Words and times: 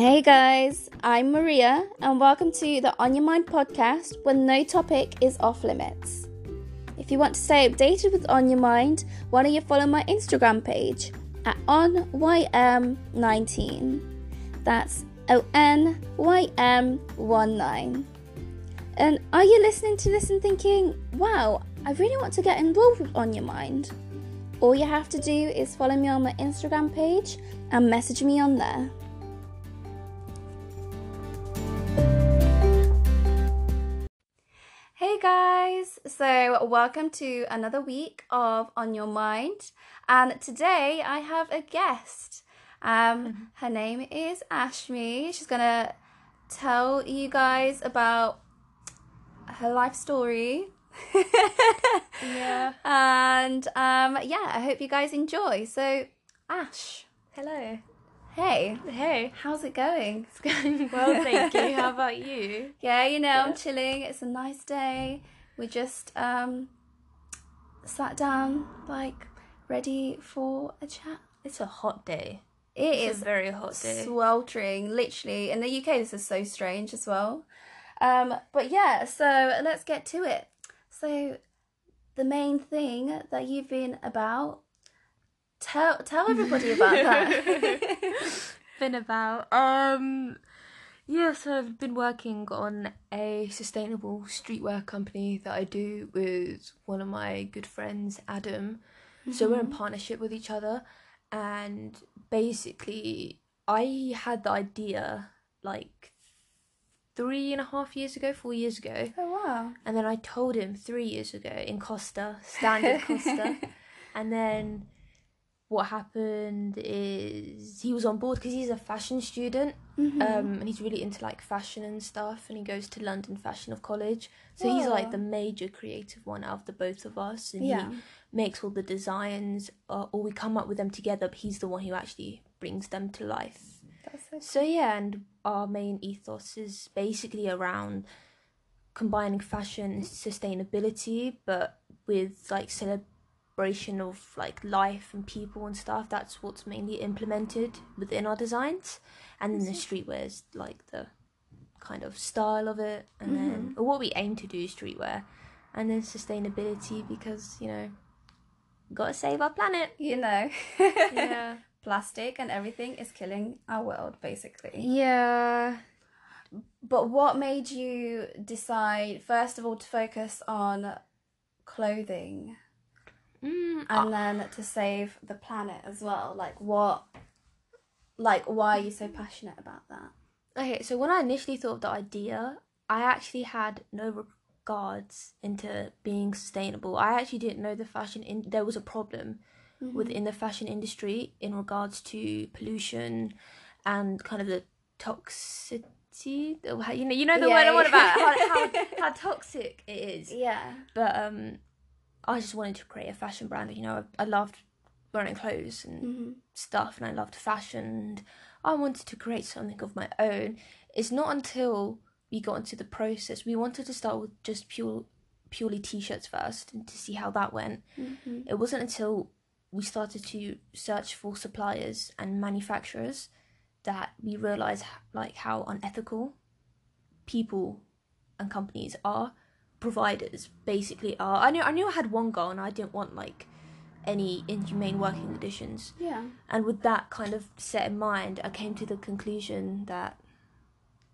Hey 0.00 0.22
guys, 0.22 0.88
I'm 1.02 1.30
Maria, 1.30 1.86
and 2.00 2.18
welcome 2.18 2.50
to 2.52 2.80
the 2.80 2.94
On 2.98 3.14
Your 3.14 3.22
Mind 3.22 3.44
podcast 3.44 4.14
where 4.22 4.34
no 4.34 4.64
topic 4.64 5.16
is 5.20 5.36
off 5.40 5.62
limits. 5.62 6.26
If 6.96 7.10
you 7.10 7.18
want 7.18 7.34
to 7.34 7.40
stay 7.42 7.68
updated 7.68 8.12
with 8.12 8.24
On 8.30 8.48
Your 8.48 8.58
Mind, 8.58 9.04
why 9.28 9.42
don't 9.42 9.52
you 9.52 9.60
follow 9.60 9.84
my 9.84 10.02
Instagram 10.04 10.64
page 10.64 11.12
at 11.44 11.58
ONYM19. 11.66 14.00
That's 14.64 15.04
O 15.28 15.44
N 15.52 16.02
Y 16.16 16.48
M 16.56 16.98
19. 17.18 18.06
And 18.96 19.18
are 19.34 19.44
you 19.44 19.60
listening 19.60 19.98
to 19.98 20.08
this 20.08 20.30
and 20.30 20.40
thinking, 20.40 20.94
wow, 21.12 21.60
I 21.84 21.92
really 21.92 22.16
want 22.16 22.32
to 22.32 22.40
get 22.40 22.58
involved 22.58 23.02
with 23.02 23.14
On 23.14 23.34
Your 23.34 23.44
Mind? 23.44 23.90
All 24.62 24.74
you 24.74 24.86
have 24.86 25.10
to 25.10 25.18
do 25.18 25.30
is 25.30 25.76
follow 25.76 25.94
me 25.94 26.08
on 26.08 26.22
my 26.22 26.32
Instagram 26.38 26.90
page 26.94 27.36
and 27.70 27.90
message 27.90 28.22
me 28.22 28.40
on 28.40 28.56
there. 28.56 28.90
So 36.20 36.62
welcome 36.66 37.08
to 37.08 37.46
another 37.50 37.80
week 37.80 38.24
of 38.30 38.70
On 38.76 38.92
Your 38.92 39.06
Mind, 39.06 39.70
and 40.06 40.38
today 40.38 41.02
I 41.02 41.20
have 41.20 41.50
a 41.50 41.62
guest. 41.62 42.42
Um, 42.82 43.48
her 43.54 43.70
name 43.70 44.06
is 44.10 44.42
Ashmi. 44.50 45.32
She's 45.32 45.46
gonna 45.46 45.94
tell 46.50 47.06
you 47.06 47.30
guys 47.30 47.80
about 47.82 48.40
her 49.46 49.72
life 49.72 49.94
story. 49.94 50.66
Yeah. 52.22 52.74
and 52.84 53.66
um, 53.68 54.18
yeah, 54.22 54.44
I 54.44 54.60
hope 54.62 54.78
you 54.82 54.88
guys 54.88 55.14
enjoy. 55.14 55.64
So, 55.64 56.04
Ash, 56.50 57.06
Hello. 57.30 57.78
hey, 58.36 58.76
Hey. 58.90 59.32
how's 59.42 59.64
it 59.64 59.72
going? 59.72 60.26
It's 60.28 60.40
going 60.42 60.90
well, 60.92 61.24
thank 61.24 61.54
you. 61.54 61.72
How 61.72 61.88
about 61.88 62.18
you? 62.18 62.72
Yeah, 62.82 63.06
you 63.06 63.20
know, 63.20 63.30
I'm 63.30 63.54
chilling. 63.54 64.02
It's 64.02 64.20
a 64.20 64.26
nice 64.26 64.62
day. 64.64 65.22
We 65.60 65.66
just 65.66 66.10
um 66.16 66.68
sat 67.84 68.16
down, 68.16 68.64
like 68.88 69.26
ready 69.68 70.16
for 70.22 70.72
a 70.80 70.86
chat. 70.86 71.18
It's 71.44 71.60
a 71.60 71.66
hot 71.66 72.06
day. 72.06 72.40
It 72.74 72.94
It's 72.94 73.16
is 73.16 73.22
a 73.22 73.24
very 73.26 73.50
hot 73.50 73.78
day. 73.82 74.04
sweltering, 74.06 74.88
literally. 74.88 75.50
In 75.50 75.60
the 75.60 75.68
UK, 75.68 75.84
this 75.98 76.14
is 76.14 76.26
so 76.26 76.44
strange 76.44 76.94
as 76.94 77.06
well. 77.06 77.44
Um, 78.00 78.34
but 78.52 78.70
yeah, 78.70 79.04
so 79.04 79.26
let's 79.62 79.84
get 79.84 80.06
to 80.06 80.22
it. 80.24 80.48
So, 80.88 81.36
the 82.14 82.24
main 82.24 82.58
thing 82.58 83.20
that 83.30 83.46
you've 83.46 83.68
been 83.68 83.98
about, 84.02 84.60
tell 85.60 85.98
tell 85.98 86.30
everybody 86.30 86.70
about 86.70 86.92
that. 86.92 88.22
Been 88.80 88.94
about 88.94 89.52
um 89.52 90.38
yeah, 91.10 91.32
so 91.32 91.58
I've 91.58 91.78
been 91.78 91.94
working 91.94 92.46
on 92.52 92.92
a 93.12 93.48
sustainable 93.50 94.24
streetwear 94.28 94.86
company 94.86 95.40
that 95.44 95.52
I 95.52 95.64
do 95.64 96.08
with 96.14 96.70
one 96.84 97.00
of 97.00 97.08
my 97.08 97.42
good 97.42 97.66
friends, 97.66 98.20
Adam. 98.28 98.78
So 99.32 99.48
we're 99.48 99.60
in 99.60 99.66
mm-hmm. 99.66 99.76
partnership 99.76 100.20
with 100.20 100.32
each 100.32 100.50
other 100.50 100.82
and 101.32 101.96
basically 102.30 103.40
I 103.66 104.12
had 104.14 104.44
the 104.44 104.50
idea 104.50 105.30
like 105.62 106.12
three 107.16 107.52
and 107.52 107.60
a 107.60 107.64
half 107.64 107.96
years 107.96 108.16
ago, 108.16 108.32
four 108.32 108.54
years 108.54 108.78
ago. 108.78 109.12
oh 109.18 109.30
wow! 109.30 109.72
And 109.84 109.96
then 109.96 110.06
I 110.06 110.16
told 110.16 110.54
him 110.54 110.74
three 110.74 111.06
years 111.06 111.34
ago 111.34 111.50
in 111.50 111.78
Costa, 111.78 112.36
standard 112.42 113.02
Costa. 113.02 113.56
And 114.12 114.32
then 114.32 114.86
what 115.70 115.86
happened 115.86 116.74
is 116.76 117.80
he 117.80 117.92
was 117.94 118.04
on 118.04 118.16
board 118.18 118.36
because 118.38 118.52
he's 118.52 118.70
a 118.70 118.76
fashion 118.76 119.20
student 119.20 119.74
Mm-hmm. 119.98 120.22
um, 120.22 120.46
and 120.60 120.66
he's 120.66 120.80
really 120.80 121.02
into 121.02 121.22
like 121.22 121.42
fashion 121.42 121.84
and 121.84 122.02
stuff. 122.02 122.46
And 122.48 122.56
he 122.56 122.64
goes 122.64 122.88
to 122.88 123.04
London 123.04 123.36
Fashion 123.36 123.70
of 123.74 123.82
College. 123.82 124.30
So 124.54 124.66
he's 124.66 124.86
like 124.86 125.10
the 125.10 125.18
major 125.18 125.68
creative 125.68 126.24
one 126.24 126.42
out 126.42 126.54
of 126.60 126.64
the 126.64 126.72
both 126.72 127.04
of 127.04 127.18
us. 127.18 127.52
And 127.52 127.62
Yeah. 127.66 127.90
he 127.90 127.96
makes 128.32 128.64
all 128.64 128.70
the 128.70 128.82
designs 128.82 129.70
uh, 129.90 130.06
or 130.10 130.22
we 130.22 130.32
come 130.32 130.56
up 130.56 130.68
with 130.68 130.78
them 130.78 130.90
together. 130.90 131.28
But 131.28 131.38
he's 131.44 131.58
the 131.58 131.68
one 131.68 131.82
who 131.82 131.92
actually 131.92 132.42
brings 132.60 132.88
them 132.88 133.10
to 133.10 133.24
life. 133.24 133.60
So 134.30 134.38
So 134.40 134.60
yeah, 134.62 134.96
and 134.96 135.26
our 135.44 135.66
main 135.66 135.98
ethos 136.00 136.56
is 136.56 136.88
basically 136.94 137.46
around 137.50 138.06
combining 138.94 139.40
fashion 139.40 139.92
and 139.92 140.02
sustainability, 140.02 141.36
but 141.44 141.78
with 142.06 142.50
like 142.50 142.70
celebration 143.60 144.00
of 144.00 144.32
like 144.36 144.60
life 144.64 145.10
and 145.12 145.26
people 145.26 145.66
and 145.66 145.76
stuff. 145.76 146.08
That's 146.08 146.42
what's 146.42 146.66
mainly 146.66 146.96
implemented 146.96 147.78
within 147.96 148.26
our 148.26 148.36
designs, 148.36 149.00
and 149.40 149.54
then 149.54 149.64
the 149.64 149.72
mm-hmm. 149.72 150.10
streetwear 150.10 150.26
is 150.26 150.44
like 150.54 150.86
the 150.90 151.06
kind 151.80 152.02
of 152.02 152.16
style 152.18 152.68
of 152.68 152.78
it, 152.78 153.06
and 153.20 153.36
then 153.36 153.50
mm-hmm. 153.50 153.80
or 153.80 153.84
what 153.86 154.00
we 154.00 154.12
aim 154.16 154.36
to 154.36 154.46
do 154.46 154.64
is 154.64 154.74
streetwear, 154.74 155.24
and 155.74 155.90
then 155.90 156.02
sustainability 156.02 157.06
because 157.06 157.56
you 157.60 157.68
know, 157.68 157.90
gotta 158.94 159.14
save 159.14 159.40
our 159.40 159.50
planet. 159.50 159.90
you 159.98 160.16
know. 160.16 160.50
Yeah. 161.12 161.56
plastic 161.82 162.38
and 162.38 162.50
everything 162.50 162.96
is 162.96 163.10
killing 163.10 163.58
our 163.66 163.82
world 163.82 164.16
basically 164.20 164.72
Yeah. 164.74 165.78
but 166.82 167.08
what 167.08 167.38
made 167.38 167.70
you 167.70 168.26
decide 168.44 169.22
first 169.22 169.58
of 169.58 169.64
all 169.64 169.76
to 169.76 169.86
focus 169.86 170.42
on 170.46 170.98
clothing 171.64 172.56
Mm, 173.44 173.86
and 173.88 174.12
then 174.12 174.48
to 174.50 174.62
save 174.62 175.18
the 175.22 175.34
planet 175.34 175.80
as 175.84 176.02
well 176.02 176.34
like 176.36 176.60
what 176.60 177.04
like 178.18 178.44
why 178.44 178.78
are 178.78 178.82
you 178.82 178.90
so 178.90 179.08
passionate 179.08 179.58
about 179.58 179.88
that 179.88 180.10
Okay, 180.56 180.82
so 180.82 180.98
when 180.98 181.10
I 181.10 181.20
initially 181.20 181.56
thought 181.56 181.74
of 181.74 181.80
the 181.80 181.88
idea, 181.88 182.58
I 182.88 183.02
actually 183.02 183.42
had 183.44 183.84
no 183.92 184.26
regards 184.64 185.34
into 185.42 185.92
being 186.02 186.34
sustainable. 186.34 186.96
I 186.96 187.20
actually 187.20 187.38
didn't 187.38 187.62
know 187.62 187.74
the 187.76 187.84
fashion 187.84 188.22
in 188.22 188.44
there 188.48 188.64
was 188.64 188.76
a 188.76 188.80
problem 188.80 189.38
within 189.80 190.24
the 190.24 190.32
fashion 190.32 190.66
industry 190.66 191.34
in 191.40 191.54
regards 191.54 192.00
to 192.00 192.46
pollution 192.48 193.32
and 193.86 194.22
kind 194.22 194.42
of 194.42 194.48
the 194.48 194.64
toxicity. 194.98 195.84
You 196.64 197.04
know, 197.04 197.14
you 197.14 197.26
know 197.26 197.38
the 197.38 197.48
Yeah, 197.48 197.54
word 197.54 197.66
I 197.66 197.74
want 197.74 197.88
about 197.88 198.20
how, 198.20 198.48
how 198.48 198.70
how 198.98 199.10
toxic 199.10 199.82
it 199.86 199.92
is. 199.92 200.32
yeah 200.32 200.74
But 200.94 201.16
um, 201.16 201.58
I 202.24 202.40
just 202.40 202.54
wanted 202.54 202.76
to 202.76 202.84
create 202.84 203.08
a 203.08 203.14
fashion 203.14 203.48
brand. 203.48 203.74
You 203.76 203.82
know, 203.82 204.04
I, 204.18 204.22
I 204.22 204.26
loved 204.26 204.56
wearing 205.12 205.34
clothes 205.34 205.84
and 205.84 206.02
mm-hmm. 206.02 206.30
stuff 206.54 206.98
and 206.98 207.06
I 207.06 207.12
loved 207.12 207.34
fashion 207.34 207.84
and 207.84 208.22
I 208.64 208.74
wanted 208.74 209.06
to 209.06 209.16
create 209.16 209.44
something 209.44 209.82
of 209.82 209.96
my 209.96 210.08
own. 210.18 210.58
It's 210.94 211.10
not 211.10 211.34
until 211.34 211.98
we 212.30 212.40
got 212.40 212.58
into 212.58 212.76
the 212.76 212.84
process 212.84 213.44
we 213.44 213.56
wanted 213.56 213.86
to 213.86 213.94
start 213.94 214.20
with 214.20 214.42
just 214.44 214.68
pure 214.68 215.04
purely 215.50 215.80
t-shirts 215.80 216.28
first 216.28 216.72
and 216.72 216.86
to 216.86 216.96
see 216.96 217.14
how 217.14 217.28
that 217.32 217.52
went. 217.52 217.82
Mm-hmm. 217.98 218.42
It 218.46 218.56
wasn't 218.56 218.82
until 218.82 219.32
we 219.72 219.82
started 219.82 220.24
to 220.26 220.56
search 220.74 221.16
for 221.16 221.36
suppliers 221.36 222.12
and 222.18 222.40
manufacturers 222.40 223.30
that 223.82 224.10
we 224.22 224.36
realized 224.36 224.84
like 225.12 225.34
how 225.36 225.64
unethical 225.64 226.34
people 227.26 227.80
and 228.38 228.50
companies 228.50 228.94
are 229.04 229.32
providers 229.80 230.50
basically 230.64 231.18
are. 231.18 231.42
I 231.42 231.50
knew 231.50 231.62
I 231.62 231.72
knew 231.72 231.88
I 231.88 231.92
had 231.92 232.10
one 232.10 232.30
goal 232.30 232.50
and 232.50 232.60
I 232.60 232.70
didn't 232.70 232.92
want 232.92 233.14
like 233.14 233.46
any 234.06 234.44
inhumane 234.48 234.98
working 234.98 235.26
conditions. 235.26 235.92
yeah 235.98 236.24
And 236.48 236.64
with 236.64 236.82
that 236.82 237.10
kind 237.10 237.34
of 237.34 237.48
set 237.56 237.86
in 237.86 237.98
mind, 237.98 238.40
I 238.44 238.50
came 238.50 238.74
to 238.74 238.86
the 238.86 238.96
conclusion 238.96 239.84
that, 239.86 240.18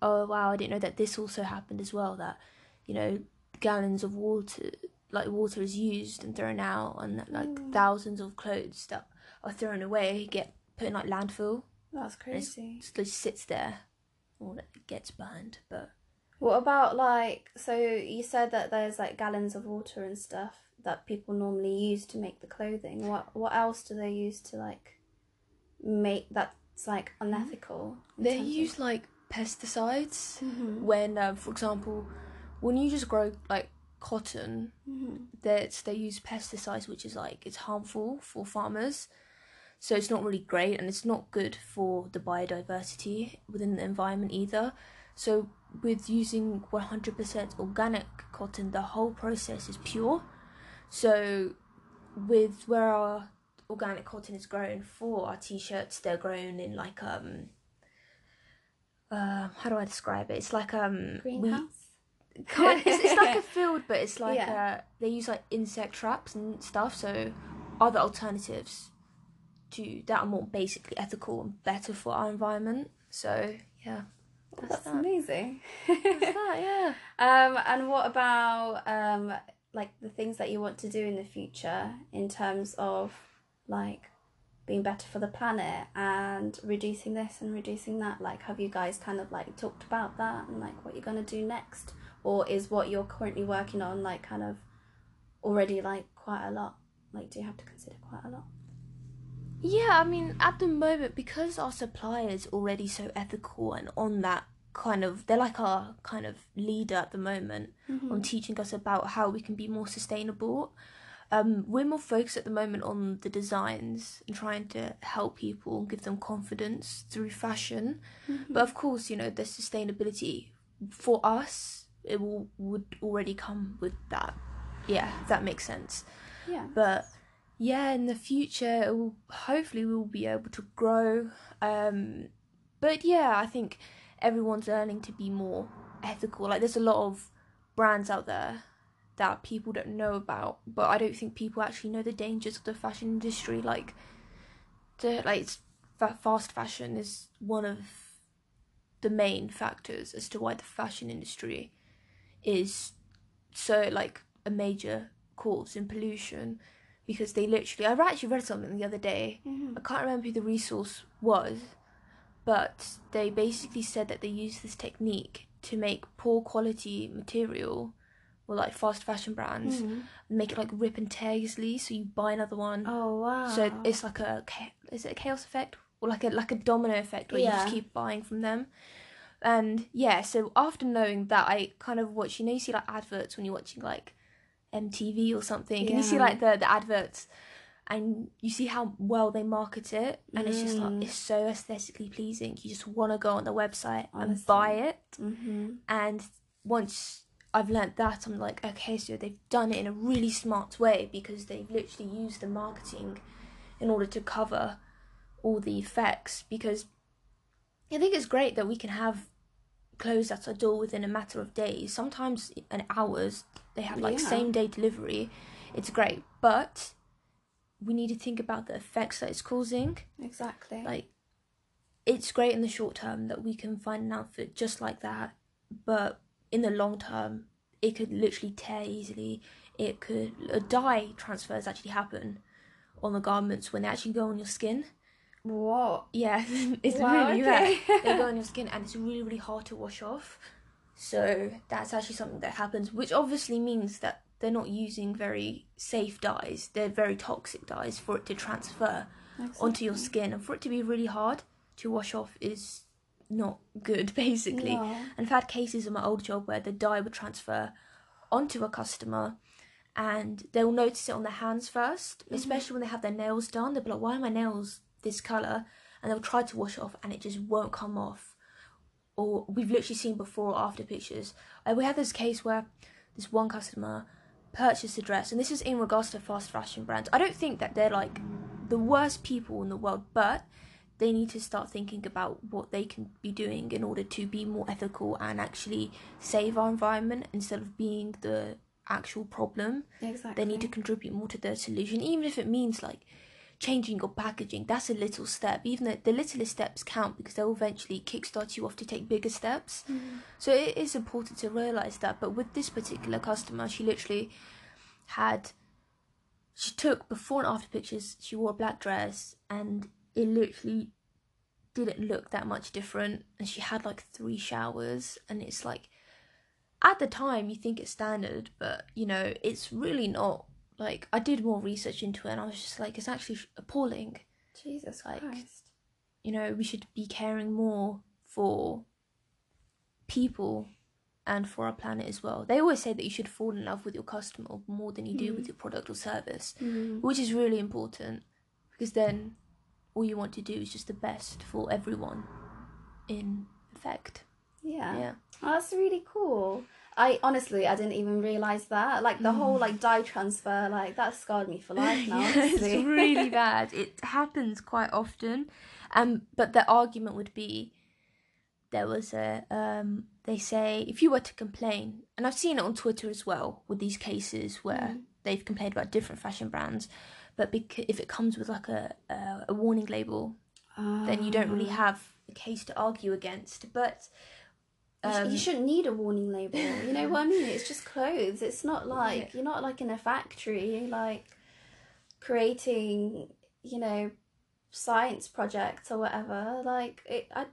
oh 0.01 0.27
wow, 0.27 0.53
I 0.53 0.57
didn't 0.57 0.73
know 0.73 0.79
that 0.79 0.97
this 0.97 1.19
also 1.19 1.43
happened 1.43 1.81
as 1.81 1.93
well. 1.93 2.17
That, 2.17 2.39
you 2.87 2.95
know, 2.95 3.19
gallons 3.61 4.05
of 4.05 4.15
water, 4.15 4.71
like 5.11 5.29
water 5.29 5.63
is 5.63 5.77
used 5.77 6.23
and 6.25 6.37
thrown 6.37 6.61
out, 6.61 6.97
and 7.01 7.19
that, 7.19 7.33
like 7.33 7.49
mm. 7.49 7.73
thousands 7.73 8.21
of 8.21 8.37
clothes 8.37 8.87
that 8.91 9.07
are 9.43 9.53
thrown 9.53 9.83
away 9.83 10.29
get 10.31 10.55
put 10.77 10.89
in 10.89 10.95
like 10.95 11.07
landfill. 11.07 11.63
that's 11.93 12.17
crazy 12.17 12.81
it 12.81 12.93
just 12.95 13.15
sits 13.15 13.45
there, 13.45 13.81
or 14.39 14.59
it 14.59 14.87
gets 14.87 15.11
burned. 15.11 15.59
But 15.69 15.91
what 16.39 16.57
about 16.57 16.97
like 16.97 17.51
so 17.57 17.75
you 17.77 18.23
said 18.23 18.51
that 18.51 18.71
there's 18.71 18.99
like 18.99 19.17
gallons 19.17 19.55
of 19.55 19.65
water 19.65 20.05
and 20.05 20.19
stuff 20.19 20.57
that 20.85 21.07
people 21.07 21.35
normally 21.35 21.75
use 21.75 22.05
to 22.07 22.19
make 22.19 22.41
the 22.41 22.47
clothing 22.47 23.07
what 23.09 23.35
what 23.35 23.55
else 23.55 23.83
do 23.83 23.95
they 23.95 24.11
use 24.13 24.41
to 24.41 24.57
like 24.57 24.99
make 25.83 26.27
that's 26.31 26.87
like 26.87 27.13
unethical 27.21 27.97
they 28.19 28.37
terms 28.37 28.49
of- 28.49 28.55
use 28.55 28.79
like 28.79 29.03
pesticides 29.33 30.39
Mhm. 30.43 30.83
when, 30.83 31.19
uh, 31.19 31.35
for 31.35 31.51
example, 31.51 32.07
when 32.61 32.77
you 32.77 32.89
just 32.91 33.09
grow 33.09 33.33
like 33.51 33.69
cotton 33.99 34.73
Mhm. 34.89 35.27
that 35.43 35.83
they 35.85 35.95
use 35.95 36.21
pesticides 36.21 36.87
which 36.87 37.05
is 37.05 37.17
like 37.17 37.45
it's 37.47 37.57
harmful 37.57 38.19
for 38.21 38.45
farmers 38.47 39.09
so 39.81 39.97
it's 39.97 40.11
not 40.11 40.23
really 40.23 40.39
great 40.39 40.79
and 40.79 40.89
it's 40.89 41.05
not 41.05 41.31
good 41.31 41.57
for 41.57 42.09
the 42.13 42.21
biodiversity 42.21 43.39
within 43.51 43.77
the 43.77 43.83
environment 43.83 44.33
either 44.33 44.73
so 45.15 45.49
with 45.83 46.09
using 46.11 46.63
100% 46.73 47.59
organic 47.59 48.07
cotton 48.33 48.71
the 48.71 48.81
whole 48.83 49.11
process 49.11 49.69
is 49.69 49.79
pure 49.85 50.23
so 50.89 51.51
with 52.29 52.65
where 52.67 52.89
our 52.93 53.31
organic 53.69 54.05
cotton 54.05 54.35
is 54.35 54.47
grown 54.47 54.83
for 54.83 55.27
our 55.27 55.37
t-shirts 55.37 55.99
they're 56.01 56.17
grown 56.17 56.61
in 56.61 56.75
like 56.75 57.03
um 57.03 57.47
uh, 59.11 59.49
how 59.59 59.71
do 59.71 59.77
I 59.77 59.85
describe 59.85 60.31
it? 60.33 60.39
It's 60.39 60.53
like 60.53 60.75
um 60.75 61.21
we- 61.25 61.39
Greenhouse. 61.41 61.83
kind 62.47 62.83
it's, 62.85 63.03
it's 63.05 63.17
like 63.17 63.37
a 63.39 63.43
field 63.55 63.83
but 63.89 63.97
it's 63.99 64.21
like 64.21 64.37
Yeah. 64.37 64.77
uh, 64.79 64.81
they 65.01 65.09
use 65.09 65.27
like 65.29 65.43
insect 65.51 65.95
traps 65.95 66.35
and 66.35 66.63
stuff 66.63 66.95
so 66.95 67.33
other 67.81 67.99
alternatives 67.99 68.91
to 69.71 70.03
that 70.07 70.21
are 70.21 70.27
more 70.27 70.47
basically 70.47 70.99
ethical 70.99 71.41
and 71.41 71.63
better 71.65 71.95
for 71.95 72.13
our 72.13 72.29
environment 72.29 72.91
so 73.11 73.55
yeah 73.87 74.03
that's, 74.57 74.75
That's 74.77 74.85
that. 74.85 74.95
amazing. 74.95 75.61
That's 75.87 76.21
that 76.21 76.57
yeah 76.61 76.95
Um, 77.19 77.59
and 77.67 77.89
what 77.89 78.07
about 78.07 78.83
um, 78.87 79.33
like 79.73 79.91
the 80.01 80.09
things 80.09 80.37
that 80.39 80.51
you 80.51 80.61
want 80.61 80.79
to 80.79 80.89
do 80.89 81.01
in 81.05 81.17
the 81.17 81.25
future 81.25 81.95
in 82.13 82.29
terms 82.29 82.75
of 82.79 83.13
like 83.69 84.03
being 84.67 84.83
better 84.83 85.07
for 85.07 85.19
the 85.21 85.29
planet 85.29 85.87
and 85.95 86.59
reducing 86.65 87.15
this 87.15 87.41
and 87.41 87.55
reducing 87.55 87.99
that? 88.01 88.21
Like, 88.21 88.43
have 88.43 88.61
you 88.61 88.69
guys 88.69 88.99
kind 88.99 89.21
of 89.21 89.31
like 89.33 89.57
talked 89.57 89.85
about 89.85 90.17
that 90.19 90.49
and 90.49 90.61
like 90.61 90.85
what 90.85 90.95
you're 90.95 91.05
gonna 91.05 91.23
do 91.23 91.43
next, 91.43 91.93
or 92.25 92.47
is 92.49 92.71
what 92.71 92.89
you're 92.91 93.05
currently 93.05 93.45
working 93.45 93.81
on 93.83 94.03
like 94.03 94.23
kind 94.23 94.43
of 94.43 94.57
already 95.43 95.81
like 95.81 96.05
quite 96.15 96.47
a 96.49 96.51
lot? 96.51 96.77
Like, 97.13 97.31
do 97.31 97.39
you 97.39 97.47
have 97.47 97.57
to 97.57 97.65
consider 97.65 97.97
quite 98.11 98.25
a 98.25 98.29
lot? 98.29 98.45
Yeah 99.63 100.01
i 100.01 100.05
mean 100.05 100.37
at 100.41 100.59
the 100.59 100.67
moment 100.69 101.15
because 101.15 101.59
our 101.59 101.73
suppliers 101.73 102.47
already 102.53 102.87
so 102.87 103.11
ethical 103.17 103.73
and 103.73 103.91
on 103.97 104.21
that 104.21 104.45
kind 104.77 105.03
of 105.03 105.27
they're 105.27 105.39
like 105.39 105.59
our 105.59 105.95
kind 106.03 106.27
of 106.27 106.37
leader 106.55 106.97
at 106.97 107.11
the 107.11 107.19
moment 107.19 107.71
on 108.11 108.21
teaching 108.21 108.61
us 108.61 108.73
about 108.73 109.09
how 109.09 109.29
we 109.31 109.41
can 109.41 109.55
be 109.55 109.67
more 109.67 109.87
sustainable. 109.87 110.73
Um, 111.33 111.65
we're 111.67 111.87
more 111.87 111.99
focused 111.99 112.37
at 112.37 112.45
the 112.45 112.51
moment 112.51 112.85
on 112.85 113.19
the 113.23 113.31
designs 113.31 114.23
and 114.29 114.37
trying 114.37 114.69
to 114.69 114.95
help 115.01 115.37
people 115.37 115.79
and 115.79 115.89
give 115.89 116.03
them 116.03 116.19
confidence 116.19 117.05
through 117.11 117.31
fashion. 117.31 118.01
But 118.51 118.63
of 118.63 118.75
course, 118.75 119.09
you 119.11 119.17
know, 119.17 119.31
the 119.31 119.43
sustainability 119.43 120.49
for 120.91 121.21
us 121.25 121.87
it 122.05 122.21
will 122.21 122.47
would 122.59 122.85
already 123.03 123.35
come 123.35 123.79
with 123.81 123.95
that. 124.11 124.35
Yeah, 124.87 125.11
if 125.23 125.29
that 125.29 125.43
makes 125.43 125.65
sense. 125.65 126.05
Yeah. 126.49 126.67
But 126.75 127.07
yeah, 127.59 127.93
in 127.93 128.07
the 128.07 128.15
future, 128.15 128.95
will, 128.95 129.15
hopefully 129.31 129.85
we'll 129.85 130.05
be 130.05 130.27
able 130.27 130.51
to 130.51 130.65
grow. 130.75 131.31
Um, 131.63 132.29
but 132.81 133.05
yeah, 133.05 133.35
I 133.37 133.47
think 133.47 133.79
everyone's 134.21 134.69
learning 134.69 135.01
to 135.03 135.13
be 135.13 135.31
more 135.31 135.69
ethical. 136.03 136.49
Like 136.49 136.61
there's 136.61 136.77
a 136.77 136.81
lot 136.81 137.07
of 137.07 137.31
brands 137.75 138.11
out 138.11 138.27
there 138.27 138.65
that 139.17 139.43
people 139.43 139.73
don't 139.73 139.97
know 139.97 140.15
about, 140.15 140.59
but 140.67 140.89
I 140.91 140.99
don't 140.99 141.17
think 141.17 141.35
people 141.35 141.63
actually 141.63 141.91
know 141.91 142.03
the 142.03 142.13
dangers 142.13 142.57
of 142.57 142.65
the 142.65 142.75
fashion 142.75 143.09
industry. 143.09 143.63
Like, 143.63 143.95
the 144.99 145.23
like 145.25 145.49
fast 146.21 146.53
fashion 146.53 146.97
is 146.97 147.29
one 147.39 147.65
of 147.65 147.79
the 149.01 149.11
main 149.11 149.49
factors 149.49 150.13
as 150.13 150.29
to 150.31 150.41
why 150.41 150.55
the 150.55 150.63
fashion 150.63 151.11
industry 151.11 151.73
is 152.45 152.93
so 153.53 153.89
like 153.91 154.23
a 154.45 154.51
major 154.51 155.11
cause 155.37 155.77
in 155.77 155.87
pollution 155.89 156.59
because 157.07 157.33
they 157.33 157.47
literally 157.47 157.87
I 157.87 157.93
actually 157.93 158.29
read 158.29 158.45
something 158.45 158.77
the 158.77 158.85
other 158.85 158.99
day 158.99 159.41
mm-hmm. 159.47 159.75
I 159.77 159.81
can't 159.81 160.03
remember 160.03 160.27
who 160.27 160.33
the 160.33 160.43
resource 160.43 161.05
was 161.21 161.59
but 162.45 162.87
they 163.13 163.31
basically 163.31 163.83
said 163.83 164.09
that 164.09 164.21
they 164.21 164.29
use 164.29 164.61
this 164.61 164.77
technique 164.77 165.49
to 165.63 165.77
make 165.77 166.05
poor 166.17 166.43
quality 166.43 167.11
material 167.13 167.93
or 168.49 168.55
like 168.55 168.73
fast 168.73 169.03
fashion 169.03 169.35
brands 169.35 169.83
mm-hmm. 169.83 170.01
and 170.29 170.39
make 170.39 170.53
it 170.53 170.59
like 170.59 170.69
rip 170.73 170.97
and 170.97 171.11
tear 171.11 171.35
easily 171.35 171.79
so 171.79 171.95
you 171.95 172.05
buy 172.05 172.33
another 172.33 172.57
one 172.57 172.85
Oh 172.87 173.21
wow. 173.21 173.49
so 173.49 173.73
it's 173.85 174.05
like 174.05 174.21
a 174.21 174.45
is 174.93 175.05
it 175.05 175.13
a 175.13 175.15
chaos 175.15 175.45
effect 175.45 175.77
or 176.01 176.09
like 176.09 176.25
a 176.25 176.29
like 176.29 176.53
a 176.53 176.57
domino 176.57 176.99
effect 176.99 177.33
where 177.33 177.41
you 177.41 177.49
just 177.49 177.69
keep 177.69 177.93
buying 177.93 178.23
from 178.23 178.41
them. 178.41 178.67
And 179.43 179.87
yeah, 179.93 180.23
so 180.23 180.51
after 180.57 180.87
knowing 180.87 181.27
that, 181.27 181.47
I 181.47 181.73
kind 181.79 182.01
of 182.01 182.13
watch. 182.13 182.39
You 182.39 182.47
know, 182.47 182.53
you 182.53 182.61
see 182.61 182.73
like 182.73 182.89
adverts 182.89 183.37
when 183.37 183.45
you're 183.45 183.55
watching 183.55 183.83
like 183.83 184.15
MTV 184.85 185.35
or 185.39 185.43
something, 185.43 185.83
and 185.89 185.97
you 185.99 186.03
see 186.11 186.19
like 186.19 186.39
the 186.41 186.53
the 186.63 186.71
adverts, 186.79 187.21
and 187.89 188.05
you 188.41 188.51
see 188.59 188.67
how 188.67 188.95
well 188.99 189.31
they 189.31 189.43
market 189.59 189.93
it, 189.93 190.15
and 190.35 190.43
it's 190.49 190.61
just 190.67 190.77
Mm. 190.79 190.83
like 190.85 191.05
it's 191.05 191.15
so 191.33 191.39
aesthetically 191.55 192.09
pleasing. 192.17 192.53
You 192.63 192.69
just 192.77 192.87
want 192.99 193.11
to 193.13 193.19
go 193.27 193.31
on 193.39 193.45
the 193.45 193.55
website 193.63 194.09
and 194.13 194.45
buy 194.55 194.71
it. 194.91 195.01
Mm-hmm. 195.21 195.67
And 195.89 196.21
once 196.65 197.23
I've 197.55 197.71
learnt 197.71 197.97
that, 197.97 198.27
I'm 198.27 198.39
like, 198.39 198.59
okay, 198.71 198.97
so 198.99 199.17
they've 199.17 199.39
done 199.59 199.73
it 199.73 199.79
in 199.83 199.87
a 199.87 199.93
really 200.11 200.31
smart 200.31 200.79
way 200.85 201.09
because 201.19 201.47
they've 201.47 201.71
literally 201.71 202.11
used 202.25 202.41
the 202.41 202.49
marketing 202.49 203.19
in 203.81 203.89
order 203.95 204.07
to 204.17 204.21
cover 204.21 204.65
all 205.43 205.61
the 205.61 205.79
effects. 205.79 206.45
Because 206.51 206.81
I 207.93 207.99
think 207.99 208.15
it's 208.15 208.27
great 208.37 208.57
that 208.57 208.67
we 208.73 208.77
can 208.77 208.91
have 208.91 209.17
clothes 209.99 210.31
at 210.31 210.47
our 210.49 210.55
door 210.55 210.79
within 210.79 211.05
a 211.05 211.09
matter 211.09 211.41
of 211.41 211.55
days, 211.55 211.93
sometimes 211.93 212.53
in 212.71 212.85
hours. 212.91 213.45
They 213.75 213.83
have 213.83 214.01
like 214.01 214.19
Yeah. 214.19 214.27
same 214.27 214.53
day 214.53 214.67
delivery. 214.67 215.31
It's 215.75 215.91
great, 215.91 216.23
but 216.41 216.93
we 217.85 217.93
need 217.95 218.09
to 218.09 218.15
think 218.19 218.41
about 218.41 218.67
the 218.67 218.75
effects 218.75 219.21
that 219.21 219.31
it's 219.31 219.43
causing 219.43 219.99
Exactly. 220.23 220.83
like 220.83 221.09
it's 222.07 222.33
great 222.33 222.53
in 222.53 222.63
the 222.63 222.69
short 222.69 222.95
term 222.95 223.29
that 223.29 223.43
we 223.45 223.55
can 223.55 223.77
find 223.77 224.05
an 224.05 224.13
outfit 224.13 224.55
just 224.55 224.81
like 224.81 225.01
that 225.01 225.35
but 225.85 226.21
in 226.51 226.63
the 226.63 226.71
long 226.71 226.99
term 226.99 227.45
it 227.83 227.95
could 227.97 228.11
literally 228.13 228.55
tear 228.55 228.83
easily 228.85 229.43
it 229.79 230.01
could 230.01 230.33
uh, 230.53 230.59
dye 230.69 231.09
transfers 231.17 231.67
actually 231.67 231.91
happen 231.91 232.39
on 233.03 233.13
the 233.13 233.21
garments 233.21 233.73
when 233.73 233.83
they 233.83 233.89
actually 233.89 234.13
go 234.13 234.29
on 234.29 234.39
your 234.39 234.47
skin 234.47 234.85
what? 235.49 236.07
yeah 236.13 236.45
it's 236.83 236.99
Wow, 236.99 237.29
really 237.29 237.43
okay. 237.43 237.79
bad. 237.87 238.03
They 238.05 238.17
go 238.17 238.27
on 238.27 238.37
your 238.37 238.45
skin 238.45 238.69
and 238.69 238.85
it's 238.85 238.97
really 238.97 239.23
really 239.23 239.37
hard 239.37 239.65
to 239.67 239.77
wash 239.77 240.03
off. 240.03 240.39
So 240.95 241.51
that's 241.69 241.93
actually 241.93 242.17
something 242.17 242.41
that 242.41 242.55
happens 242.55 242.93
which 242.93 243.13
obviously 243.13 243.59
means 243.61 243.99
that 244.01 244.23
they're 244.39 244.51
not 244.51 244.69
using 244.69 245.15
very 245.15 245.67
safe 245.77 246.21
dyes. 246.21 246.71
They're 246.73 246.89
very 246.89 247.17
toxic 247.17 247.67
dyes 247.67 247.99
for 247.99 248.17
it 248.17 248.27
to 248.27 248.35
transfer 248.35 249.07
onto 249.61 249.85
your 249.85 249.97
skin. 249.97 250.33
And 250.33 250.43
for 250.45 250.55
it 250.55 250.61
to 250.63 250.69
be 250.69 250.83
really 250.83 251.07
hard 251.07 251.43
to 251.79 251.91
wash 251.91 252.15
off 252.15 252.37
is 252.41 252.83
not 253.29 253.59
good 253.83 254.15
basically. 254.27 254.77
No. 254.77 254.85
and 255.17 255.27
i've 255.27 255.29
had 255.29 255.49
cases 255.49 255.87
in 255.87 255.93
my 255.93 256.05
old 256.05 256.23
job 256.23 256.47
where 256.47 256.61
the 256.61 256.73
dye 256.73 257.01
would 257.01 257.13
transfer 257.13 257.73
onto 258.31 258.65
a 258.65 258.69
customer 258.69 259.37
and 259.97 260.45
they'll 260.53 260.73
notice 260.73 261.09
it 261.09 261.13
on 261.13 261.23
their 261.23 261.33
hands 261.33 261.71
1st 261.71 262.19
mm-hmm. 262.19 262.35
especially 262.35 262.75
when 262.75 262.83
they 262.83 262.89
have 262.89 263.03
their 263.03 263.11
nails 263.11 263.49
done. 263.49 263.73
They'll 263.73 263.83
be 263.83 263.91
like 263.91 264.01
why 264.01 264.17
are 264.17 264.21
my 264.21 264.29
nails 264.29 264.81
this 265.03 265.21
color 265.21 265.65
and 266.03 266.11
they'll 266.11 266.21
try 266.21 266.43
to 266.43 266.57
wash 266.57 266.79
it 266.79 266.85
off 266.85 266.97
and 267.03 267.13
it 267.13 267.21
just 267.21 267.41
won't 267.41 267.73
come 267.73 267.97
off. 267.99 268.35
Or 269.17 269.47
we've 269.49 269.71
literally 269.71 269.95
seen 269.95 270.17
before 270.17 270.51
or 270.53 270.59
after 270.59 270.83
pictures. 270.83 271.35
Uh, 271.65 271.75
we 271.75 271.85
had 271.85 271.97
this 271.97 272.13
case 272.13 272.45
where 272.45 272.67
this 273.17 273.33
one 273.33 273.49
customer 273.49 274.07
purchased 274.53 274.99
a 274.99 275.03
dress 275.03 275.33
and 275.33 275.41
this 275.41 275.51
is 275.51 275.63
in 275.63 275.79
regards 275.79 276.11
to 276.11 276.21
fast 276.21 276.51
fashion 276.51 276.85
brands. 276.85 277.09
I 277.13 277.19
don't 277.19 277.35
think 277.35 277.59
that 277.61 277.75
they're 277.75 277.91
like 277.91 278.21
the 278.69 278.79
worst 278.79 279.23
people 279.23 279.63
in 279.63 279.69
the 279.69 279.77
world 279.77 280.05
but 280.13 280.45
they 280.99 281.13
need 281.13 281.29
to 281.31 281.41
start 281.41 281.71
thinking 281.71 282.07
about 282.07 282.43
what 282.51 282.73
they 282.73 282.85
can 282.85 283.11
be 283.21 283.31
doing 283.31 283.71
in 283.73 283.85
order 283.85 284.03
to 284.03 284.27
be 284.27 284.45
more 284.45 284.65
ethical 284.69 285.17
and 285.17 285.41
actually 285.41 285.93
save 286.19 286.57
our 286.57 286.69
environment 286.69 287.29
instead 287.33 287.61
of 287.61 287.77
being 287.77 288.15
the 288.23 288.57
actual 288.89 289.25
problem. 289.25 289.85
Exactly. 290.01 290.43
they 290.43 290.49
need 290.49 290.61
to 290.61 290.69
contribute 290.69 291.13
more 291.13 291.29
to 291.29 291.39
the 291.39 291.57
solution 291.57 292.01
even 292.01 292.25
if 292.25 292.39
it 292.39 292.47
means 292.47 292.83
like 292.83 293.01
changing 293.59 293.99
your 293.99 294.11
packaging 294.11 294.65
that's 294.67 294.91
a 294.91 294.95
little 294.95 295.25
step 295.25 295.61
even 295.65 295.87
the, 295.87 295.99
the 296.05 296.13
littlest 296.13 296.53
steps 296.53 296.83
count 296.83 297.17
because 297.17 297.35
they'll 297.35 297.53
eventually 297.53 298.01
kickstart 298.01 298.57
you 298.57 298.67
off 298.67 298.77
to 298.77 298.85
take 298.85 299.09
bigger 299.09 299.29
steps. 299.29 299.85
Mm-hmm. 299.91 300.19
So 300.39 300.53
it 300.53 300.77
is 300.77 300.95
important 300.95 301.39
to 301.39 301.51
realize 301.51 301.99
that 301.99 302.21
but 302.21 302.31
with 302.31 302.53
this 302.53 302.69
particular 302.69 303.19
customer 303.19 303.69
she 303.69 303.85
literally 303.85 304.31
had 305.07 305.51
she 306.55 306.73
took 306.75 307.09
before 307.09 307.43
and 307.43 307.49
after 307.49 307.69
pictures 307.69 308.17
she 308.21 308.37
wore 308.37 308.51
a 308.51 308.55
black 308.55 308.81
dress 308.81 309.37
and 309.49 309.89
it 310.15 310.29
literally 310.29 310.89
didn't 311.75 312.01
look 312.01 312.31
that 312.31 312.47
much 312.47 312.73
different 312.73 313.25
and 313.39 313.49
she 313.49 313.61
had 313.61 313.85
like 313.85 314.05
three 314.13 314.39
showers 314.39 315.19
and 315.29 315.43
it's 315.43 315.65
like 315.65 315.89
at 316.83 316.99
the 316.99 317.07
time 317.07 317.49
you 317.49 317.57
think 317.57 317.79
it's 317.79 317.91
standard 317.91 318.51
but 318.59 318.85
you 318.95 319.07
know 319.07 319.33
it's 319.43 319.73
really 319.73 320.09
not 320.09 320.47
like 320.79 321.09
i 321.13 321.19
did 321.19 321.45
more 321.45 321.61
research 321.61 322.03
into 322.03 322.29
it 322.29 322.33
and 322.33 322.41
i 322.41 322.45
was 322.47 322.55
just 322.61 322.79
like 322.81 322.99
it's 322.99 323.09
actually 323.09 323.39
appalling 323.57 324.17
Jesus 324.63 325.03
like- 325.05 325.21
Christ. 325.21 325.71
you 326.23 326.33
know 326.33 326.53
we 326.53 326.65
should 326.65 326.87
be 326.95 327.07
caring 327.07 327.53
more 327.53 328.01
for 328.27 328.85
people 330.07 330.69
and 331.27 331.49
for 331.49 331.67
our 331.67 331.73
planet 331.73 332.07
as 332.09 332.23
well 332.23 332.45
they 332.47 332.61
always 332.61 332.81
say 332.81 332.93
that 332.93 333.03
you 333.05 333.11
should 333.11 333.29
fall 333.29 333.51
in 333.51 333.65
love 333.65 333.85
with 333.85 333.95
your 333.95 334.05
customer 334.05 334.59
more 334.67 334.93
than 334.93 335.07
you 335.07 335.17
do 335.19 335.35
with 335.35 335.49
your 335.49 335.57
product 335.57 335.91
or 335.91 335.95
service 335.95 336.55
Mm. 336.63 337.01
which 337.01 337.19
is 337.19 337.33
really 337.35 337.59
important 337.59 338.23
because 338.71 338.93
then 338.93 339.35
all 339.95 340.05
you 340.05 340.17
want 340.17 340.33
to 340.35 340.43
do 340.43 340.53
is 340.55 340.73
just 340.73 340.87
the 340.87 340.95
best 340.95 341.43
for 341.43 341.73
everyone 341.73 342.25
in 343.09 343.47
effect 343.75 344.25
Yeah. 344.63 344.99
yeah 344.99 345.13
Oh, 345.43 345.53
that's 345.53 345.73
really 345.73 346.03
cool. 346.11 346.65
I 346.97 347.19
honestly, 347.23 347.67
I 347.67 347.75
didn't 347.77 347.93
even 347.93 348.23
realize 348.23 348.65
that. 348.67 349.03
Like 349.03 349.21
the 349.23 349.33
whole 349.33 349.59
like 349.59 349.81
dye 349.81 350.03
transfer, 350.03 350.69
like 350.71 350.97
that 350.97 351.15
scarred 351.15 351.49
me 351.49 351.59
for 351.59 351.75
life 351.87 352.09
now. 352.09 352.23
Yeah, 352.23 352.45
it's 352.45 352.87
really 352.87 353.29
bad. 353.45 353.73
It 353.75 354.01
happens 354.03 354.61
quite 354.61 354.91
often. 354.93 355.51
Um, 355.95 356.23
but 356.35 356.53
the 356.53 356.67
argument 356.71 357.17
would 357.17 357.35
be 357.35 357.73
there 358.71 358.87
was 358.87 359.13
a 359.15 359.45
um, 359.51 360.05
they 360.25 360.39
say 360.39 360.85
if 360.89 361.03
you 361.03 361.11
were 361.11 361.21
to 361.21 361.35
complain, 361.35 362.03
and 362.17 362.27
I've 362.27 362.35
seen 362.35 362.59
it 362.59 362.65
on 362.65 362.75
Twitter 362.75 363.09
as 363.11 363.27
well 363.27 363.63
with 363.69 363.79
these 363.79 363.97
cases 363.97 364.59
where 364.65 364.95
Mm. 364.97 365.03
they've 365.23 365.45
complained 365.45 365.73
about 365.73 365.91
different 365.93 366.21
fashion 366.21 366.49
brands, 366.49 366.89
but 367.37 367.53
because 367.53 367.85
if 367.89 368.01
it 368.01 368.09
comes 368.09 368.37
with 368.39 368.49
like 368.49 368.69
a 368.69 368.95
a, 369.11 369.45
a 369.51 369.55
warning 369.55 369.87
label, 369.87 370.35
then 370.77 371.23
you 371.23 371.31
don't 371.31 371.51
really 371.51 371.69
Ah. 371.69 371.85
have 371.87 372.13
a 372.29 372.33
case 372.35 372.65
to 372.65 372.77
argue 372.79 373.13
against. 373.13 373.73
But 373.73 374.09
um, 375.15 375.31
you 375.31 375.39
shouldn't 375.39 375.65
need 375.65 375.87
a 375.87 375.93
warning 375.93 376.33
label. 376.33 376.59
You 376.59 376.93
know 376.93 377.09
what 377.09 377.23
I 377.23 377.27
mean? 377.27 377.45
It's 377.45 377.67
just 377.69 377.85
clothes. 377.85 378.43
It's 378.43 378.65
not 378.65 378.87
like 378.87 379.19
Yeah. 379.23 379.29
you're 379.35 379.45
not 379.45 379.63
like 379.63 379.81
in 379.81 379.91
a 379.91 379.99
factory, 379.99 380.87
like 380.91 381.25
creating, 382.21 383.29
you 383.63 383.79
know, 383.79 384.11
science 384.71 385.29
projects 385.29 385.91
or 385.91 385.99
whatever. 385.99 386.63
Like 386.65 387.03
it, 387.07 387.29
I 387.35 387.47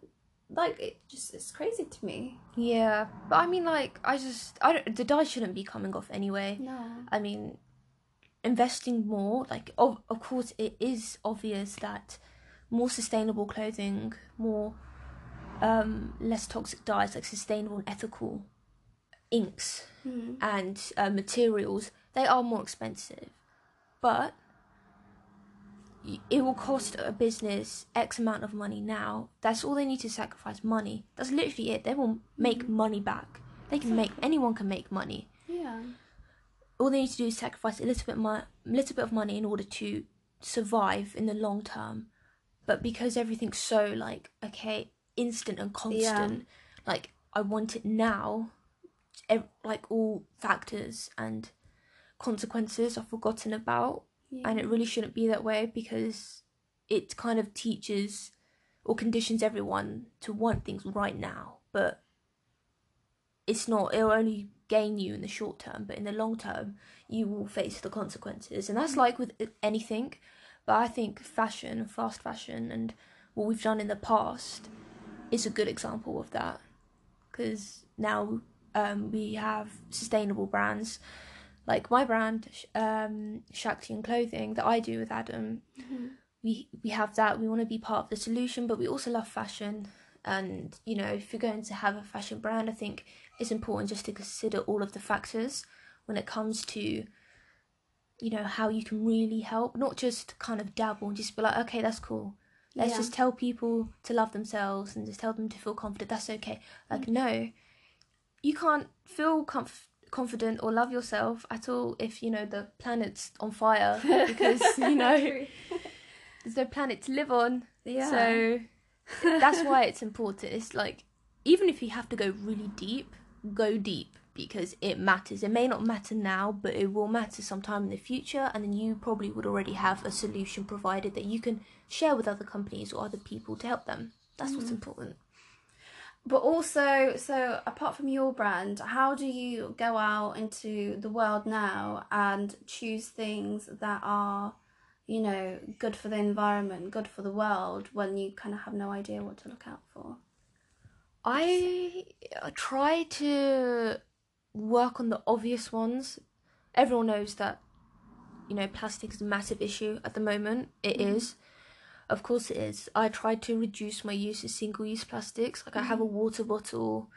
like 0.49 0.79
it. 0.79 0.97
Just 1.07 1.33
it's 1.33 1.51
crazy 1.51 1.85
to 1.85 2.05
me. 2.05 2.37
yeah, 2.55 3.07
but 3.29 3.37
I 3.37 3.47
mean, 3.47 3.65
like 3.65 3.99
I 4.03 4.17
just 4.17 4.57
I 4.61 4.73
don't, 4.73 4.95
the 4.95 5.03
dye 5.03 5.23
shouldn't 5.23 5.53
be 5.55 5.63
coming 5.63 5.95
off 5.95 6.07
anyway. 6.11 6.57
No. 6.59 6.79
I 7.11 7.19
mean, 7.19 7.57
investing 8.43 9.07
more, 9.07 9.45
like, 9.49 9.71
of, 9.77 9.99
of 10.09 10.19
course, 10.19 10.53
it 10.57 10.75
is 10.79 11.17
obvious 11.23 11.75
that 11.77 12.17
more 12.69 12.89
sustainable 12.89 13.45
clothing, 13.45 14.13
more 14.37 14.73
um, 15.63 16.13
less 16.19 16.45
toxic 16.47 16.83
dyes, 16.85 17.15
like 17.15 17.25
sustainable 17.25 17.77
and 17.77 17.89
ethical 17.89 18.45
inks 19.31 19.87
Mm. 20.05 20.35
and 20.41 20.91
uh, 20.97 21.09
materials, 21.09 21.89
they 22.13 22.25
are 22.27 22.43
more 22.43 22.61
expensive. 22.61 23.29
But 24.01 24.33
it 26.29 26.41
will 26.43 26.53
cost 26.53 26.97
a 26.99 27.11
business 27.13 27.85
X 27.95 28.19
amount 28.19 28.43
of 28.43 28.53
money 28.53 28.81
now. 28.81 29.29
That's 29.41 29.63
all 29.63 29.75
they 29.75 29.85
need 29.85 30.01
to 30.01 30.09
sacrifice 30.09 30.61
money. 30.63 31.05
That's 31.15 31.31
literally 31.31 31.71
it. 31.71 31.85
They 31.85 31.93
will 31.95 32.19
make 32.37 32.67
money 32.67 32.99
back. 32.99 33.39
They 33.69 33.79
can 33.79 33.95
make, 33.95 34.11
anyone 34.21 34.53
can 34.53 34.67
make 34.67 34.91
money 34.91 35.29
Yeah. 35.47 35.81
all 36.77 36.89
they 36.91 37.01
need 37.03 37.11
to 37.11 37.17
do 37.17 37.27
is 37.27 37.37
sacrifice 37.37 37.79
a 37.79 37.85
little 37.85 38.05
bit 38.05 38.17
mo- 38.17 38.43
little 38.65 38.95
bit 38.95 39.03
of 39.05 39.11
money 39.13 39.37
in 39.37 39.45
order 39.45 39.63
to 39.63 40.03
survive 40.41 41.15
in 41.15 41.25
the 41.27 41.33
long 41.33 41.61
term. 41.63 42.07
But 42.65 42.83
because 42.83 43.15
everything's 43.17 43.57
so 43.57 43.85
like 43.95 44.29
okay, 44.43 44.91
instant 45.15 45.59
and 45.59 45.73
constant, 45.73 46.47
like 46.85 47.11
I 47.33 47.41
want 47.41 47.75
it 47.75 47.85
now, 47.85 48.51
ev- 49.29 49.47
like 49.63 49.89
all 49.89 50.23
factors 50.37 51.09
and 51.17 51.49
consequences 52.19 52.97
are 52.97 53.05
forgotten 53.05 53.53
about, 53.53 54.03
yeah. 54.29 54.49
and 54.49 54.59
it 54.59 54.67
really 54.67 54.85
shouldn't 54.85 55.13
be 55.13 55.27
that 55.27 55.43
way 55.43 55.71
because 55.73 56.43
it 56.89 57.15
kind 57.15 57.39
of 57.39 57.53
teaches 57.53 58.31
or 58.85 58.95
conditions 58.95 59.41
everyone 59.41 60.07
to 60.19 60.33
want 60.33 60.65
things 60.65 60.85
right 60.85 61.17
now, 61.17 61.57
but 61.71 62.03
it's 63.47 63.67
not. 63.67 63.93
It'll 63.93 64.11
only 64.11 64.49
gain 64.67 64.97
you 64.97 65.13
in 65.13 65.21
the 65.21 65.27
short 65.27 65.59
term, 65.59 65.85
but 65.87 65.97
in 65.97 66.03
the 66.03 66.11
long 66.11 66.37
term, 66.37 66.75
you 67.07 67.27
will 67.27 67.47
face 67.47 67.79
the 67.79 67.89
consequences, 67.89 68.69
and 68.69 68.77
that's 68.77 68.93
mm. 68.93 68.97
like 68.97 69.19
with 69.19 69.33
anything. 69.61 70.13
But 70.65 70.77
I 70.77 70.87
think 70.87 71.19
fashion, 71.19 71.85
fast 71.85 72.21
fashion, 72.21 72.71
and 72.71 72.93
what 73.33 73.47
we've 73.47 73.61
done 73.61 73.81
in 73.81 73.87
the 73.87 73.95
past 73.95 74.69
is 75.33 75.45
a 75.45 75.49
good 75.57 75.67
example 75.67 76.19
of 76.19 76.29
that, 76.31 76.59
because 77.31 77.85
now 77.97 78.41
um, 78.75 79.11
we 79.11 79.33
have 79.35 79.67
sustainable 79.89 80.45
brands. 80.45 80.99
Like 81.65 81.89
my 81.89 82.03
brand 82.05 82.47
um 82.75 83.43
Shakti 83.53 83.93
and 83.93 84.03
clothing 84.03 84.55
that 84.55 84.65
I 84.65 84.79
do 84.89 84.99
with 84.99 85.11
Adam. 85.11 85.61
Mhm. 85.79 86.09
we 86.43 86.67
we 86.83 86.89
have 86.99 87.15
that. 87.15 87.39
We 87.39 87.47
want 87.47 87.61
to 87.61 87.65
be 87.75 87.79
part 87.79 88.03
of 88.03 88.09
the 88.09 88.15
solution 88.27 88.67
but 88.67 88.77
we 88.79 88.87
also 88.87 89.11
love 89.11 89.27
fashion. 89.27 89.87
And 90.25 90.77
you 90.85 90.95
know 90.99 91.11
if 91.19 91.31
you're 91.31 91.47
going 91.49 91.63
to 91.63 91.73
have 91.73 91.95
a 91.97 92.03
fashion 92.03 92.39
brand 92.39 92.69
I 92.69 92.73
think 92.73 93.05
it's 93.39 93.51
important 93.51 93.89
just 93.89 94.05
to 94.05 94.11
consider 94.21 94.59
all 94.69 94.81
of 94.83 94.91
the 94.93 94.99
factors 95.11 95.65
when 96.05 96.17
it 96.17 96.25
comes 96.35 96.65
to 96.75 97.05
you 98.25 98.29
know 98.29 98.43
how 98.43 98.67
you 98.69 98.83
can 98.83 99.05
really 99.05 99.41
help 99.41 99.75
not 99.75 99.95
just 100.05 100.37
kind 100.39 100.61
of 100.61 100.75
dabble 100.75 101.07
and 101.07 101.17
just 101.17 101.35
be 101.35 101.41
like 101.41 101.57
okay 101.57 101.81
that's 101.81 101.99
cool 101.99 102.35
let's 102.75 102.91
Yeah. 102.91 102.97
just 102.97 103.13
tell 103.13 103.31
people 103.31 103.89
to 104.03 104.13
love 104.13 104.31
themselves 104.31 104.95
and 104.95 105.05
just 105.05 105.19
tell 105.19 105.33
them 105.33 105.49
to 105.49 105.57
feel 105.57 105.75
confident. 105.75 106.09
That's 106.09 106.29
okay. 106.29 106.59
Like 106.89 107.05
mm. 107.05 107.09
no 107.09 107.49
you 108.43 108.53
can't 108.53 108.87
feel 109.05 109.45
comf- 109.45 109.87
confident 110.11 110.59
or 110.61 110.71
love 110.71 110.91
yourself 110.91 111.45
at 111.49 111.67
all 111.67 111.95
if 111.97 112.21
you 112.21 112.29
know 112.29 112.45
the 112.45 112.67
planet's 112.77 113.31
on 113.39 113.49
fire 113.49 113.99
because 114.27 114.61
you 114.77 114.95
know 114.95 115.17
there's 116.43 116.57
no 116.57 116.65
planet 116.65 117.01
to 117.01 117.11
live 117.11 117.31
on. 117.31 117.63
Yeah. 117.85 118.09
so 118.09 118.59
that's 119.23 119.63
why 119.63 119.85
it's 119.85 120.01
important. 120.01 120.53
It's 120.53 120.75
like 120.75 121.05
even 121.45 121.67
if 121.69 121.81
you 121.81 121.89
have 121.89 122.07
to 122.09 122.15
go 122.15 122.33
really 122.43 122.69
deep 122.75 123.15
go 123.53 123.77
deep 123.77 124.17
because 124.33 124.75
it 124.81 124.97
matters 124.97 125.43
it 125.43 125.51
may 125.51 125.67
not 125.67 125.85
matter 125.85 126.15
now 126.15 126.51
but 126.51 126.73
it 126.73 126.91
will 126.91 127.07
matter 127.07 127.41
sometime 127.41 127.83
in 127.83 127.89
the 127.89 127.97
future 127.97 128.49
and 128.53 128.63
then 128.63 128.73
you 128.73 128.95
probably 128.95 129.29
would 129.31 129.45
already 129.45 129.73
have 129.73 130.03
a 130.05 130.11
solution 130.11 130.63
provided 130.63 131.13
that 131.15 131.25
you 131.25 131.39
can 131.39 131.59
share 131.87 132.15
with 132.15 132.27
other 132.27 132.43
companies 132.43 132.91
or 132.91 133.05
other 133.05 133.17
people 133.17 133.55
to 133.55 133.67
help 133.67 133.85
them 133.85 134.11
that's 134.37 134.55
what's 134.55 134.69
Mm. 134.69 134.75
important 134.75 135.15
But 136.25 136.41
also, 136.41 137.15
so 137.17 137.59
apart 137.67 137.97
from 137.97 138.07
your 138.07 138.31
brand, 138.31 138.79
how 138.79 139.13
do 139.13 139.25
you 139.25 139.75
go 139.77 139.97
out 139.97 140.37
into 140.37 140.95
the 140.99 141.09
world 141.09 141.45
now 141.45 142.05
and 142.11 142.55
choose 142.65 143.09
things 143.09 143.65
that 143.67 143.99
are, 144.03 144.53
you 145.05 145.19
know, 145.19 145.59
good 145.79 145.95
for 145.97 146.07
the 146.07 146.15
environment, 146.15 146.91
good 146.91 147.09
for 147.09 147.23
the 147.23 147.31
world, 147.31 147.89
when 147.91 148.15
you 148.15 148.31
kind 148.31 148.55
of 148.55 148.61
have 148.61 148.73
no 148.73 148.89
idea 148.89 149.21
what 149.21 149.37
to 149.39 149.49
look 149.49 149.67
out 149.67 149.81
for? 149.93 150.15
I 151.25 152.05
try 152.55 153.03
to 153.03 153.97
work 154.53 154.99
on 154.99 155.09
the 155.09 155.21
obvious 155.25 155.71
ones. 155.71 156.19
Everyone 156.75 157.07
knows 157.07 157.35
that, 157.35 157.61
you 158.47 158.55
know, 158.55 158.67
plastic 158.67 159.13
is 159.13 159.21
a 159.21 159.25
massive 159.25 159.61
issue 159.61 159.99
at 160.03 160.13
the 160.13 160.19
moment. 160.19 160.69
It 160.81 160.99
is, 160.99 161.35
Of 162.09 162.23
course 162.23 162.51
it 162.51 162.57
is. 162.57 162.89
I 162.93 163.09
try 163.09 163.35
to 163.35 163.59
reduce 163.59 164.03
my 164.03 164.13
use 164.13 164.43
of 164.43 164.51
single 164.51 164.85
use 164.85 165.03
plastics. 165.03 165.63
Like 165.65 165.75
I 165.75 165.83
have 165.83 166.01
a 166.01 166.05
water 166.05 166.43
bottle. 166.43 167.09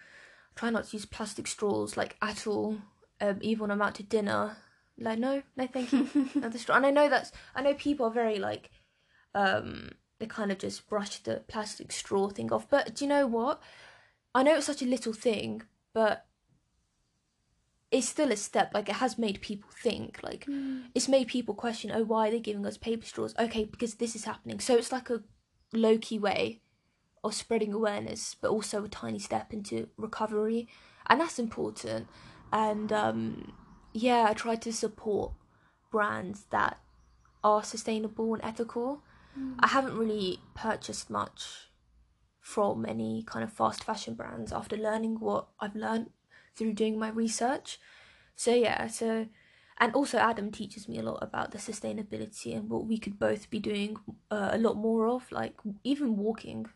Try 0.55 0.71
not 0.71 0.85
to 0.85 0.97
use 0.97 1.05
plastic 1.05 1.47
straws 1.47 1.97
like 1.97 2.17
at 2.23 2.47
all. 2.47 2.79
Um, 3.21 3.39
even 3.41 3.63
when 3.63 3.71
I'm 3.71 3.83
out 3.83 3.95
to 3.97 4.03
dinner. 4.03 4.57
Like 4.99 5.19
no, 5.19 5.43
no 5.57 5.67
thank 5.67 5.93
you. 5.93 6.09
Another 6.35 6.59
straw. 6.59 6.77
And 6.77 6.87
I 6.87 6.91
know 6.91 7.09
that's 7.09 7.33
I 7.55 7.63
know 7.63 7.75
people 7.75 8.07
are 8.07 8.13
very 8.13 8.39
like 8.39 8.71
um 9.35 9.91
they 10.19 10.27
kind 10.27 10.51
of 10.51 10.59
just 10.59 10.89
brush 10.89 11.19
the 11.19 11.43
plastic 11.49 11.93
straw 11.93 12.29
thing 12.29 12.53
off. 12.53 12.71
But 12.71 12.95
do 12.95 13.05
you 13.05 13.09
know 13.09 13.27
what? 13.27 13.61
I 14.35 14.43
know 14.43 14.57
it's 14.57 14.67
such 14.67 14.83
a 14.83 14.87
little 14.87 15.13
thing, 15.13 15.63
but 15.93 16.27
it's 17.91 18.09
still 18.09 18.33
a 18.33 18.37
step. 18.37 18.73
Like 18.75 18.89
it 18.89 18.97
has 18.97 19.19
made 19.19 19.41
people 19.41 19.71
think. 19.83 20.21
Like 20.23 20.47
it's 20.95 21.09
made 21.09 21.29
people 21.29 21.55
question, 21.55 21.93
oh, 21.95 22.05
why 22.05 22.29
are 22.29 22.31
they 22.31 22.41
giving 22.41 22.67
us 22.67 22.77
paper 22.77 23.07
straws? 23.07 23.35
Okay, 23.39 23.65
because 23.65 23.95
this 23.95 24.17
is 24.17 24.25
happening. 24.25 24.61
So 24.61 24.77
it's 24.77 24.93
like 24.93 25.11
a 25.11 25.23
low 25.73 25.99
key 25.99 26.19
way 26.19 26.61
of 27.25 27.35
spreading 27.35 27.73
awareness, 27.73 28.37
but 28.41 28.51
also 28.51 28.85
a 28.85 28.89
tiny 28.89 29.19
step 29.19 29.53
into 29.53 29.89
recovery, 29.97 30.69
and 31.07 31.21
that's 31.21 31.39
important. 31.39 32.09
And 32.53 32.93
um, 32.93 33.53
yeah, 33.93 34.27
I 34.29 34.35
try 34.35 34.57
to 34.57 34.73
support 34.73 35.33
brands 35.91 36.47
that 36.51 36.79
are 37.43 37.63
sustainable 37.63 38.35
and 38.35 38.45
ethical. 38.45 39.03
I 39.59 39.69
haven't 39.69 39.99
really 39.99 40.41
purchased 40.55 41.11
much 41.11 41.69
from 42.41 42.87
any 42.87 43.23
kind 43.27 43.45
of 43.45 43.53
fast 43.53 43.85
fashion 43.85 44.15
brands 44.15 44.51
after 44.51 44.77
learning 44.77 45.17
what 45.21 45.49
I've 45.61 45.77
learned 45.77 46.11
through 46.57 46.73
doing 46.73 46.99
my 46.99 47.11
research. 47.11 47.79
So 48.35 48.55
yeah, 48.55 48.87
so 48.87 49.27
and 49.79 49.95
also 49.95 50.19
Adam 50.19 50.51
teaches 50.51 50.89
me 50.89 50.99
a 50.99 51.03
lot 51.03 51.19
about 51.23 51.51
the 51.53 51.59
sustainability 51.59 52.57
and 52.57 52.71
what 52.71 52.87
we 52.87 52.99
could 52.99 53.19
both 53.19 53.51
be 53.51 53.59
doing 53.59 53.97
uh, 54.31 54.51
a 54.53 54.59
lot 54.59 54.77
more 54.77 55.07
of, 55.09 55.31
like 55.31 55.55
even 55.85 56.17
walking, 56.17 56.67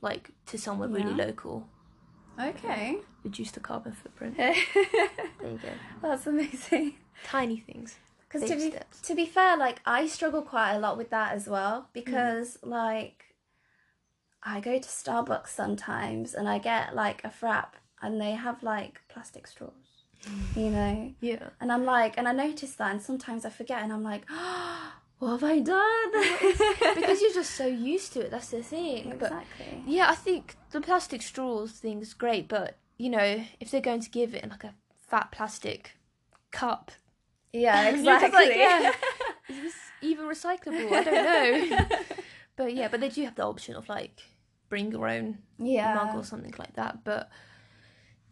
like 0.00 0.30
to 0.46 0.56
somewhere 0.58 0.88
really 0.88 1.14
local, 1.14 1.66
Okay. 2.40 2.98
reduce 3.24 3.50
the 3.50 3.60
carbon 3.60 3.92
footprint. 3.92 4.36
There 5.42 5.52
you 5.52 5.58
go, 5.58 5.68
That's 6.02 6.26
amazing. 6.26 6.94
tiny 7.24 7.58
things. 7.58 7.96
Because 8.28 8.48
to 8.48 8.56
be 8.56 8.70
steps. 8.70 9.00
to 9.02 9.14
be 9.14 9.26
fair, 9.26 9.56
like 9.56 9.80
I 9.84 10.06
struggle 10.06 10.42
quite 10.42 10.72
a 10.74 10.78
lot 10.78 10.96
with 10.96 11.10
that 11.10 11.32
as 11.34 11.46
well 11.48 11.88
because 11.92 12.58
like 12.62 13.24
I 14.42 14.60
go 14.60 14.78
to 14.78 14.88
Starbucks 14.88 15.48
sometimes 15.48 16.34
and 16.34 16.48
I 16.48 16.58
get 16.58 16.94
like 16.94 17.22
a 17.24 17.28
frap 17.28 17.74
and 18.02 18.20
they 18.20 18.32
have 18.32 18.62
like 18.62 19.00
plastic 19.08 19.46
straws, 19.46 19.72
you 20.54 20.70
know, 20.70 21.12
Yeah. 21.20 21.48
and 21.60 21.70
I'm 21.72 21.84
like, 21.84 22.14
and 22.18 22.26
I 22.28 22.32
notice 22.32 22.74
that, 22.76 22.90
and 22.92 23.02
sometimes 23.02 23.44
I 23.44 23.50
forget, 23.50 23.82
and 23.82 23.92
I'm 23.92 24.02
like, 24.02 24.24
what 25.18 25.30
have 25.40 25.44
I 25.44 25.60
done? 25.60 26.12
because 26.94 27.20
you're 27.22 27.32
just 27.34 27.52
so 27.54 27.66
used 27.66 28.12
to 28.14 28.20
it. 28.20 28.30
That's 28.30 28.50
the 28.50 28.62
thing. 28.62 29.14
But 29.18 29.32
exactly. 29.32 29.82
yeah, 29.86 30.08
I 30.10 30.14
think 30.14 30.56
the 30.72 30.80
plastic 30.80 31.22
straws 31.22 31.72
thing 31.72 32.00
is 32.02 32.12
great, 32.14 32.48
but 32.48 32.76
you 32.98 33.10
know, 33.10 33.44
if 33.60 33.70
they're 33.70 33.80
going 33.80 34.00
to 34.00 34.10
give 34.10 34.34
it 34.34 34.42
in 34.44 34.50
like 34.50 34.64
a 34.64 34.74
fat 35.08 35.30
plastic 35.32 35.92
cup, 36.50 36.90
Yeah, 37.52 37.88
exactly. 37.88 38.30
like, 38.32 38.56
yeah. 38.56 38.92
is 39.48 39.62
this 39.62 39.74
even 40.02 40.26
recyclable? 40.26 40.92
I 40.92 41.02
don't 41.02 41.24
know. 41.80 41.86
but 42.56 42.74
yeah, 42.74 42.88
but 42.88 43.00
they 43.00 43.08
do 43.08 43.24
have 43.24 43.34
the 43.36 43.44
option 43.44 43.74
of 43.76 43.88
like 43.88 44.20
bring 44.68 44.90
your 44.92 45.08
own 45.08 45.38
Yeah. 45.58 45.94
mug 45.94 46.14
or 46.16 46.24
something 46.24 46.54
like 46.58 46.74
that. 46.74 47.04
But 47.04 47.30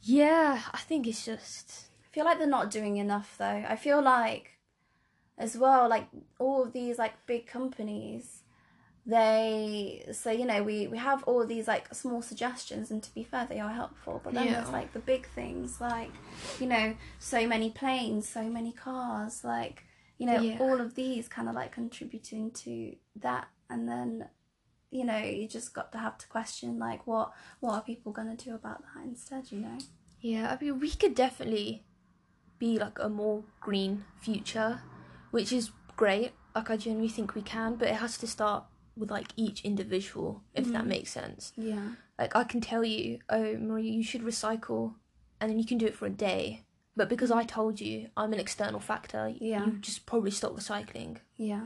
yeah, 0.05 0.61
I 0.73 0.79
think 0.79 1.07
it's 1.07 1.25
just 1.25 1.87
I 2.05 2.15
feel 2.15 2.25
like 2.25 2.39
they're 2.39 2.47
not 2.47 2.71
doing 2.71 2.97
enough 2.99 3.37
though. 3.39 3.65
I 3.69 3.77
feel 3.77 4.03
like 4.03 4.53
as 5.39 5.57
well, 5.57 5.89
like 5.89 6.07
all 6.39 6.63
of 6.65 6.73
these 6.73 6.99
like 6.99 7.27
big 7.27 7.47
companies, 7.47 8.43
they 9.07 10.07
so 10.13 10.31
you 10.31 10.47
know 10.47 10.63
we 10.63 10.87
we 10.89 10.97
have 10.99 11.23
all 11.25 11.47
these 11.47 11.69
like 11.69 11.93
small 11.95 12.23
suggestions 12.23 12.91
and 12.91 13.03
to 13.03 13.13
be 13.15 13.23
fair 13.23 13.47
they 13.47 13.61
are 13.61 13.71
helpful 13.71 14.21
but 14.25 14.33
then 14.33 14.47
Yeah. 14.47 14.53
there's 14.55 14.73
like 14.73 14.93
the 14.95 14.99
big 14.99 15.27
things 15.29 15.79
like 15.81 16.11
you 16.59 16.67
know 16.67 16.95
so 17.19 17.47
many 17.47 17.69
planes 17.71 18.27
so 18.27 18.45
many 18.45 18.73
cars 18.73 19.45
like 19.45 19.85
you 20.17 20.27
know 20.27 20.41
Yeah. 20.41 20.57
all 20.59 20.81
of 20.81 20.95
these 20.95 21.29
kind 21.29 21.51
of 21.51 21.55
like 21.55 21.71
contributing 21.73 22.51
to 22.53 22.97
that 23.17 23.49
and 23.69 23.87
then 23.87 24.29
you 24.97 25.05
know 25.05 25.19
you 25.19 25.47
just 25.49 25.75
got 25.75 25.91
to 25.93 25.99
have 25.99 26.17
to 26.23 26.27
question 26.29 26.79
like 26.79 27.01
what 27.11 27.33
what 27.61 27.73
are 27.75 27.83
people 27.83 28.13
going 28.13 28.31
to 28.37 28.45
do 28.49 28.55
about 28.55 28.81
that 28.83 29.03
instead 29.05 29.51
you 29.53 29.61
know 29.67 29.79
yeah. 30.21 30.45
I 30.59 30.65
mean, 30.65 30.81
we 30.81 30.91
could 31.01 31.15
definitely 31.15 31.85
be 32.59 32.79
like 32.79 32.99
a 32.99 33.11
more 33.11 33.45
green 33.61 34.05
future, 34.21 34.81
which 35.33 35.53
is 35.53 35.71
great. 35.97 36.33
Like 36.55 36.71
I 36.71 36.77
genuinely 36.79 37.11
think 37.17 37.35
we 37.35 37.43
can, 37.43 37.75
but 37.77 37.89
it 37.89 37.97
has 37.97 38.17
to 38.19 38.27
start 38.27 38.65
with 38.97 39.11
like 39.11 39.29
each 39.37 39.61
individual, 39.71 40.43
if 40.55 40.67
that 40.73 40.85
Mhm. 40.85 40.95
makes 40.95 41.11
sense. 41.11 41.53
yeah 41.57 41.89
Like 42.19 42.35
I 42.35 42.45
can 42.45 42.61
tell 42.63 42.85
you, 42.85 43.19
oh 43.29 43.57
Maria, 43.59 43.93
you 43.93 44.03
should 44.11 44.23
recycle, 44.23 44.95
and 45.41 45.51
then 45.51 45.59
you 45.59 45.67
can 45.67 45.77
do 45.79 45.87
it 45.87 45.97
for 45.97 46.07
a 46.07 46.11
day. 46.31 46.65
But 46.97 47.09
because 47.11 47.31
I 47.31 47.45
told 47.45 47.81
you, 47.81 48.09
I'm 48.17 48.33
an 48.33 48.41
external 48.41 48.81
factor. 48.81 49.29
Yeah. 49.29 49.67
You 49.67 49.73
just 49.89 50.07
probably 50.07 50.31
stop 50.31 50.53
recycling. 50.53 51.19
yeah 51.37 51.65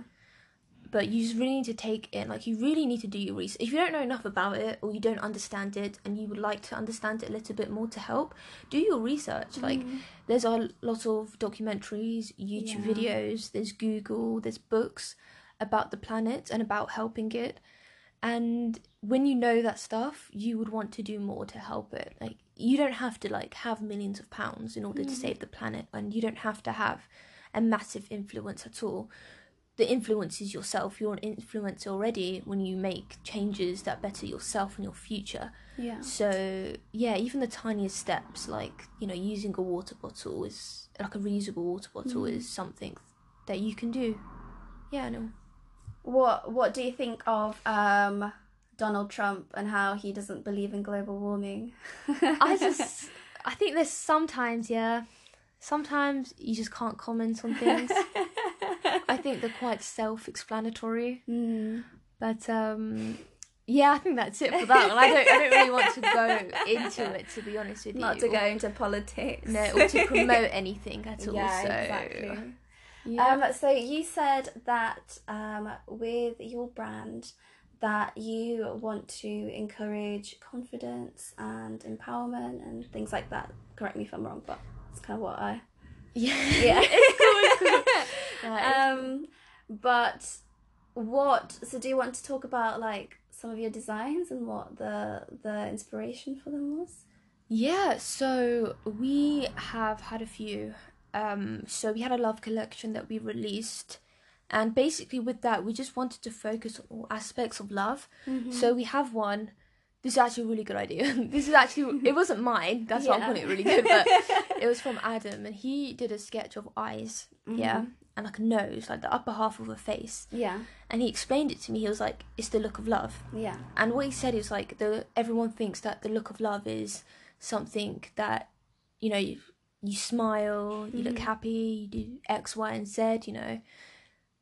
But 0.90 1.08
you 1.08 1.22
just 1.22 1.36
really 1.38 1.56
need 1.56 1.66
to 1.66 1.74
take 1.74 2.08
in, 2.14 2.28
like, 2.28 2.46
you 2.46 2.58
really 2.58 2.86
need 2.86 3.02
to 3.02 3.06
do 3.06 3.18
your 3.18 3.34
research. 3.34 3.60
If 3.60 3.70
you 3.72 3.78
don't 3.78 3.92
know 3.92 4.00
enough 4.00 4.24
about 4.24 4.56
it 4.56 4.78
or 4.80 4.92
you 4.92 5.00
don't 5.00 5.18
understand 5.18 5.76
it 5.76 5.98
and 6.04 6.16
you 6.18 6.26
would 6.28 6.38
like 6.38 6.62
to 6.62 6.74
understand 6.76 7.22
it 7.22 7.28
a 7.28 7.32
little 7.32 7.54
bit 7.54 7.70
more 7.70 7.86
to 7.88 8.00
help, 8.00 8.34
do 8.70 8.78
your 8.78 8.98
research. 8.98 9.58
Like, 9.58 9.80
Mhm. 9.80 10.00
there's 10.26 10.44
a 10.44 10.70
lot 10.80 11.04
of 11.04 11.38
documentaries, 11.38 12.32
YouTube 12.38 12.86
Yeah. 12.86 12.94
videos, 12.94 13.52
there's 13.52 13.72
Google, 13.72 14.40
there's 14.40 14.56
books 14.58 15.14
about 15.60 15.90
the 15.90 15.96
planet 15.98 16.50
and 16.50 16.62
about 16.62 16.92
helping 16.92 17.32
it. 17.32 17.60
And 18.22 18.80
when 19.00 19.26
you 19.26 19.34
know 19.34 19.60
that 19.62 19.78
stuff, 19.78 20.30
you 20.32 20.58
would 20.58 20.70
want 20.70 20.90
to 20.92 21.02
do 21.02 21.20
more 21.20 21.44
to 21.46 21.58
help 21.58 21.92
it. 21.92 22.16
Like, 22.20 22.38
you 22.56 22.76
don't 22.76 22.94
have 22.94 23.20
to, 23.20 23.32
like, 23.32 23.54
have 23.54 23.80
millions 23.82 24.18
of 24.18 24.30
pounds 24.30 24.76
in 24.76 24.84
order 24.84 25.04
to 25.04 25.10
Mhm. 25.10 25.20
save 25.24 25.38
the 25.38 25.46
planet, 25.46 25.86
and 25.92 26.14
you 26.14 26.20
don't 26.22 26.38
have 26.38 26.62
to 26.64 26.72
have 26.72 27.08
a 27.54 27.60
massive 27.60 28.06
influence 28.10 28.66
at 28.66 28.82
all 28.82 29.10
the 29.78 29.88
influence 29.90 30.40
is 30.42 30.52
yourself. 30.52 31.00
You're 31.00 31.14
an 31.14 31.20
influencer 31.36 31.86
already 31.88 32.42
when 32.44 32.60
you 32.60 32.76
make 32.76 33.16
changes 33.24 33.82
that 33.82 34.02
better 34.02 34.26
yourself 34.26 34.76
and 34.76 34.84
your 34.84 34.92
future. 35.08 35.52
yeah 35.76 36.00
So 36.02 36.28
yeah, 36.92 37.16
even 37.16 37.40
the 37.40 37.46
tiniest 37.64 37.96
steps, 37.96 38.48
like 38.48 38.78
you 39.00 39.06
know, 39.06 39.14
using 39.14 39.54
a 39.56 39.62
water 39.62 39.94
bottle 39.94 40.44
is 40.44 40.88
like 41.00 41.14
a 41.14 41.18
reusable 41.18 41.64
water 41.72 41.90
bottle 41.94 42.22
Mhm. 42.22 42.36
is 42.36 42.48
something 42.60 42.94
that 43.46 43.58
you 43.60 43.74
can 43.80 43.90
do. 43.90 44.08
Yeah, 44.90 45.04
I 45.06 45.10
know. 45.10 45.28
What 46.02 46.52
What 46.52 46.74
do 46.74 46.80
you 46.82 46.92
think 46.92 47.22
of 47.26 47.60
um, 47.66 48.32
Donald 48.76 49.10
Trump 49.10 49.46
and 49.58 49.68
how 49.68 49.94
he 49.94 50.12
doesn't 50.12 50.42
believe 50.44 50.74
in 50.74 50.82
global 50.82 51.16
warming? 51.18 51.72
I 52.40 52.56
just, 52.56 53.10
I 53.44 53.54
think 53.54 53.74
there's 53.74 53.90
sometimes, 53.90 54.70
yeah, 54.70 55.04
sometimes 55.60 56.34
you 56.38 56.54
just 56.54 56.72
can't 56.72 56.96
comment 56.98 57.44
on 57.44 57.54
things. 57.54 57.90
I 59.08 59.16
think 59.16 59.40
they're 59.40 59.50
quite 59.58 59.82
self-explanatory. 59.82 61.22
Mm. 61.28 61.84
But 62.18 62.48
um 62.48 63.18
yeah, 63.66 63.92
I 63.92 63.98
think 63.98 64.16
that's 64.16 64.40
it 64.40 64.52
for 64.52 64.66
that 64.66 64.88
one. 64.88 64.98
I 64.98 65.08
don't 65.08 65.28
I 65.28 65.38
don't 65.38 65.50
really 65.50 65.70
want 65.70 65.94
to 65.94 66.00
go 66.00 66.70
into 66.70 67.04
it 67.14 67.28
to 67.34 67.42
be 67.42 67.58
honest 67.58 67.86
with 67.86 67.96
you. 67.96 68.00
Not 68.00 68.18
to 68.20 68.28
go 68.28 68.44
into 68.44 68.70
politics. 68.70 69.48
no, 69.48 69.62
or 69.74 69.88
to 69.88 70.06
promote 70.06 70.48
anything 70.52 71.06
at 71.06 71.26
all. 71.26 71.34
yeah, 71.34 71.62
so 71.62 71.68
exactly. 71.68 72.54
yeah. 73.04 73.26
Um, 73.26 73.52
so 73.52 73.70
you 73.70 74.04
said 74.04 74.50
that 74.66 75.18
um, 75.28 75.70
with 75.86 76.36
your 76.38 76.68
brand 76.68 77.32
that 77.80 78.16
you 78.16 78.76
want 78.80 79.06
to 79.06 79.28
encourage 79.28 80.40
confidence 80.40 81.32
and 81.38 81.80
empowerment 81.80 82.62
and 82.66 82.90
things 82.92 83.12
like 83.12 83.30
that. 83.30 83.52
Correct 83.76 83.96
me 83.96 84.04
if 84.04 84.12
I'm 84.12 84.24
wrong, 84.24 84.42
but 84.46 84.58
it's 84.90 85.00
kind 85.00 85.16
of 85.16 85.22
what 85.22 85.38
I 85.38 85.60
yeah. 86.14 86.34
yeah. 86.60 86.80
it's 88.42 88.42
cool, 88.42 88.54
it's 88.56 88.56
cool. 88.56 88.56
Yeah, 88.56 88.70
it's- 88.70 88.98
um, 88.98 89.26
but 89.68 90.36
what? 90.94 91.52
So 91.62 91.78
do 91.78 91.88
you 91.88 91.96
want 91.96 92.14
to 92.14 92.22
talk 92.24 92.44
about 92.44 92.80
like 92.80 93.18
some 93.30 93.50
of 93.50 93.58
your 93.58 93.70
designs 93.70 94.30
and 94.30 94.46
what 94.46 94.76
the 94.78 95.24
the 95.42 95.68
inspiration 95.68 96.36
for 96.36 96.50
them 96.50 96.78
was? 96.78 97.04
Yeah, 97.48 97.96
so 97.98 98.76
we 98.84 99.48
have 99.56 100.00
had 100.02 100.20
a 100.22 100.26
few. 100.26 100.74
Um, 101.14 101.62
so 101.66 101.92
we 101.92 102.02
had 102.02 102.12
a 102.12 102.18
love 102.18 102.40
collection 102.42 102.92
that 102.92 103.08
we 103.08 103.18
released, 103.18 103.98
and 104.50 104.74
basically 104.74 105.18
with 105.20 105.40
that, 105.42 105.64
we 105.64 105.72
just 105.72 105.96
wanted 105.96 106.20
to 106.22 106.30
focus 106.30 106.78
on 106.78 106.86
all 106.90 107.06
aspects 107.10 107.58
of 107.60 107.70
love. 107.70 108.08
Mm-hmm. 108.26 108.50
So 108.52 108.74
we 108.74 108.84
have 108.84 109.14
one. 109.14 109.52
This 110.02 110.12
is 110.14 110.18
actually 110.18 110.44
a 110.44 110.46
really 110.46 110.64
good 110.64 110.76
idea. 110.76 111.12
this 111.18 111.48
is 111.48 111.54
actually 111.54 112.06
it 112.06 112.14
wasn't 112.14 112.42
mine. 112.42 112.84
That's 112.86 113.06
why 113.06 113.14
I'm 113.16 113.22
calling 113.22 113.42
it 113.42 113.48
really 113.48 113.64
good. 113.64 113.84
But 113.84 114.06
it 114.60 114.66
was 114.66 114.80
from 114.80 115.00
Adam, 115.02 115.46
and 115.46 115.54
he 115.54 115.92
did 115.94 116.12
a 116.12 116.18
sketch 116.18 116.56
of 116.56 116.68
eyes, 116.76 117.28
yeah, 117.46 117.80
Mhm. 117.80 117.90
And 118.18 118.26
like 118.26 118.38
a 118.38 118.42
nose, 118.42 118.90
like 118.90 119.00
the 119.02 119.12
upper 119.12 119.32
half 119.32 119.60
of 119.60 119.68
a 119.68 119.76
face. 119.76 120.26
yeah, 120.30 120.58
And 120.90 121.00
he 121.00 121.08
explained 121.08 121.50
it 121.52 121.60
to 121.62 121.72
me. 121.72 121.78
He 121.80 121.88
was 121.88 122.00
like, 122.00 122.24
"It's 122.36 122.48
the 122.50 122.58
look 122.58 122.78
of 122.78 122.86
love." 122.88 123.22
yeah, 123.32 123.56
And 123.76 123.92
what 123.92 124.04
he 124.06 124.10
said 124.10 124.34
is 124.34 124.50
like 124.50 124.76
the 124.78 125.06
everyone 125.16 125.52
thinks 125.52 125.80
that 125.80 126.02
the 126.02 126.08
look 126.16 126.28
of 126.30 126.40
love 126.40 126.66
is 126.66 127.04
something 127.38 128.02
that 128.16 128.50
you 129.00 129.08
know 129.10 129.16
you, 129.28 129.38
you 129.82 129.96
smile, 129.96 130.88
you 130.92 131.02
look 131.04 131.16
Mhm. 131.20 131.28
happy, 131.32 131.70
you 131.82 131.86
do 131.86 132.18
X, 132.28 132.56
Y, 132.56 132.70
and 132.72 132.86
Z, 132.88 133.20
you 133.26 133.32
know. 133.32 133.60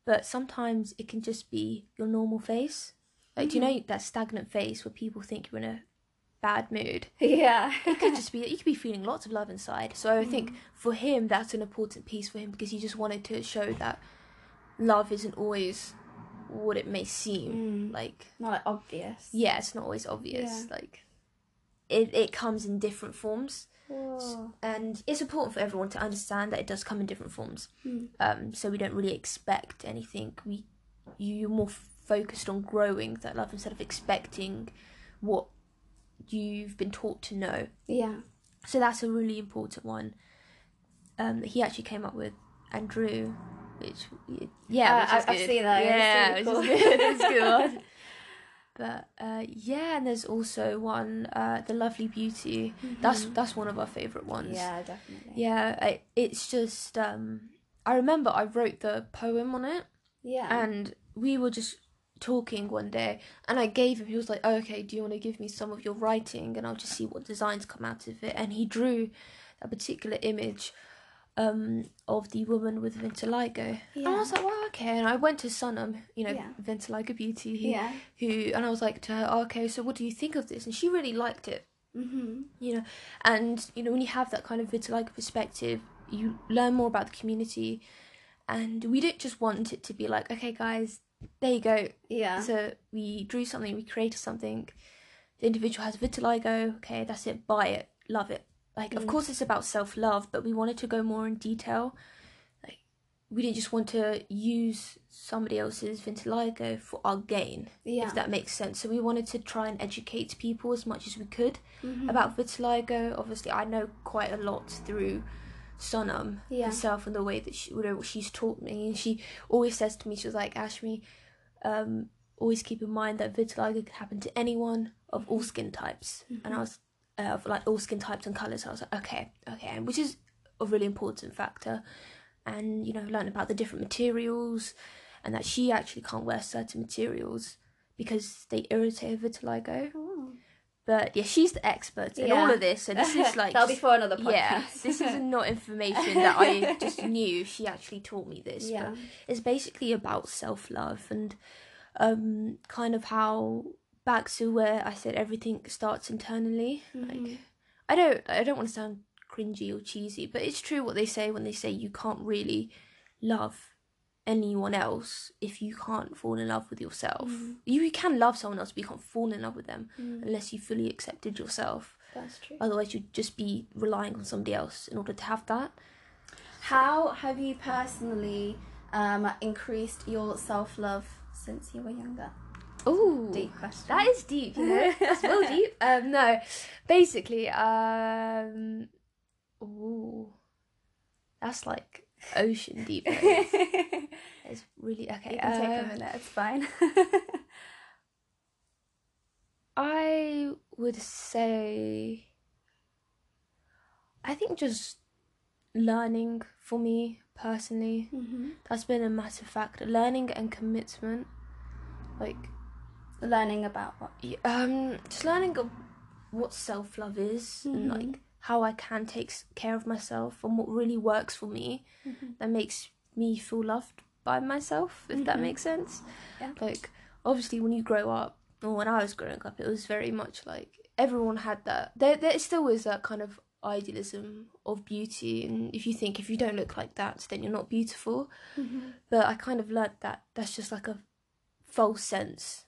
But 0.07 0.25
sometimes 0.25 0.95
it 0.99 1.09
can 1.09 1.21
just 1.21 1.51
be 1.51 1.87
your 1.99 2.07
normal 2.09 2.39
face. 2.39 2.95
Like, 3.37 3.51
do 3.51 3.57
you 3.59 3.61
know 3.61 3.85
that 3.89 4.01
stagnant 4.03 4.51
face 4.51 4.85
where 4.85 4.93
people 4.93 5.21
think 5.23 5.51
you're 5.51 5.59
in 5.63 5.65
a 5.77 5.83
bad 6.47 6.71
mood? 6.71 7.09
yeah. 7.21 7.73
It 7.85 7.99
could 7.99 8.15
just 8.15 8.31
be 8.31 8.39
that 8.41 8.51
you 8.51 8.57
could 8.57 8.65
be 8.67 8.75
feeling 8.75 9.03
lots 9.03 9.27
of 9.27 9.33
love 9.33 9.51
inside. 9.51 9.97
So 9.97 10.17
I 10.17 10.25
think 10.25 10.53
for 10.75 10.93
him 10.93 11.27
that's 11.27 11.55
an 11.55 11.63
important 11.63 12.07
piece 12.07 12.29
for 12.29 12.39
him 12.39 12.53
because 12.53 12.71
he 12.71 12.79
just 12.79 12.97
wanted 12.97 13.25
to 13.25 13.43
show 13.43 13.73
that 13.75 13.99
love 14.79 15.11
isn't 15.11 15.37
always 15.37 15.95
what 16.49 16.77
it 16.77 16.87
may 16.87 17.03
seem. 17.03 17.53
Mm. 17.53 17.93
Like 17.93 18.27
not 18.39 18.53
like 18.53 18.63
obvious. 18.65 19.29
yeah, 19.33 19.59
it's 19.59 19.75
not 19.75 19.85
always 19.85 20.07
obvious. 20.07 20.51
Yeah. 20.69 20.77
Like 20.77 21.05
it, 21.89 22.15
it 22.15 22.31
comes 22.33 22.65
in 22.65 22.79
different 22.79 23.17
forms, 23.17 23.67
Whoa. 23.89 24.53
and 24.63 25.03
it's 25.07 25.21
important 25.21 25.55
for 25.55 25.61
everyone 25.61 25.89
to 25.91 25.99
understand 25.99 26.53
that 26.53 26.61
it 26.61 26.67
does 26.67 26.85
come 26.85 27.01
in 27.01 27.07
different 27.07 27.33
forms. 27.33 27.69
Hmm. 27.83 28.05
Um, 28.21 28.55
so 28.55 28.71
we 28.71 28.79
don't 28.79 28.95
really 28.95 29.15
expect 29.15 29.85
anything. 29.85 30.35
We 30.45 30.65
you're 31.19 31.49
more 31.49 31.69
focused 31.69 32.49
on 32.49 32.61
growing 32.61 33.15
that 33.23 33.35
love 33.35 33.53
instead 33.53 33.73
of 33.73 33.81
expecting 33.81 34.69
what 35.21 35.47
you've 36.29 36.77
been 36.77 36.91
taught 36.91 37.23
to 37.23 37.35
know. 37.37 37.69
Yeah. 37.87 38.17
So 38.67 38.79
that's 38.81 39.03
a 39.03 39.11
really 39.11 39.39
important 39.39 39.85
one. 39.85 40.15
Um, 41.19 41.41
that 41.41 41.49
he 41.49 41.63
actually 41.63 41.85
came 41.85 42.05
up 42.05 42.15
with 42.15 42.33
and 42.73 42.89
drew, 42.89 43.35
which 43.79 44.07
yeah, 44.69 44.97
Uh, 44.97 45.01
which 45.01 45.29
I- 45.29 45.33
I've 45.33 45.39
seen 45.39 45.63
that, 45.63 45.83
it's 45.83 45.91
Yeah, 45.91 46.35
really 46.35 46.45
which 46.69 46.71
is 46.71 46.83
good. 46.83 47.01
It's 47.01 47.23
good. 47.75 47.83
But 48.79 49.09
uh, 49.19 49.43
yeah, 49.49 49.97
and 49.97 50.07
there's 50.07 50.27
also 50.27 50.79
one, 50.79 51.25
uh, 51.33 51.63
the 51.67 51.73
Lovely 51.73 52.09
Beauty. 52.09 52.75
That's 53.01 53.25
that's 53.25 53.57
one 53.57 53.69
of 53.69 53.79
our 53.79 53.87
favorite 53.87 54.27
ones. 54.27 54.49
Mm-hmm. 54.49 54.57
Yeah, 54.57 54.83
definitely. 54.83 55.33
Yeah, 55.35 55.79
I, 55.81 56.01
it's 56.15 56.47
just 56.51 56.99
um, 56.99 57.49
I 57.87 57.95
remember 57.95 58.29
I 58.35 58.45
wrote 58.45 58.81
the 58.81 59.07
poem 59.13 59.55
on 59.55 59.65
it, 59.65 59.85
Yeah. 60.23 60.47
and 60.51 60.95
we 61.15 61.39
were 61.39 61.49
just 61.49 61.77
talking 62.21 62.69
one 62.69 62.91
day, 62.91 63.21
and 63.49 63.59
I 63.59 63.67
gave 63.67 63.99
him. 64.01 64.07
He 64.07 64.17
was 64.17 64.29
like, 64.29 64.41
oh, 64.45 64.57
"Okay, 64.57 64.83
do 64.83 64.97
you 64.97 65.03
want 65.03 65.13
to 65.15 65.19
give 65.19 65.39
me 65.41 65.49
some 65.49 65.71
of 65.73 65.85
your 65.85 65.95
writing, 65.95 66.57
and 66.57 66.67
I'll 66.67 66.75
just 66.77 66.95
see 66.95 67.07
what 67.07 67.25
designs 67.25 67.65
come 67.67 67.85
out 67.85 68.07
of 68.09 68.23
it." 68.23 68.33
And 68.37 68.53
he 68.53 68.65
drew 68.65 69.11
a 69.63 69.69
particular 69.69 70.19
image 70.23 70.73
um, 71.37 71.85
of 72.09 72.31
the 72.31 72.45
woman 72.45 72.81
with 72.81 72.97
vitiligo, 72.97 73.79
and 73.95 74.09
I 74.09 74.15
was 74.19 74.33
like, 74.33 74.45
"Well, 74.45 74.65
okay." 74.69 74.99
And 74.99 75.07
I 75.07 75.17
went 75.17 75.39
to 75.41 75.49
Sonam, 75.49 76.03
you 76.15 76.25
know, 76.25 76.31
Yeah. 76.33 76.49
Vitiligo 76.63 77.15
Beauty, 77.15 77.63
who, 77.63 77.69
yeah. 77.69 77.93
who, 78.19 78.53
and 78.55 78.65
I 78.65 78.71
was 78.71 78.81
like 78.81 79.01
to 79.03 79.13
her, 79.13 79.27
"Okay, 79.43 79.69
so 79.69 79.83
what 79.83 79.97
do 79.97 80.05
you 80.05 80.13
think 80.13 80.35
of 80.37 80.49
this?" 80.49 80.65
And 80.65 80.75
she 80.75 80.89
really 80.89 81.13
liked 81.13 81.49
it 81.49 81.67
Mm-hmm. 81.97 82.43
you 82.61 82.75
know 82.75 82.83
and 83.25 83.71
you 83.75 83.83
know 83.83 83.91
when 83.91 84.03
you 84.03 84.07
have 84.09 84.31
that 84.31 84.45
kind 84.45 84.61
of 84.61 84.71
vitiligo 84.71 85.15
perspective 85.15 85.81
you 86.11 86.39
learn 86.51 86.75
more 86.75 86.89
about 86.89 87.07
the 87.11 87.17
community 87.17 87.81
and 88.51 88.85
we 88.85 89.01
didn't 89.01 89.19
just 89.19 89.41
want 89.41 89.73
it 89.73 89.83
to 89.85 89.95
be 89.95 90.07
like 90.07 90.31
okay 90.31 90.53
guys 90.53 91.01
there 91.41 91.53
you 91.53 91.61
go 91.61 91.89
Yeah. 92.09 92.41
so 92.41 92.73
we 92.93 93.25
drew 93.25 93.45
something 93.45 93.75
we 93.75 93.83
created 93.83 94.19
something 94.19 94.69
the 95.41 95.47
individual 95.47 95.85
has 95.85 95.97
vitiligo 95.97 96.77
okay 96.77 97.05
that's 97.05 97.27
it 97.27 97.47
buy 97.47 97.69
it 97.69 97.89
love 98.09 98.31
it 98.31 98.45
like 98.77 98.95
of 98.95 99.05
Mm. 99.05 99.09
course 99.09 99.29
it's 99.29 99.41
about 99.41 99.65
self-love 99.65 100.29
but 100.33 100.45
we 100.45 100.53
wanted 100.53 100.79
to 100.79 100.87
go 100.87 101.03
more 101.03 101.27
in 101.27 101.35
detail 101.37 101.95
like 102.63 102.79
we 103.31 103.43
didn't 103.43 103.57
just 103.57 103.73
want 103.73 103.89
to 103.89 104.25
use 104.29 104.99
somebody 105.09 105.59
else's 105.59 106.01
vitiligo 106.01 106.79
for 106.81 107.01
our 107.05 107.17
gain, 107.17 107.69
Yeah. 107.85 108.07
if 108.07 108.15
that 108.15 108.31
makes 108.31 108.53
sense. 108.53 108.79
So 108.79 108.89
we 108.89 109.01
wanted 109.01 109.27
to 109.29 109.39
try 109.41 109.67
and 109.67 109.81
educate 109.83 110.37
people 110.39 110.73
as 110.73 110.87
much 110.87 111.07
as 111.09 111.17
we 111.19 111.25
could 111.25 111.59
Mhm. 111.83 112.09
about 112.09 112.37
vitiligo. 112.37 113.19
Obviously, 113.19 113.51
I 113.51 113.65
know 113.65 113.89
quite 114.05 114.31
a 114.33 114.37
lot 114.37 114.71
through 114.71 115.25
Sonam 115.79 116.41
Yeah. 116.49 116.67
herself 116.67 117.07
and 117.07 117.15
the 117.15 117.23
way 117.23 117.41
that 117.41 117.55
she, 117.55 117.75
she's 118.03 118.31
taught 118.31 118.63
me. 118.63 118.87
And 118.89 118.97
she 118.97 119.23
always 119.49 119.77
says 119.77 119.97
to 119.99 120.09
me, 120.09 120.17
she 120.17 120.29
was 120.29 120.35
like, 120.35 120.55
Ashmi, 120.55 121.03
um, 121.65 122.11
always 122.39 122.63
keep 122.63 122.83
in 122.83 122.91
mind 122.91 123.19
that 123.19 123.35
vitiligo 123.35 123.85
can 123.85 123.95
happen 123.95 124.21
to 124.21 124.39
anyone 124.39 124.93
of 125.13 125.29
all 125.29 125.43
skin 125.43 125.73
types. 125.73 126.25
And 126.45 126.55
I 126.55 126.59
was, 126.59 126.79
uh, 127.19 127.23
of 127.23 127.47
like 127.47 127.63
all 127.67 127.79
skin 127.79 127.99
types 127.99 128.27
and 128.27 128.35
colours. 128.35 128.63
So 128.63 128.69
I 128.69 128.73
was 128.73 128.83
like, 128.83 128.95
okay, 128.95 129.33
okay, 129.49 129.69
and 129.69 129.87
which 129.87 129.99
is 129.99 130.17
a 130.61 130.67
really 130.67 130.87
important 130.87 131.35
factor. 131.35 131.83
And, 132.45 132.87
you 132.87 132.93
know, 132.93 133.03
learn 133.03 133.29
about 133.29 133.49
the 133.49 133.55
different 133.55 133.83
materials 133.83 134.75
and 135.25 135.35
that 135.35 135.45
she 135.45 135.73
actually 135.73 136.03
can't 136.03 136.25
wear 136.25 136.41
certain 136.41 136.81
materials 136.81 137.57
because 137.97 138.47
they 138.51 138.67
irritate 138.71 139.19
her 139.19 139.29
vitiligo. 139.29 139.93
But 140.87 141.17
yeah, 141.17 141.25
she's 141.25 141.51
the 141.53 141.67
expert 141.67 142.17
in 142.17 142.29
Yeah. 142.29 142.35
all 142.35 142.51
of 142.51 142.61
this. 142.61 142.83
So 142.83 142.95
this 142.95 143.15
is 143.17 143.35
like 143.43 143.53
that'll 143.55 143.69
be 143.69 143.75
for 143.75 143.95
another 143.95 144.17
podcast. 144.17 144.31
yeah, 144.33 144.63
this 144.85 145.01
is 145.01 145.15
not 145.21 145.49
information 145.49 146.15
that 146.15 146.37
I 146.39 146.77
just 146.81 147.03
knew. 147.03 147.45
She 147.45 147.67
actually 147.67 148.01
taught 148.01 148.29
me 148.29 148.41
this. 148.45 148.71
Yeah. 148.71 148.91
But 148.91 148.99
it's 149.27 149.41
basically 149.41 149.93
about 149.93 150.29
self 150.29 150.71
love 150.71 151.07
and 151.11 151.35
um, 151.99 152.59
kind 152.69 152.95
of 152.95 153.05
how 153.05 153.65
back 154.05 154.31
to 154.31 154.53
where 154.53 154.87
I 154.87 154.95
said 154.95 155.15
everything 155.17 155.61
starts 155.67 156.09
internally. 156.11 156.83
Mhm. 156.95 157.09
Like 157.09 157.39
I 157.89 157.95
don't 157.97 158.23
I 158.29 158.45
don't 158.45 158.57
want 158.57 158.69
to 158.69 158.75
sound 158.75 158.99
cringy 159.29 159.75
or 159.75 159.81
cheesy, 159.81 160.27
but 160.27 160.43
it's 160.43 160.61
true 160.61 160.85
what 160.85 160.95
they 160.95 161.07
say 161.07 161.31
when 161.33 161.43
they 161.45 161.53
say 161.53 161.71
you 161.71 161.91
can't 161.91 162.21
really 162.21 162.71
love 163.21 163.75
anyone 164.27 164.75
else 164.75 165.31
if 165.41 165.63
you 165.63 165.75
can't 165.77 166.17
fall 166.17 166.39
in 166.39 166.49
love 166.49 166.69
with 166.71 166.81
yourself. 166.81 167.29
Mhm. 167.31 167.57
You, 167.65 167.83
you 167.83 167.91
can 167.91 168.19
love 168.19 168.37
someone 168.37 168.59
else, 168.59 168.73
but 168.73 168.79
you 168.79 168.89
can't 168.89 169.03
fall 169.03 169.33
in 169.33 169.43
love 169.43 169.57
with 169.57 169.67
them 169.67 169.89
Mm, 170.01 170.23
unless 170.23 170.53
you 170.53 170.59
fully 170.59 170.89
accepted 170.91 171.39
yourself. 171.39 171.97
that's 172.15 172.39
true. 172.39 172.57
Otherwise, 172.61 172.95
you'd 172.95 173.13
just 173.13 173.37
be 173.37 173.67
relying 173.75 174.15
on 174.15 174.25
somebody 174.25 174.55
else 174.55 174.89
in 174.89 174.97
order 174.99 175.13
to 175.13 175.25
have 175.25 175.45
that. 175.47 175.71
How 176.61 177.09
have 177.09 177.39
you 177.39 177.55
personally 177.55 178.59
um, 178.93 179.31
increased 179.41 180.09
your 180.09 180.37
self 180.39 180.79
love 180.79 181.07
since 181.33 181.71
you 181.75 181.83
were 181.83 181.91
younger? 181.91 182.31
Oh, 182.87 183.31
Deep 183.33 183.53
question. 183.59 183.89
that 183.97 184.07
is 184.09 184.23
deep. 184.25 184.57
You 184.57 184.67
know, 184.67 184.93
that's 185.01 185.23
well 185.23 185.43
deep. 185.47 185.75
Um, 185.81 186.11
no, 186.11 186.41
basically, 186.89 187.49
um, 187.51 188.89
ooh, 189.63 190.33
that's 191.41 191.67
like 191.67 192.06
ocean 192.35 192.85
deep. 192.85 193.05
it's 193.07 194.65
really 194.81 195.11
okay. 195.11 195.35
You 195.35 195.41
can 195.41 195.53
take 195.53 195.77
a 195.77 195.81
uh, 195.81 195.87
minute. 195.87 196.11
It's 196.15 196.29
fine. 196.29 196.67
I 199.77 200.53
would 200.77 200.97
say, 200.97 202.27
I 204.25 204.35
think 204.35 204.59
just 204.59 204.97
learning 205.75 206.43
for 206.59 206.79
me 206.79 207.21
personally 207.35 208.09
hmm 208.11 208.49
that's 208.69 208.85
been 208.85 209.03
a 209.03 209.11
massive 209.11 209.47
factor. 209.47 209.85
Learning 209.87 210.31
and 210.33 210.51
commitment, 210.51 211.27
like 212.19 212.37
Learning 213.23 213.65
about 213.65 213.95
what? 213.99 214.11
um, 214.45 214.99
just 215.09 215.25
learning 215.25 215.57
of 215.59 215.71
what 216.31 216.53
self 216.53 216.99
love 216.99 217.19
is 217.19 217.65
and 217.65 217.91
Mhm. 217.91 217.91
like 217.91 218.21
how 218.47 218.63
I 218.63 218.73
can 218.73 219.07
take 219.07 219.33
care 219.55 219.75
of 219.75 219.87
myself 219.87 220.45
and 220.45 220.57
what 220.57 220.69
really 220.69 220.97
works 220.97 221.35
for 221.35 221.47
me 221.47 221.85
Mhm. 222.05 222.39
that 222.39 222.49
makes 222.51 222.91
me 223.17 223.39
feel 223.39 223.63
loved 223.65 224.03
by 224.23 224.39
myself. 224.41 225.07
If 225.09 225.25
that 225.25 225.39
Mhm. 225.39 225.43
makes 225.43 225.63
sense. 225.63 226.03
Yeah. 226.41 226.53
Like 226.61 226.91
obviously, 227.25 227.61
when 227.61 227.73
you 227.73 227.83
grow 227.83 228.09
up, 228.11 228.39
or 228.63 228.75
when 228.75 228.89
I 228.89 229.03
was 229.03 229.15
growing 229.15 229.43
up, 229.45 229.59
it 229.61 229.67
was 229.67 229.87
very 229.87 230.13
much 230.13 230.47
like 230.47 230.71
everyone 230.97 231.39
had 231.39 231.65
that. 231.65 231.93
There, 231.97 232.17
there 232.17 232.39
still 232.39 232.69
is 232.69 232.85
that 232.85 233.03
kind 233.03 233.21
of 233.21 233.41
idealism 233.65 234.51
of 234.65 234.85
beauty, 234.85 235.45
and 235.45 235.75
if 235.75 235.87
you 235.87 235.93
think 235.95 236.21
if 236.21 236.31
you 236.31 236.37
don't 236.37 236.57
look 236.57 236.77
like 236.77 236.95
that, 236.95 237.27
then 237.29 237.43
you're 237.43 237.59
not 237.61 237.69
beautiful. 237.69 238.31
Mm-hmm. 238.57 238.91
But 239.11 239.27
I 239.27 239.35
kind 239.35 239.59
of 239.61 239.71
learnt 239.71 240.01
that 240.03 240.23
that's 240.35 240.55
just 240.55 240.71
like 240.71 240.87
a 240.87 241.03
false 241.67 242.05
sense 242.05 242.66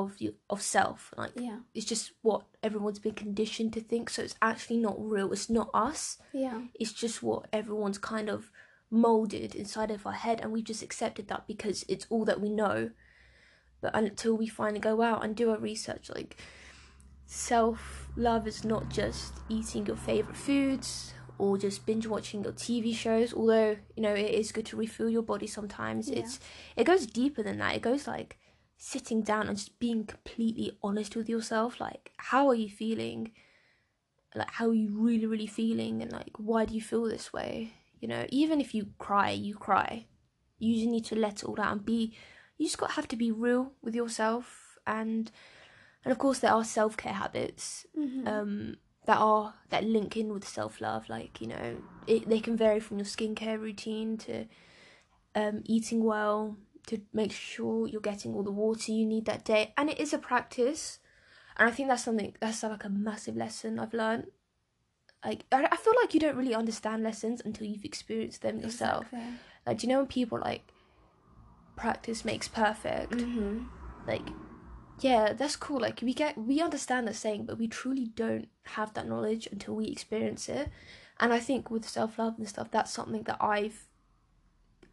of 0.00 0.08
you 0.18 0.34
of 0.50 0.60
self. 0.60 1.14
Like 1.16 1.32
Yeah. 1.36 1.60
it's 1.74 1.86
just 1.86 2.12
what 2.22 2.42
everyone's 2.62 2.98
been 2.98 3.14
conditioned 3.14 3.72
to 3.74 3.80
think. 3.80 4.10
So 4.10 4.22
it's 4.22 4.34
actually 4.42 4.78
not 4.78 4.96
real. 4.98 5.32
It's 5.32 5.48
not 5.48 5.70
us. 5.72 6.18
Yeah. 6.32 6.62
It's 6.80 6.92
just 6.92 7.22
what 7.22 7.46
everyone's 7.52 7.98
kind 7.98 8.28
of 8.28 8.50
molded 8.90 9.54
inside 9.54 9.90
of 9.90 10.06
our 10.06 10.12
head, 10.26 10.40
and 10.40 10.52
we've 10.52 10.64
just 10.72 10.82
accepted 10.82 11.28
that 11.28 11.46
because 11.46 11.84
it's 11.88 12.06
all 12.10 12.24
that 12.24 12.40
we 12.40 12.50
know. 12.50 12.90
But 13.80 13.94
until 13.94 14.34
we 14.36 14.46
finally 14.48 14.80
go 14.80 15.00
out 15.02 15.24
and 15.24 15.36
do 15.36 15.50
our 15.50 15.58
research, 15.58 16.10
like 16.14 16.36
self 17.26 18.08
love 18.16 18.46
is 18.46 18.64
not 18.64 18.88
just 18.90 19.32
eating 19.48 19.86
your 19.86 19.96
favorite 19.96 20.36
foods 20.36 21.14
or 21.38 21.58
just 21.58 21.84
binge 21.86 22.06
watching 22.06 22.42
your 22.44 22.52
TV 22.52 22.94
shows. 22.94 23.32
Although 23.34 23.76
you 23.96 24.02
know 24.02 24.14
it 24.14 24.30
is 24.30 24.52
good 24.52 24.66
to 24.66 24.76
refuel 24.76 25.08
your 25.10 25.22
body 25.22 25.46
sometimes. 25.46 26.08
Yeah. 26.08 26.18
It's 26.20 26.40
it 26.76 26.84
goes 26.84 27.06
deeper 27.06 27.42
than 27.42 27.58
that. 27.58 27.74
It 27.76 27.82
goes 27.82 28.06
like 28.06 28.38
sitting 28.76 29.22
down 29.22 29.48
and 29.48 29.56
just 29.56 29.78
being 29.78 30.04
completely 30.04 30.76
honest 30.82 31.16
with 31.16 31.28
yourself. 31.28 31.80
Like 31.80 32.12
how 32.16 32.48
are 32.48 32.54
you 32.54 32.68
feeling? 32.68 33.32
Like 34.34 34.50
how 34.50 34.68
are 34.68 34.74
you 34.74 34.90
really 34.98 35.26
really 35.26 35.46
feeling? 35.46 36.02
And 36.02 36.12
like 36.12 36.32
why 36.36 36.64
do 36.64 36.74
you 36.74 36.80
feel 36.82 37.04
this 37.04 37.32
way? 37.32 37.72
You 38.00 38.08
know, 38.08 38.26
even 38.30 38.60
if 38.60 38.74
you 38.74 38.88
cry, 38.98 39.30
you 39.30 39.54
cry. 39.54 40.06
You 40.58 40.74
just 40.74 40.88
need 40.88 41.04
to 41.06 41.16
let 41.16 41.42
it 41.42 41.44
all 41.44 41.60
out 41.60 41.72
and 41.72 41.84
be. 41.84 42.14
You 42.58 42.66
just 42.66 42.78
got 42.78 42.92
have 42.92 43.08
to 43.08 43.16
be 43.16 43.30
real 43.30 43.72
with 43.82 43.94
yourself 43.94 44.78
and. 44.86 45.30
And 46.04 46.12
of 46.12 46.18
course, 46.18 46.40
there 46.40 46.52
are 46.52 46.64
self 46.64 46.96
care 46.98 47.14
habits 47.14 47.86
Mm-hmm. 47.98 48.28
um, 48.28 48.76
that 49.06 49.16
are 49.18 49.54
that 49.70 49.84
link 49.84 50.18
in 50.18 50.32
with 50.34 50.46
self 50.46 50.80
love. 50.80 51.08
Like 51.08 51.40
you 51.40 51.46
know, 51.46 51.76
it, 52.06 52.28
they 52.28 52.40
can 52.40 52.58
vary 52.58 52.78
from 52.78 52.98
your 52.98 53.06
skincare 53.06 53.58
routine 53.58 54.18
to 54.18 54.44
um, 55.34 55.62
eating 55.64 56.04
well 56.04 56.58
to 56.86 57.00
make 57.12 57.32
sure 57.32 57.86
you're 57.86 58.00
getting 58.00 58.34
all 58.34 58.42
the 58.42 58.50
water 58.50 58.92
you 58.92 59.06
need 59.06 59.24
that 59.26 59.44
day. 59.44 59.72
And 59.76 59.88
it 59.90 59.98
is 59.98 60.12
a 60.12 60.18
practice, 60.18 60.98
and 61.56 61.68
I 61.68 61.72
think 61.72 61.88
that's 61.88 62.04
something 62.04 62.34
that's 62.40 62.62
like 62.62 62.84
a 62.84 62.88
massive 62.88 63.36
lesson 63.36 63.78
I've 63.78 63.94
learned. 63.94 64.26
Like 65.24 65.44
I, 65.50 65.66
I 65.70 65.76
feel 65.76 65.94
like 66.00 66.12
you 66.12 66.20
don't 66.20 66.36
really 66.36 66.54
understand 66.54 67.02
lessons 67.02 67.40
until 67.44 67.66
you've 67.66 67.84
experienced 67.84 68.42
them 68.42 68.60
yourself. 68.60 69.06
Exactly. 69.12 69.38
Like 69.66 69.78
do 69.78 69.86
you 69.86 69.92
know 69.92 69.98
when 70.00 70.06
people 70.06 70.38
like 70.38 70.62
practice 71.76 72.24
makes 72.24 72.48
perfect? 72.48 73.12
Mm-hmm. 73.12 73.64
like 74.06 74.28
yeah 75.00 75.32
that's 75.32 75.56
cool 75.56 75.80
like 75.80 76.00
we 76.02 76.14
get 76.14 76.38
we 76.38 76.60
understand 76.60 77.08
the 77.08 77.14
saying 77.14 77.44
but 77.44 77.58
we 77.58 77.66
truly 77.66 78.06
don't 78.14 78.48
have 78.62 78.94
that 78.94 79.08
knowledge 79.08 79.48
until 79.50 79.74
we 79.74 79.86
experience 79.86 80.48
it 80.48 80.70
and 81.18 81.32
i 81.32 81.40
think 81.40 81.70
with 81.70 81.88
self-love 81.88 82.34
and 82.38 82.48
stuff 82.48 82.70
that's 82.70 82.92
something 82.92 83.22
that 83.24 83.36
i've 83.40 83.86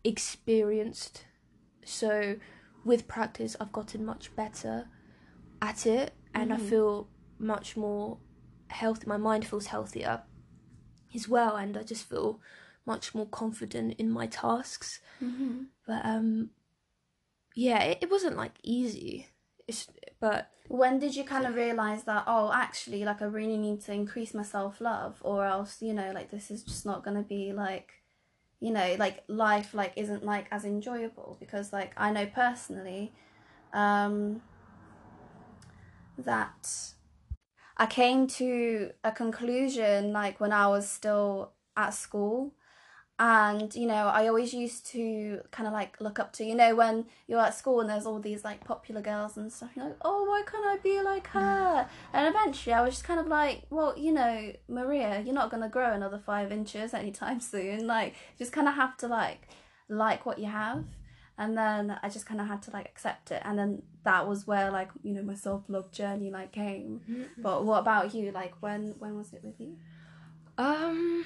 experienced 0.04 1.26
so 1.86 2.36
with 2.84 3.08
practice 3.08 3.56
i've 3.60 3.72
gotten 3.72 4.06
much 4.06 4.36
better 4.36 4.88
at 5.62 5.86
it 5.86 6.14
and 6.34 6.52
i 6.54 6.58
Mhm. 6.58 6.70
feel 6.70 7.10
much 7.40 7.76
more 7.78 8.18
healthy 8.70 9.06
my 9.08 9.18
mind 9.18 9.46
feels 9.46 9.68
healthier 9.68 10.24
as 11.14 11.28
well 11.28 11.56
and 11.56 11.78
i 11.78 11.84
just 11.84 12.08
feel 12.08 12.40
much 12.86 13.14
more 13.14 13.28
confident 13.28 13.94
in 14.00 14.10
my 14.10 14.26
tasks 14.28 15.00
Mm-hmm. 15.22 15.64
but 15.86 16.04
um 16.06 16.50
yeah 17.56 17.84
it, 17.84 18.00
it 18.02 18.10
wasn't 18.12 18.38
like 18.38 18.54
easy 18.64 19.28
it's 19.68 19.88
but 20.20 20.50
When 20.68 21.00
did 21.00 21.16
you 21.16 21.24
kind 21.26 21.46
of 21.46 21.56
realize 21.56 22.04
that? 22.06 22.24
Oh, 22.28 22.52
actually, 22.54 23.04
like 23.04 23.22
I 23.22 23.26
really 23.26 23.58
need 23.58 23.82
to 23.82 23.94
increase 23.94 24.34
my 24.34 24.44
self 24.44 24.80
love, 24.80 25.18
or 25.22 25.46
else, 25.46 25.82
you 25.82 25.94
know, 25.94 26.12
like 26.14 26.30
this 26.32 26.50
is 26.50 26.64
just 26.64 26.86
not 26.86 27.04
gonna 27.04 27.24
be 27.24 27.52
like, 27.52 28.01
you 28.62 28.72
know, 28.72 28.96
like 28.98 29.24
life 29.28 29.74
like 29.74 29.92
isn't 29.98 30.24
like 30.24 30.46
as 30.52 30.64
enjoyable 30.64 31.36
because 31.40 31.74
like 31.74 31.94
I 31.98 32.12
know 32.12 32.28
personally, 32.28 33.12
um, 33.74 34.42
that 36.18 36.94
I 37.76 37.88
came 37.88 38.28
to 38.28 38.92
a 39.04 39.12
conclusion 39.12 40.14
like 40.14 40.40
when 40.40 40.54
I 40.54 40.68
was 40.68 40.88
still 40.88 41.52
at 41.76 41.94
school. 41.94 42.54
And 43.24 43.76
you 43.76 43.86
know, 43.86 44.08
I 44.08 44.28
always 44.28 44.52
used 44.52 44.88
to 44.94 45.42
kind 45.52 45.68
of 45.68 45.74
like 45.74 46.02
look 46.02 46.18
up 46.18 46.34
to 46.34 46.44
you 46.44 46.56
know 46.56 46.74
when 46.74 47.06
you're 47.28 47.40
at 47.40 47.54
school 47.54 47.80
and 47.80 47.88
there's 47.88 48.08
all 48.08 48.20
these 48.20 48.44
like 48.44 48.64
popular 48.64 49.00
girls 49.00 49.38
and 49.38 49.54
stuff. 49.54 49.70
You're 49.76 49.86
like, 49.86 49.98
oh, 50.02 50.24
why 50.24 50.42
can't 50.52 50.66
I 50.66 50.78
be 50.82 51.00
like 51.04 51.28
her? 51.28 51.88
And 52.14 52.28
eventually, 52.28 52.74
I 52.74 52.82
was 52.82 52.96
just 52.96 53.04
kind 53.04 53.20
of 53.20 53.28
like, 53.28 53.62
well, 53.70 53.94
you 53.96 54.12
know, 54.12 54.52
Maria, 54.68 55.22
you're 55.24 55.36
not 55.36 55.52
gonna 55.52 55.70
grow 55.70 55.94
another 55.94 56.18
five 56.18 56.52
inches 56.52 56.96
anytime 56.96 57.40
soon. 57.54 57.86
Like, 57.86 58.14
you 58.14 58.40
just 58.40 58.54
kind 58.54 58.68
of 58.68 58.74
have 58.74 58.98
to 58.98 59.08
like 59.08 59.48
like 59.88 60.26
what 60.26 60.40
you 60.40 60.48
have. 60.48 60.84
And 61.38 61.56
then 61.56 62.00
I 62.02 62.10
just 62.10 62.26
kind 62.26 62.42
of 62.42 62.48
had 62.48 62.64
to 62.64 62.72
like 62.72 62.88
accept 62.88 63.30
it. 63.30 63.44
And 63.46 63.58
then 63.58 63.84
that 64.04 64.28
was 64.28 64.48
where 64.48 64.72
like 64.72 64.90
you 65.04 65.14
know 65.14 65.22
my 65.22 65.36
self 65.36 65.62
love 65.68 65.92
journey 65.92 66.32
like 66.32 66.54
came. 66.54 67.02
But 67.38 67.66
what 67.66 67.82
about 67.82 68.16
you? 68.16 68.32
Like 68.32 68.56
when 68.62 68.96
when 68.98 69.16
was 69.16 69.32
it 69.32 69.44
with 69.44 69.60
you? 69.60 69.78
um 70.58 71.24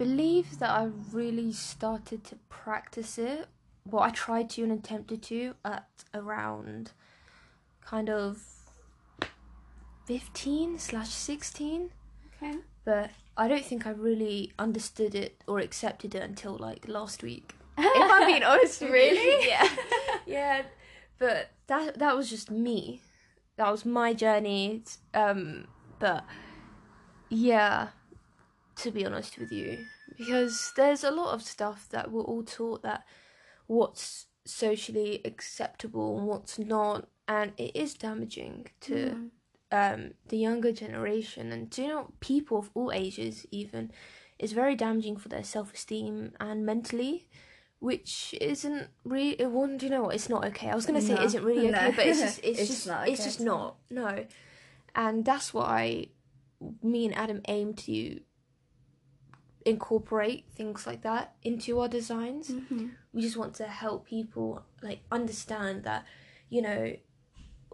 believe 0.00 0.58
that 0.60 0.70
I 0.70 0.88
really 1.12 1.52
started 1.52 2.24
to 2.24 2.36
practice 2.48 3.18
it. 3.18 3.48
Well, 3.84 4.02
I 4.02 4.08
tried 4.08 4.48
to 4.50 4.62
and 4.62 4.72
attempted 4.72 5.22
to 5.24 5.54
at 5.62 5.88
around 6.14 6.92
kind 7.84 8.08
of 8.08 8.42
15 10.06 10.78
slash 10.78 11.10
16. 11.10 11.90
Okay. 12.34 12.56
But 12.82 13.10
I 13.36 13.46
don't 13.46 13.62
think 13.62 13.86
I 13.86 13.90
really 13.90 14.54
understood 14.58 15.14
it 15.14 15.42
or 15.46 15.58
accepted 15.58 16.14
it 16.14 16.22
until 16.22 16.56
like 16.56 16.88
last 16.88 17.22
week. 17.22 17.52
if 17.78 18.10
I'm 18.10 18.26
being 18.26 18.42
honest. 18.42 18.80
Really? 19.00 19.46
Yeah. 19.46 19.68
yeah. 20.26 20.62
But 21.18 21.50
that 21.66 21.98
that 21.98 22.16
was 22.16 22.30
just 22.30 22.50
me. 22.50 23.02
That 23.56 23.70
was 23.70 23.84
my 23.84 24.14
journey. 24.14 24.82
Um 25.12 25.66
but 25.98 26.24
yeah, 27.28 27.88
to 28.82 28.90
be 28.90 29.04
honest 29.06 29.38
with 29.38 29.50
you. 29.52 29.86
Because 30.16 30.72
there's 30.76 31.04
a 31.04 31.10
lot 31.10 31.34
of 31.34 31.42
stuff 31.42 31.88
that 31.90 32.10
we're 32.10 32.22
all 32.22 32.42
taught 32.42 32.82
that 32.82 33.04
what's 33.66 34.26
socially 34.44 35.20
acceptable 35.24 36.18
and 36.18 36.26
what's 36.26 36.58
not 36.58 37.08
and 37.28 37.52
it 37.56 37.74
is 37.76 37.94
damaging 37.94 38.66
to 38.80 38.94
Mm. 39.14 39.30
um, 39.94 40.10
the 40.28 40.36
younger 40.38 40.72
generation 40.72 41.52
and 41.52 41.70
do 41.70 41.82
you 41.82 41.88
know 41.88 42.12
people 42.20 42.58
of 42.58 42.70
all 42.74 42.90
ages 42.90 43.46
even 43.52 43.92
is 44.38 44.52
very 44.52 44.74
damaging 44.74 45.16
for 45.16 45.28
their 45.28 45.44
self-esteem 45.44 46.32
and 46.40 46.66
mentally 46.66 47.28
which 47.78 48.34
isn't 48.40 48.88
really 49.04 49.36
well, 49.46 49.68
do 49.76 49.86
you 49.86 49.90
know 49.92 50.02
what 50.04 50.14
it's 50.14 50.28
not 50.28 50.44
okay 50.44 50.68
i 50.70 50.74
was 50.74 50.86
going 50.86 50.98
to 51.00 51.06
say 51.06 51.14
No. 51.14 51.20
it 51.22 51.26
isn't 51.26 51.44
really 51.44 51.68
okay 51.72 51.86
No. 51.90 51.92
but 51.94 52.06
it's 52.06 52.20
just 52.20 52.40
it's, 52.42 52.58
It's 52.60 52.68
just 52.70 52.86
not 52.88 53.08
it's 53.08 53.22
just 53.24 53.40
not 53.40 53.76
no 53.90 54.24
and 54.96 55.24
that's 55.24 55.54
why 55.54 56.06
me 56.82 57.06
and 57.06 57.16
adam 57.16 57.40
aim 57.46 57.74
to 57.74 58.20
incorporate 59.70 60.44
things 60.58 60.86
like 60.86 61.02
that 61.02 61.26
into 61.42 61.70
our 61.80 61.88
designs. 61.88 62.46
Mhm. 62.50 62.90
we 63.12 63.20
just 63.22 63.36
want 63.42 63.54
to 63.62 63.66
help 63.84 64.06
people 64.16 64.48
like 64.82 65.00
understand 65.18 65.76
that 65.84 66.02
you 66.54 66.60
know 66.62 66.82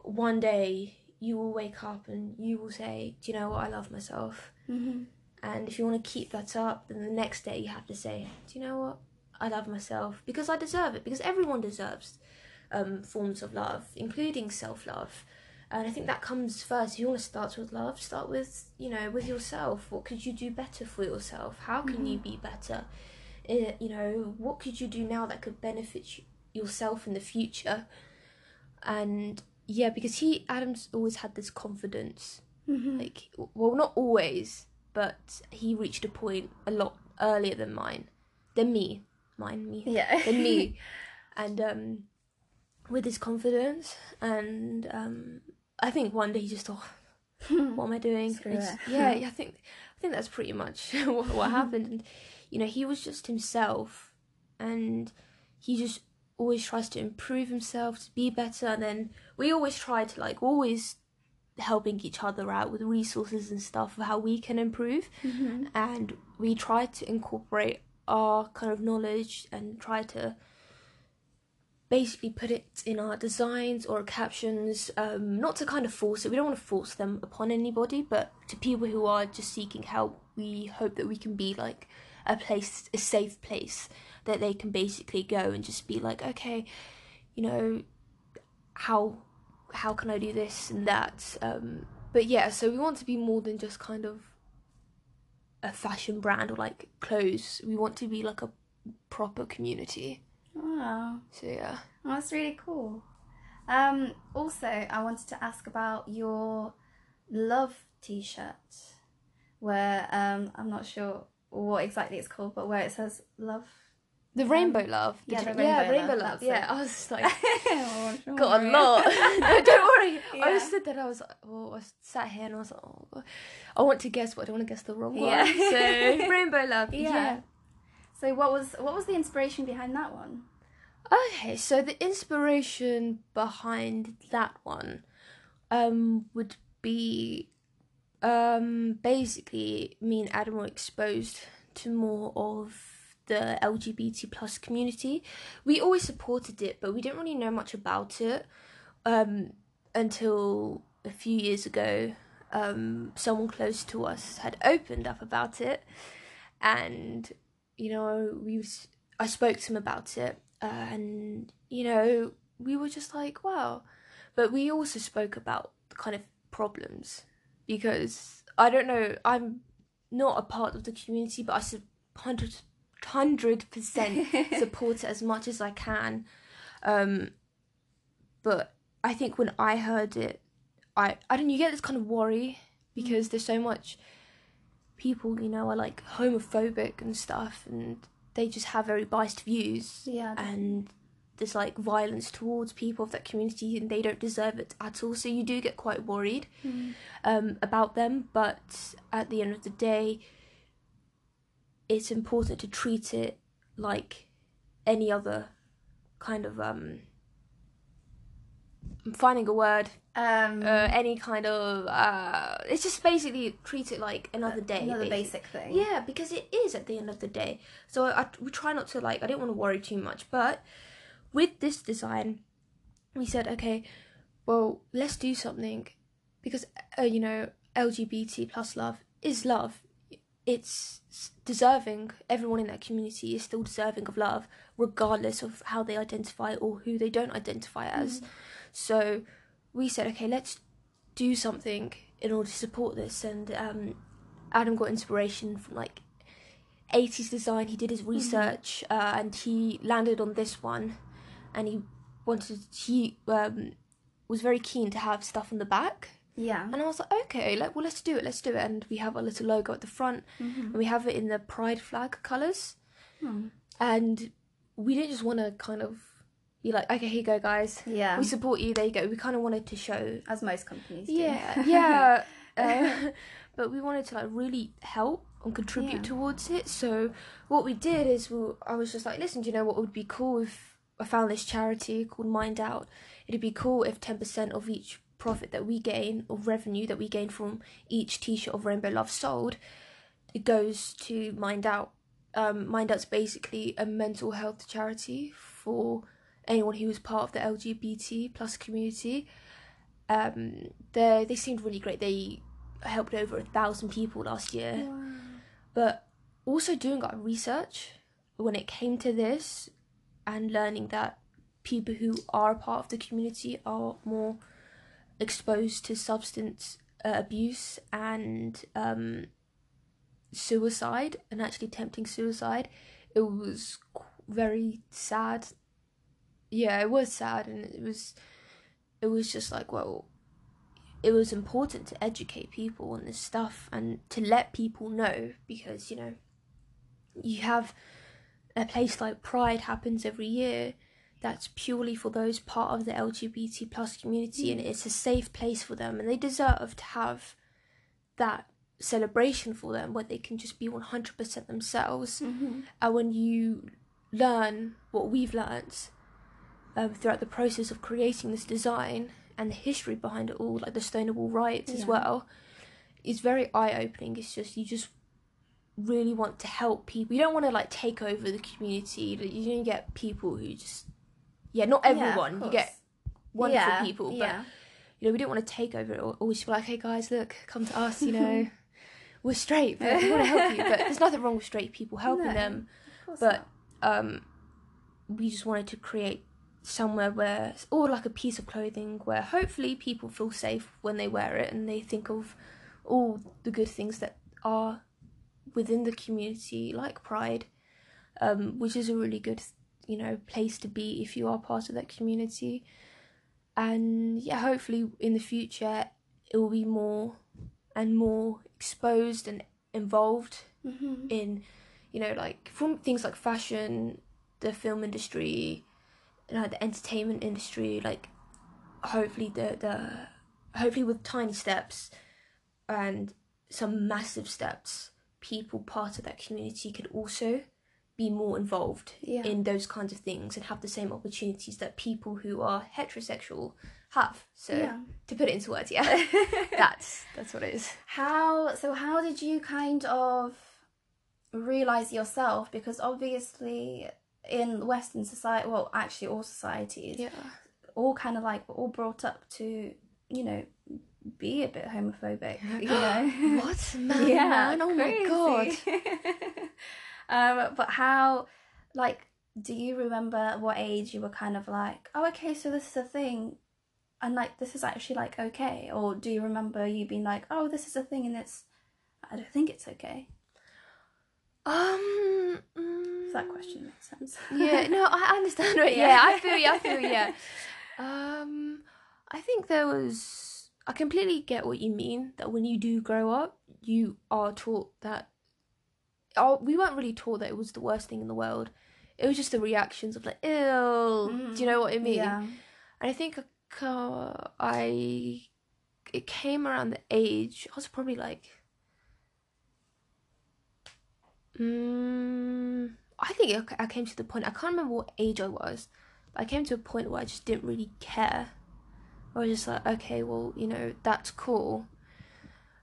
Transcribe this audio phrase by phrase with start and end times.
[0.02, 0.94] one day
[1.26, 3.64] you will wake up and you will say do you know what?
[3.66, 4.52] I love myself.
[4.68, 5.06] Mhm.
[5.42, 7.94] and if you want to keep that up then the next day you have to
[8.04, 8.96] say do you know what?
[9.44, 10.22] I love myself.
[10.24, 11.04] Because i deserve it.
[11.04, 12.09] Because everyone deserves
[12.72, 15.12] um, forms of love including self-love
[15.70, 18.70] and i think that comes first if you want to start with love start with
[18.79, 19.87] you know with yourself.
[19.90, 21.59] What could you do better for yourself?
[21.66, 22.85] How can you be better?
[23.48, 27.20] Uh, you know what could you do now that could benefit you, yourself in the
[27.20, 27.87] future?
[28.83, 32.40] And yeah because he adams always had this confidence.
[32.68, 32.98] Mhm.
[32.98, 38.09] like well not always but he reached a point a lot earlier than mine
[38.55, 39.02] than me
[39.38, 40.22] mine me Yeah.
[40.24, 40.76] than me.
[41.37, 41.98] And um
[42.88, 45.40] with his confidence and um
[45.80, 46.82] i think one day he just thought
[47.48, 48.78] what am i doing just- it.
[48.88, 49.56] yeah i think
[49.96, 52.02] i think that's pretty much what, what happened and
[52.50, 54.12] you know he was just himself
[54.58, 55.12] and
[55.58, 56.00] he just
[56.38, 60.42] always tries to improve himself to be better and then we always try to like
[60.42, 60.96] always
[61.58, 65.68] helping each other out with resources and stuff of how we can improve Mhm.
[65.74, 70.36] and we try to incorporate our kind of knowledge and try to
[71.88, 76.31] basically put it in our designs or captions um, not to kind of force it.
[76.31, 79.83] We don't want to force them upon anybody but to people who are just seeking
[79.83, 81.88] help we hope that we can be like
[82.27, 83.88] a place a safe place
[84.25, 86.64] that they can basically go and just be like okay
[87.37, 87.83] you know
[88.75, 89.16] how
[89.72, 91.37] how can i do this and that?
[91.40, 94.20] Um, but yeah so we want to be more than just kind of
[95.62, 97.61] a fashion brand or like clothes.
[97.66, 98.51] We want to be like a
[99.11, 100.22] proper community
[100.57, 101.21] Wow.
[101.31, 103.03] so yeah Oh, that's really cool.
[103.69, 106.73] Um, also, I wanted to ask about your
[107.29, 108.55] love T-shirt,
[109.59, 113.64] where um, I'm not sure what exactly it's called, but where it says love.
[114.37, 116.71] the rainbow love yeah, the, yeah rainbow rainbow love, yeah it.
[116.71, 117.25] i was just like
[117.71, 119.05] Oh, got a lot
[119.40, 120.53] no don't worry i Yeah.
[120.55, 123.09] was stood there i was like oh, i sat here and i was like oh
[123.14, 123.25] God.
[123.79, 125.42] i want to guess but i don't want to guess the wrong Yeah.
[125.45, 127.11] one so rainbow love Yeah.
[127.16, 127.40] yeah
[128.20, 130.42] So what was what was the inspiration behind that one?
[131.12, 135.05] Okay, so the inspiration behind that one
[135.70, 137.50] um would be
[138.22, 141.40] um basically me and Adam were exposed
[141.74, 142.74] to more of
[143.26, 145.22] the LGBT plus community.
[145.64, 148.46] We always supported it, but we didn't really know much about it
[149.05, 149.52] um
[149.94, 152.14] until a few years ago.
[152.50, 155.85] Um someone close to us had opened up about it
[156.62, 157.31] and
[157.76, 162.76] you know we was, I spoke to him about it uh, and you know we
[162.76, 163.82] were just like wow.
[164.34, 167.22] But we also spoke about the kind of problems
[167.66, 169.60] because i don't know i'm
[170.10, 171.82] not a part of the community but i su-
[172.14, 172.56] 100
[173.02, 176.24] 100% support it as much as i can.
[176.82, 177.30] Um
[178.42, 180.40] but i think when i heard it
[180.96, 182.58] i i don't know, you get this kind of worry
[182.94, 183.98] because there's so much
[184.96, 187.98] people you know are like homophobic and stuff and
[188.35, 190.35] they just have very biased views Yeah.
[190.37, 190.88] and
[191.37, 195.14] there's like violence towards people of that community and they don't deserve it at all
[195.14, 196.94] so you do get quite worried Mm.
[197.24, 200.20] um, about them but at the end of the day
[201.88, 203.38] it's important to treat it
[203.76, 204.26] like
[204.87, 205.48] any other
[206.18, 207.00] kind of um
[209.04, 214.00] I'm finding a word Um, uh, any kind of uh it's just basically treat it
[214.00, 215.76] like another day another basic thing.
[215.76, 217.61] Yeah, because it is at the end of the day.
[217.87, 219.22] So I, we try not to like.
[219.22, 220.64] I didn't want to worry too much, but
[221.35, 222.40] with this design,
[223.14, 223.85] we said, okay,
[224.46, 225.87] well, let's do something
[226.40, 226.64] because
[226.98, 229.83] uh, you know LGBT plus love is love.
[230.46, 231.00] it's
[231.44, 232.12] deserving.
[232.31, 234.46] Everyone in that community is still deserving of love,
[234.79, 238.20] regardless of how they identify or who they don't identify as.
[238.20, 238.24] Mm.
[238.72, 239.22] So
[239.76, 240.60] we said, okay, let's
[241.14, 243.24] do something in order to support this.
[243.24, 243.94] And um,
[244.52, 246.00] Adam got inspiration from like
[246.92, 247.68] 80s design.
[247.68, 248.10] He did his mm-hmm.
[248.10, 248.98] research mm-hmm.
[248.98, 250.96] uh, and he landed on this one.
[251.54, 251.82] And he
[252.24, 253.72] wanted, he um,
[254.28, 256.64] was very keen to have stuff on the back yeah.
[256.64, 258.56] And I was like, okay, like, well, let's do it, let's do it.
[258.56, 260.60] And we have a little logo at the front, mm-hmm.
[260.60, 262.76] and we have it in the pride flag colours.
[263.20, 263.48] Hmm.
[263.80, 264.30] And
[264.76, 265.98] we didn't just want to kind of
[266.66, 267.83] be like, okay, here you go, guys.
[267.87, 268.18] Yeah.
[268.18, 268.74] We support you.
[268.74, 269.07] There you go.
[269.07, 271.07] We kind of wanted to show, as most companies.
[271.07, 272.24] Do, yeah, yeah.
[272.57, 273.11] uh,
[273.57, 276.02] but we wanted to like really help and contribute yeah.
[276.02, 276.68] towards it.
[276.68, 277.11] So
[277.48, 279.92] what we did is, we, I was just like, listen, do you know what would
[279.92, 282.88] be cool if I found this charity called Mind Out?
[283.29, 286.98] It'd be cool if ten percent of each profit that we gain or revenue that
[286.98, 289.57] we gain from each t-shirt of rainbow love sold
[290.35, 291.92] it goes to mind out
[292.35, 296.02] um, mind out's basically a mental health charity for
[296.48, 299.26] anyone who was part of the lgbt plus community
[300.09, 302.40] um, they they seemed really great they
[302.82, 305.02] helped over a thousand people last year wow.
[305.74, 306.06] but
[306.44, 307.90] also doing our research
[308.37, 309.68] when it came to this
[310.26, 311.18] and learning that
[311.62, 314.37] people who are a part of the community are more
[315.18, 319.26] exposed to substance uh, abuse and um,
[320.32, 322.68] suicide and actually attempting suicide.
[323.14, 323.78] It was
[324.28, 325.48] very sad.
[326.50, 328.14] Yeah, it was sad, and it was,
[329.00, 330.06] it was just like, well,
[331.02, 335.90] it was important to educate people on this stuff and to let people know because
[335.90, 336.14] you know,
[337.22, 337.74] you have
[338.56, 340.74] a place like Pride happens every year
[341.20, 344.52] that's purely for those part of the LGBT plus community, mm.
[344.52, 347.35] and it's a safe place for them, and they deserve to have
[348.16, 348.46] that
[348.80, 352.20] celebration for them where they can just be 100% themselves.
[352.20, 352.61] Mm-hmm.
[352.80, 353.70] And when you
[354.12, 355.88] learn what we've learned
[356.76, 360.74] um, throughout the process of creating this design and the history behind it all, like
[360.74, 361.78] the Stonewall riots yeah.
[361.78, 362.26] as well,
[363.02, 364.16] it's very eye opening.
[364.16, 364.88] It's just, you just
[365.76, 367.14] really want to help people.
[367.14, 369.02] You don't want to like take over the community.
[369.02, 370.86] You don't get people who just
[371.56, 372.38] yeah, not everyone.
[372.38, 372.76] Yeah, you get
[373.32, 374.44] wonderful yeah, people, but yeah.
[375.00, 376.00] you know, we didn't want to take over it.
[376.00, 378.02] Or always be like, hey guys, look, come to us.
[378.02, 378.50] You know,
[379.22, 380.64] we're straight, but we want to help you.
[380.64, 382.68] But there's nothing wrong with straight people helping no, them.
[383.18, 383.46] But
[383.82, 384.26] um,
[385.08, 386.26] we just wanted to create
[386.66, 391.07] somewhere where, or like a piece of clothing where hopefully people feel safe when they
[391.07, 392.35] wear it and they think of
[392.85, 394.83] all the good things that are
[395.55, 397.46] within the community, like Pride,
[398.20, 399.42] um, which is a really good
[399.87, 402.64] you know place to be if you are part of that community
[403.57, 405.85] and yeah hopefully in the future
[406.33, 407.16] it will be more
[407.76, 411.07] and more exposed and involved mm-hmm.
[411.09, 411.44] in
[411.92, 414.00] you know like from things like fashion
[414.40, 415.64] the film industry
[416.30, 418.08] you know, the entertainment industry like
[418.82, 421.90] hopefully the the hopefully with tiny steps
[422.68, 423.14] and
[423.48, 427.40] some massive steps people part of that community could also
[427.96, 429.22] be more involved yeah.
[429.24, 433.52] in those kinds of things and have the same opportunities that people who are heterosexual
[433.90, 434.24] have.
[434.34, 434.78] So yeah.
[435.06, 436.04] to put it into words, yeah,
[436.50, 437.72] that's that's what it is.
[437.86, 438.74] How so?
[438.74, 440.34] How did you kind of
[441.32, 442.52] realize yourself?
[442.52, 443.88] Because obviously,
[444.30, 447.10] in Western society, well, actually all societies, yeah,
[447.74, 449.72] all kind of like all brought up to
[450.08, 450.44] you know
[451.18, 452.38] be a bit homophobic.
[452.62, 453.74] You know what?
[453.78, 454.62] Man, yeah, man.
[454.62, 455.60] oh crazy.
[455.64, 456.48] my god.
[457.08, 458.26] Um, but how,
[458.74, 459.06] like,
[459.40, 462.76] do you remember what age you were kind of like, oh, okay, so this is
[462.76, 463.36] a thing,
[464.02, 467.48] and like this is actually like okay, or do you remember you being like, oh,
[467.48, 468.44] this is a thing and it's,
[469.10, 470.08] I don't think it's okay.
[471.46, 474.16] Um, if that question makes sense.
[474.33, 475.59] yeah, no, I understand.
[475.59, 475.76] Right?
[475.83, 476.50] Yeah, I feel you.
[476.50, 477.12] I feel yeah.
[477.79, 478.62] Um,
[479.11, 480.50] I think there was.
[480.66, 482.12] I completely get what you mean.
[482.16, 485.09] That when you do grow up, you are taught that
[486.17, 488.50] oh, we weren't really taught that it was the worst thing in the world.
[488.98, 490.31] It was just the reactions of like, ew.
[490.31, 491.35] Mm.
[491.35, 491.96] Do you know what I mean?
[491.96, 492.21] Yeah.
[492.81, 493.19] And I think
[493.62, 495.23] uh, I
[495.92, 498.27] it came around the age I was probably like,
[501.38, 505.69] mm, I think I came to the point I can't remember what age I was,
[506.13, 508.31] but I came to a point where I just didn't really care.
[509.15, 511.67] I was just like, okay, well, you know, that's cool.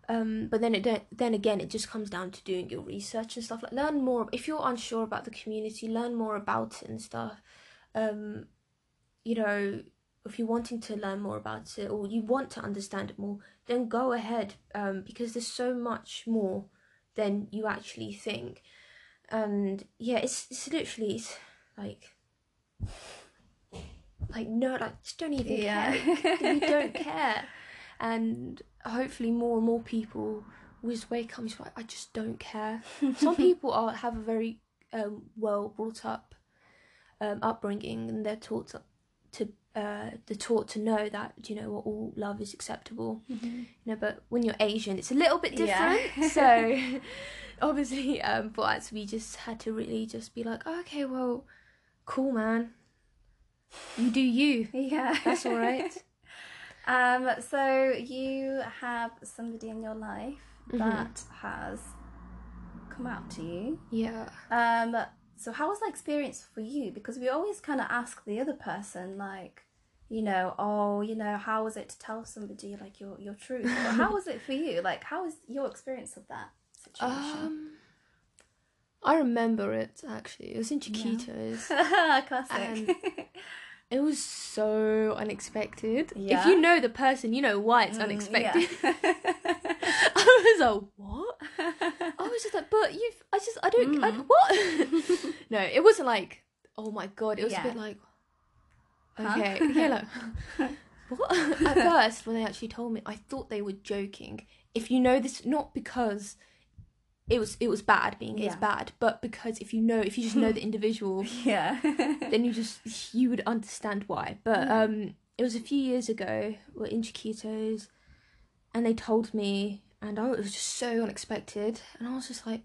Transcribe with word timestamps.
Um, 0.09 0.47
but 0.49 0.61
then 0.61 0.75
it 0.75 1.07
then 1.11 1.33
again 1.33 1.61
it 1.61 1.69
just 1.69 1.89
comes 1.89 2.09
down 2.09 2.31
to 2.31 2.43
doing 2.43 2.69
your 2.69 2.81
research 2.81 3.37
and 3.37 3.45
stuff 3.45 3.63
like 3.63 3.71
learn 3.71 4.03
more 4.03 4.27
if 4.33 4.49
you're 4.49 4.59
unsure 4.61 5.03
about 5.03 5.23
the 5.23 5.31
community 5.31 5.87
learn 5.87 6.13
more 6.13 6.35
about 6.35 6.81
it 6.81 6.89
and 6.89 7.01
stuff 7.01 7.41
um, 7.95 8.47
you 9.23 9.35
know 9.35 9.81
if 10.25 10.37
you're 10.37 10.47
wanting 10.47 10.81
to 10.81 10.97
learn 10.97 11.21
more 11.21 11.37
about 11.37 11.77
it 11.77 11.89
or 11.89 12.05
you 12.05 12.21
want 12.21 12.49
to 12.49 12.59
understand 12.59 13.11
it 13.11 13.17
more 13.17 13.39
then 13.67 13.87
go 13.87 14.11
ahead 14.11 14.55
um, 14.75 15.03
because 15.05 15.33
there's 15.33 15.47
so 15.47 15.73
much 15.73 16.25
more 16.27 16.65
than 17.15 17.47
you 17.51 17.67
actually 17.67 18.13
think. 18.13 18.61
And 19.33 19.83
yeah, 19.97 20.17
it's 20.19 20.45
it's 20.51 20.71
literally 20.71 21.15
it's 21.15 21.35
like 21.75 22.11
like 24.29 24.47
no, 24.47 24.75
like 24.75 25.01
just 25.03 25.17
don't 25.17 25.33
even 25.33 25.57
Yeah. 25.57 25.91
care. 25.91 26.53
you 26.53 26.59
don't 26.59 26.93
care. 27.09 27.43
And 27.99 28.61
hopefully 28.85 29.31
more 29.31 29.57
and 29.57 29.65
more 29.65 29.81
people 29.81 30.43
will 30.81 30.91
just 30.91 31.09
wake 31.09 31.33
up 31.33 31.39
and 31.39 31.47
just 31.49 31.59
like, 31.59 31.77
I 31.77 31.81
just 31.83 32.13
don't 32.13 32.39
care. 32.39 32.83
Some 33.17 33.35
people 33.37 33.71
are 33.71 33.91
have 33.91 34.15
a 34.15 34.21
very 34.21 34.59
um, 34.93 35.23
well 35.35 35.69
brought 35.69 36.05
up 36.05 36.35
um, 37.19 37.39
upbringing 37.41 38.09
and 38.09 38.23
they're 38.25 38.35
taught 38.35 38.67
to, 38.69 38.81
to 39.31 39.49
uh, 39.75 40.11
they're 40.27 40.37
taught 40.37 40.67
to 40.69 40.79
know 40.79 41.09
that 41.09 41.33
you 41.47 41.55
know 41.55 41.69
what 41.71 41.85
all 41.85 42.13
love 42.15 42.39
is 42.41 42.53
acceptable 42.53 43.21
you 43.27 43.65
know 43.85 43.95
but 43.95 44.21
when 44.29 44.43
you're 44.43 44.55
asian 44.59 44.97
it's 44.99 45.11
a 45.11 45.15
little 45.15 45.39
bit 45.39 45.57
Yeah. 45.57 45.97
different 45.97 46.31
so 46.31 46.99
obviously 47.61 48.21
um 48.21 48.51
for 48.51 48.65
us 48.65 48.91
we 48.91 49.05
just 49.05 49.35
had 49.37 49.59
to 49.61 49.73
really 49.73 50.05
just 50.05 50.35
be 50.35 50.43
like 50.43 50.61
oh, 50.65 50.79
okay 50.81 51.05
well 51.05 51.45
cool 52.05 52.31
man 52.31 52.71
you 53.97 54.09
do 54.11 54.21
you 54.21 54.67
Yeah. 54.73 55.17
that's 55.25 55.45
all 55.45 55.55
right 55.57 55.91
Um, 56.85 57.29
so 57.39 57.91
you 57.97 58.61
have 58.81 59.11
somebody 59.23 59.69
in 59.69 59.81
your 59.81 59.95
life 59.95 60.41
Mhm. 60.69 60.79
that 60.79 61.21
has 61.41 61.79
come 62.89 63.07
out 63.07 63.29
to 63.31 63.41
you. 63.41 63.79
yeah 63.89 64.27
Um, 64.51 64.93
so 65.43 65.51
how 65.51 65.67
was 65.69 65.79
that 65.81 65.89
experience 65.89 66.39
for 66.53 66.61
you? 66.61 66.91
Because 66.91 67.17
we 67.19 67.27
always 67.29 67.59
kind 67.59 67.79
of 67.81 67.87
ask 67.89 68.23
the 68.25 68.39
other 68.39 68.53
person, 68.53 69.17
like, 69.17 69.63
you 70.09 70.21
know, 70.21 70.55
oh, 70.57 71.01
you 71.01 71.15
know, 71.15 71.37
how 71.37 71.63
was 71.63 71.75
it 71.77 71.89
to 71.89 71.99
tell 71.99 72.23
somebody 72.25 72.75
like 72.79 72.99
your 72.99 73.15
your 73.19 73.33
truth? 73.35 73.69
But 73.83 73.93
how 74.01 74.13
was 74.13 74.25
it 74.27 74.41
for 74.41 74.53
you? 74.53 74.81
Like, 74.81 75.03
how 75.11 75.25
was 75.25 75.35
your 75.47 75.67
experience 75.67 76.17
of 76.17 76.27
that 76.29 76.49
situation? 76.83 77.39
um 77.39 77.69
i 79.05 79.15
remember 79.17 79.73
it 79.73 80.01
actually 80.07 80.49
it 80.55 80.57
was 80.57 80.71
in 80.71 80.79
chiquitos 80.79 81.67
Classic. 82.27 82.89
it 83.91 83.99
was 84.01 84.17
so 84.23 85.13
unexpected 85.17 86.05
Yeah. 86.15 86.39
if 86.39 86.45
you 86.45 86.55
know 86.61 86.79
the 86.79 86.89
person 86.89 87.33
you 87.33 87.41
know 87.41 87.59
why 87.59 87.85
it's 87.85 87.97
Mm, 87.97 88.03
unexpected 88.07 88.69
yeah. 88.83 88.93
I 90.15 90.25
was 90.45 90.59
like, 90.61 90.83
what? 90.95 91.32
I 91.59 92.13
was 92.19 92.41
just 92.43 92.53
like, 92.53 92.69
but 92.69 92.93
you've, 92.93 93.23
I 93.31 93.39
just, 93.39 93.57
I 93.63 93.69
don't, 93.69 94.01
Mm. 94.01 94.25
what? 94.27 95.33
no, 95.49 95.59
it 95.59 95.83
wasn't 95.83 96.07
like, 96.07 96.43
oh 96.77 96.91
my 96.91 97.07
god, 97.07 97.39
it 97.39 97.43
was 97.43 97.53
Yeah. 97.53 97.61
a 97.61 97.67
bit 97.67 97.75
like, 97.77 97.97
Huh? 99.17 99.35
okay, 99.37 99.59
yeah, 99.75 99.87
like, 100.59 100.71
what? 101.09 101.31
At 101.31 101.75
first, 101.75 102.25
when 102.25 102.35
they 102.35 102.43
actually 102.43 102.69
told 102.69 102.93
me, 102.93 103.01
I 103.05 103.15
thought 103.15 103.49
they 103.49 103.61
were 103.61 103.73
joking. 103.73 104.45
If 104.73 104.89
you 104.89 104.99
know 104.99 105.19
this, 105.19 105.45
not 105.45 105.73
because 105.75 106.35
it 107.29 107.39
was, 107.39 107.55
it 107.59 107.67
was 107.69 107.81
bad, 107.81 108.17
being 108.19 108.39
is 108.39 108.55
bad, 108.55 108.91
but 108.99 109.21
because 109.21 109.59
if 109.59 109.73
you 109.73 109.81
know, 109.81 109.99
if 110.01 110.17
you 110.17 110.23
just 110.23 110.35
know 110.35 110.51
the 110.51 110.61
individual, 110.69 111.23
yeah. 111.43 111.79
then 112.31 112.43
you 112.43 112.51
just, 112.53 113.13
you 113.13 113.29
would 113.29 113.41
understand 113.45 114.05
why. 114.07 114.39
But, 114.43 114.67
Yeah. 114.67 114.81
um, 114.83 115.15
it 115.37 115.43
was 115.43 115.55
a 115.55 115.59
few 115.59 115.77
years 115.79 116.09
ago, 116.09 116.55
we're 116.75 116.85
in 116.87 117.01
Chiquitos, 117.01 117.87
and 118.73 118.85
they 118.85 118.93
told 118.93 119.33
me, 119.33 119.83
and 120.03 120.19
I, 120.19 120.31
it 120.31 120.37
was 120.37 120.51
just 120.53 120.67
so 120.75 121.01
unexpected, 121.01 121.81
and 121.97 122.07
I 122.07 122.13
was 122.15 122.27
just 122.27 122.45
like, 122.45 122.61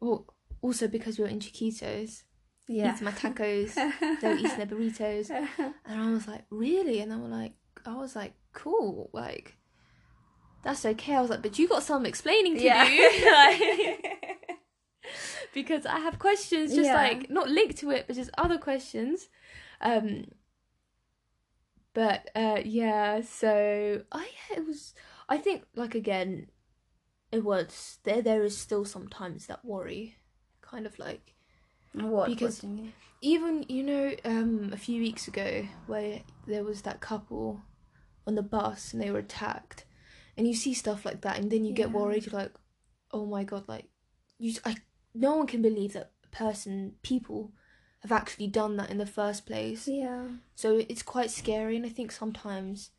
well, 0.00 0.26
also 0.60 0.88
because 0.88 1.18
we 1.18 1.24
were 1.24 1.30
in 1.30 1.38
Chiquitos, 1.40 2.24
yeah. 2.68 2.94
eating 2.94 3.04
my 3.04 3.12
tacos, 3.12 3.74
they 4.20 4.28
were 4.28 4.34
eating 4.34 4.56
their 4.58 4.66
burritos, 4.66 5.30
and 5.86 6.00
I 6.00 6.10
was 6.10 6.26
like, 6.28 6.44
really? 6.50 7.00
And 7.00 7.10
they 7.10 7.16
were 7.16 7.28
like, 7.28 7.52
I 7.86 7.94
was 7.96 8.14
like, 8.16 8.34
cool, 8.52 9.10
like, 9.12 9.56
that's 10.62 10.84
okay. 10.84 11.14
I 11.14 11.20
was 11.20 11.30
like, 11.30 11.42
but 11.42 11.58
you 11.58 11.68
got 11.68 11.82
some 11.82 12.04
explaining 12.06 12.56
to 12.56 12.64
Yeah. 12.64 12.84
do, 12.84 13.30
like, 13.32 14.16
because 15.52 15.86
I 15.86 16.00
have 16.00 16.18
questions, 16.18 16.74
just 16.74 16.88
Yeah. 16.88 16.94
like 16.94 17.30
not 17.30 17.48
linked 17.48 17.76
to 17.78 17.90
it, 17.90 18.06
but 18.06 18.16
just 18.16 18.30
other 18.38 18.58
questions. 18.58 19.28
Um, 19.80 20.24
but 21.92 22.28
uh, 22.34 22.60
yeah, 22.64 23.20
so 23.20 24.02
I 24.10 24.28
it 24.56 24.66
was. 24.66 24.94
I 25.28 25.36
think 25.38 25.64
like 25.76 25.94
again, 25.94 26.48
it 27.34 27.44
was 27.44 27.98
there. 28.04 28.22
There 28.22 28.44
is 28.44 28.56
still 28.56 28.84
sometimes 28.84 29.46
that 29.46 29.64
worry, 29.64 30.16
kind 30.62 30.86
of 30.86 30.98
like 30.98 31.34
what? 31.92 32.28
Because- 32.28 32.62
what 32.62 32.72
you 32.72 32.92
even 33.22 33.64
you 33.70 33.82
know 33.82 34.14
um 34.26 34.70
a 34.72 34.76
few 34.76 35.00
weeks 35.00 35.26
ago 35.28 35.66
where 35.86 36.20
there 36.46 36.62
was 36.62 36.82
that 36.82 37.00
couple 37.00 37.62
on 38.26 38.34
the 38.34 38.42
bus 38.42 38.92
and 38.92 39.00
they 39.00 39.10
were 39.10 39.18
attacked 39.20 39.86
and 40.36 40.46
you 40.46 40.54
see 40.54 40.74
stuff 40.74 41.06
like 41.06 41.22
that 41.22 41.38
and 41.38 41.50
then 41.50 41.64
you 41.64 41.72
get 41.72 41.90
worried 41.90 42.26
you're 42.26 42.38
like 42.38 42.52
oh 43.12 43.24
my 43.24 43.42
god 43.42 43.64
like 43.66 43.86
you 44.38 44.52
I 44.66 44.76
no 45.14 45.36
one 45.36 45.46
can 45.46 45.62
believe 45.62 45.94
that 45.94 46.10
person 46.32 46.96
people 47.02 47.52
have 48.02 48.12
actually 48.12 48.48
done 48.48 48.76
that 48.76 48.90
in 48.90 48.98
the 48.98 49.06
first 49.06 49.46
place 49.46 49.88
Yeah. 49.88 50.26
so 50.54 50.84
it's 50.86 51.02
quite 51.02 51.30
scary 51.30 51.76
and 51.76 51.86
I 51.86 51.88
think 51.88 52.12
sometimes 52.12 52.90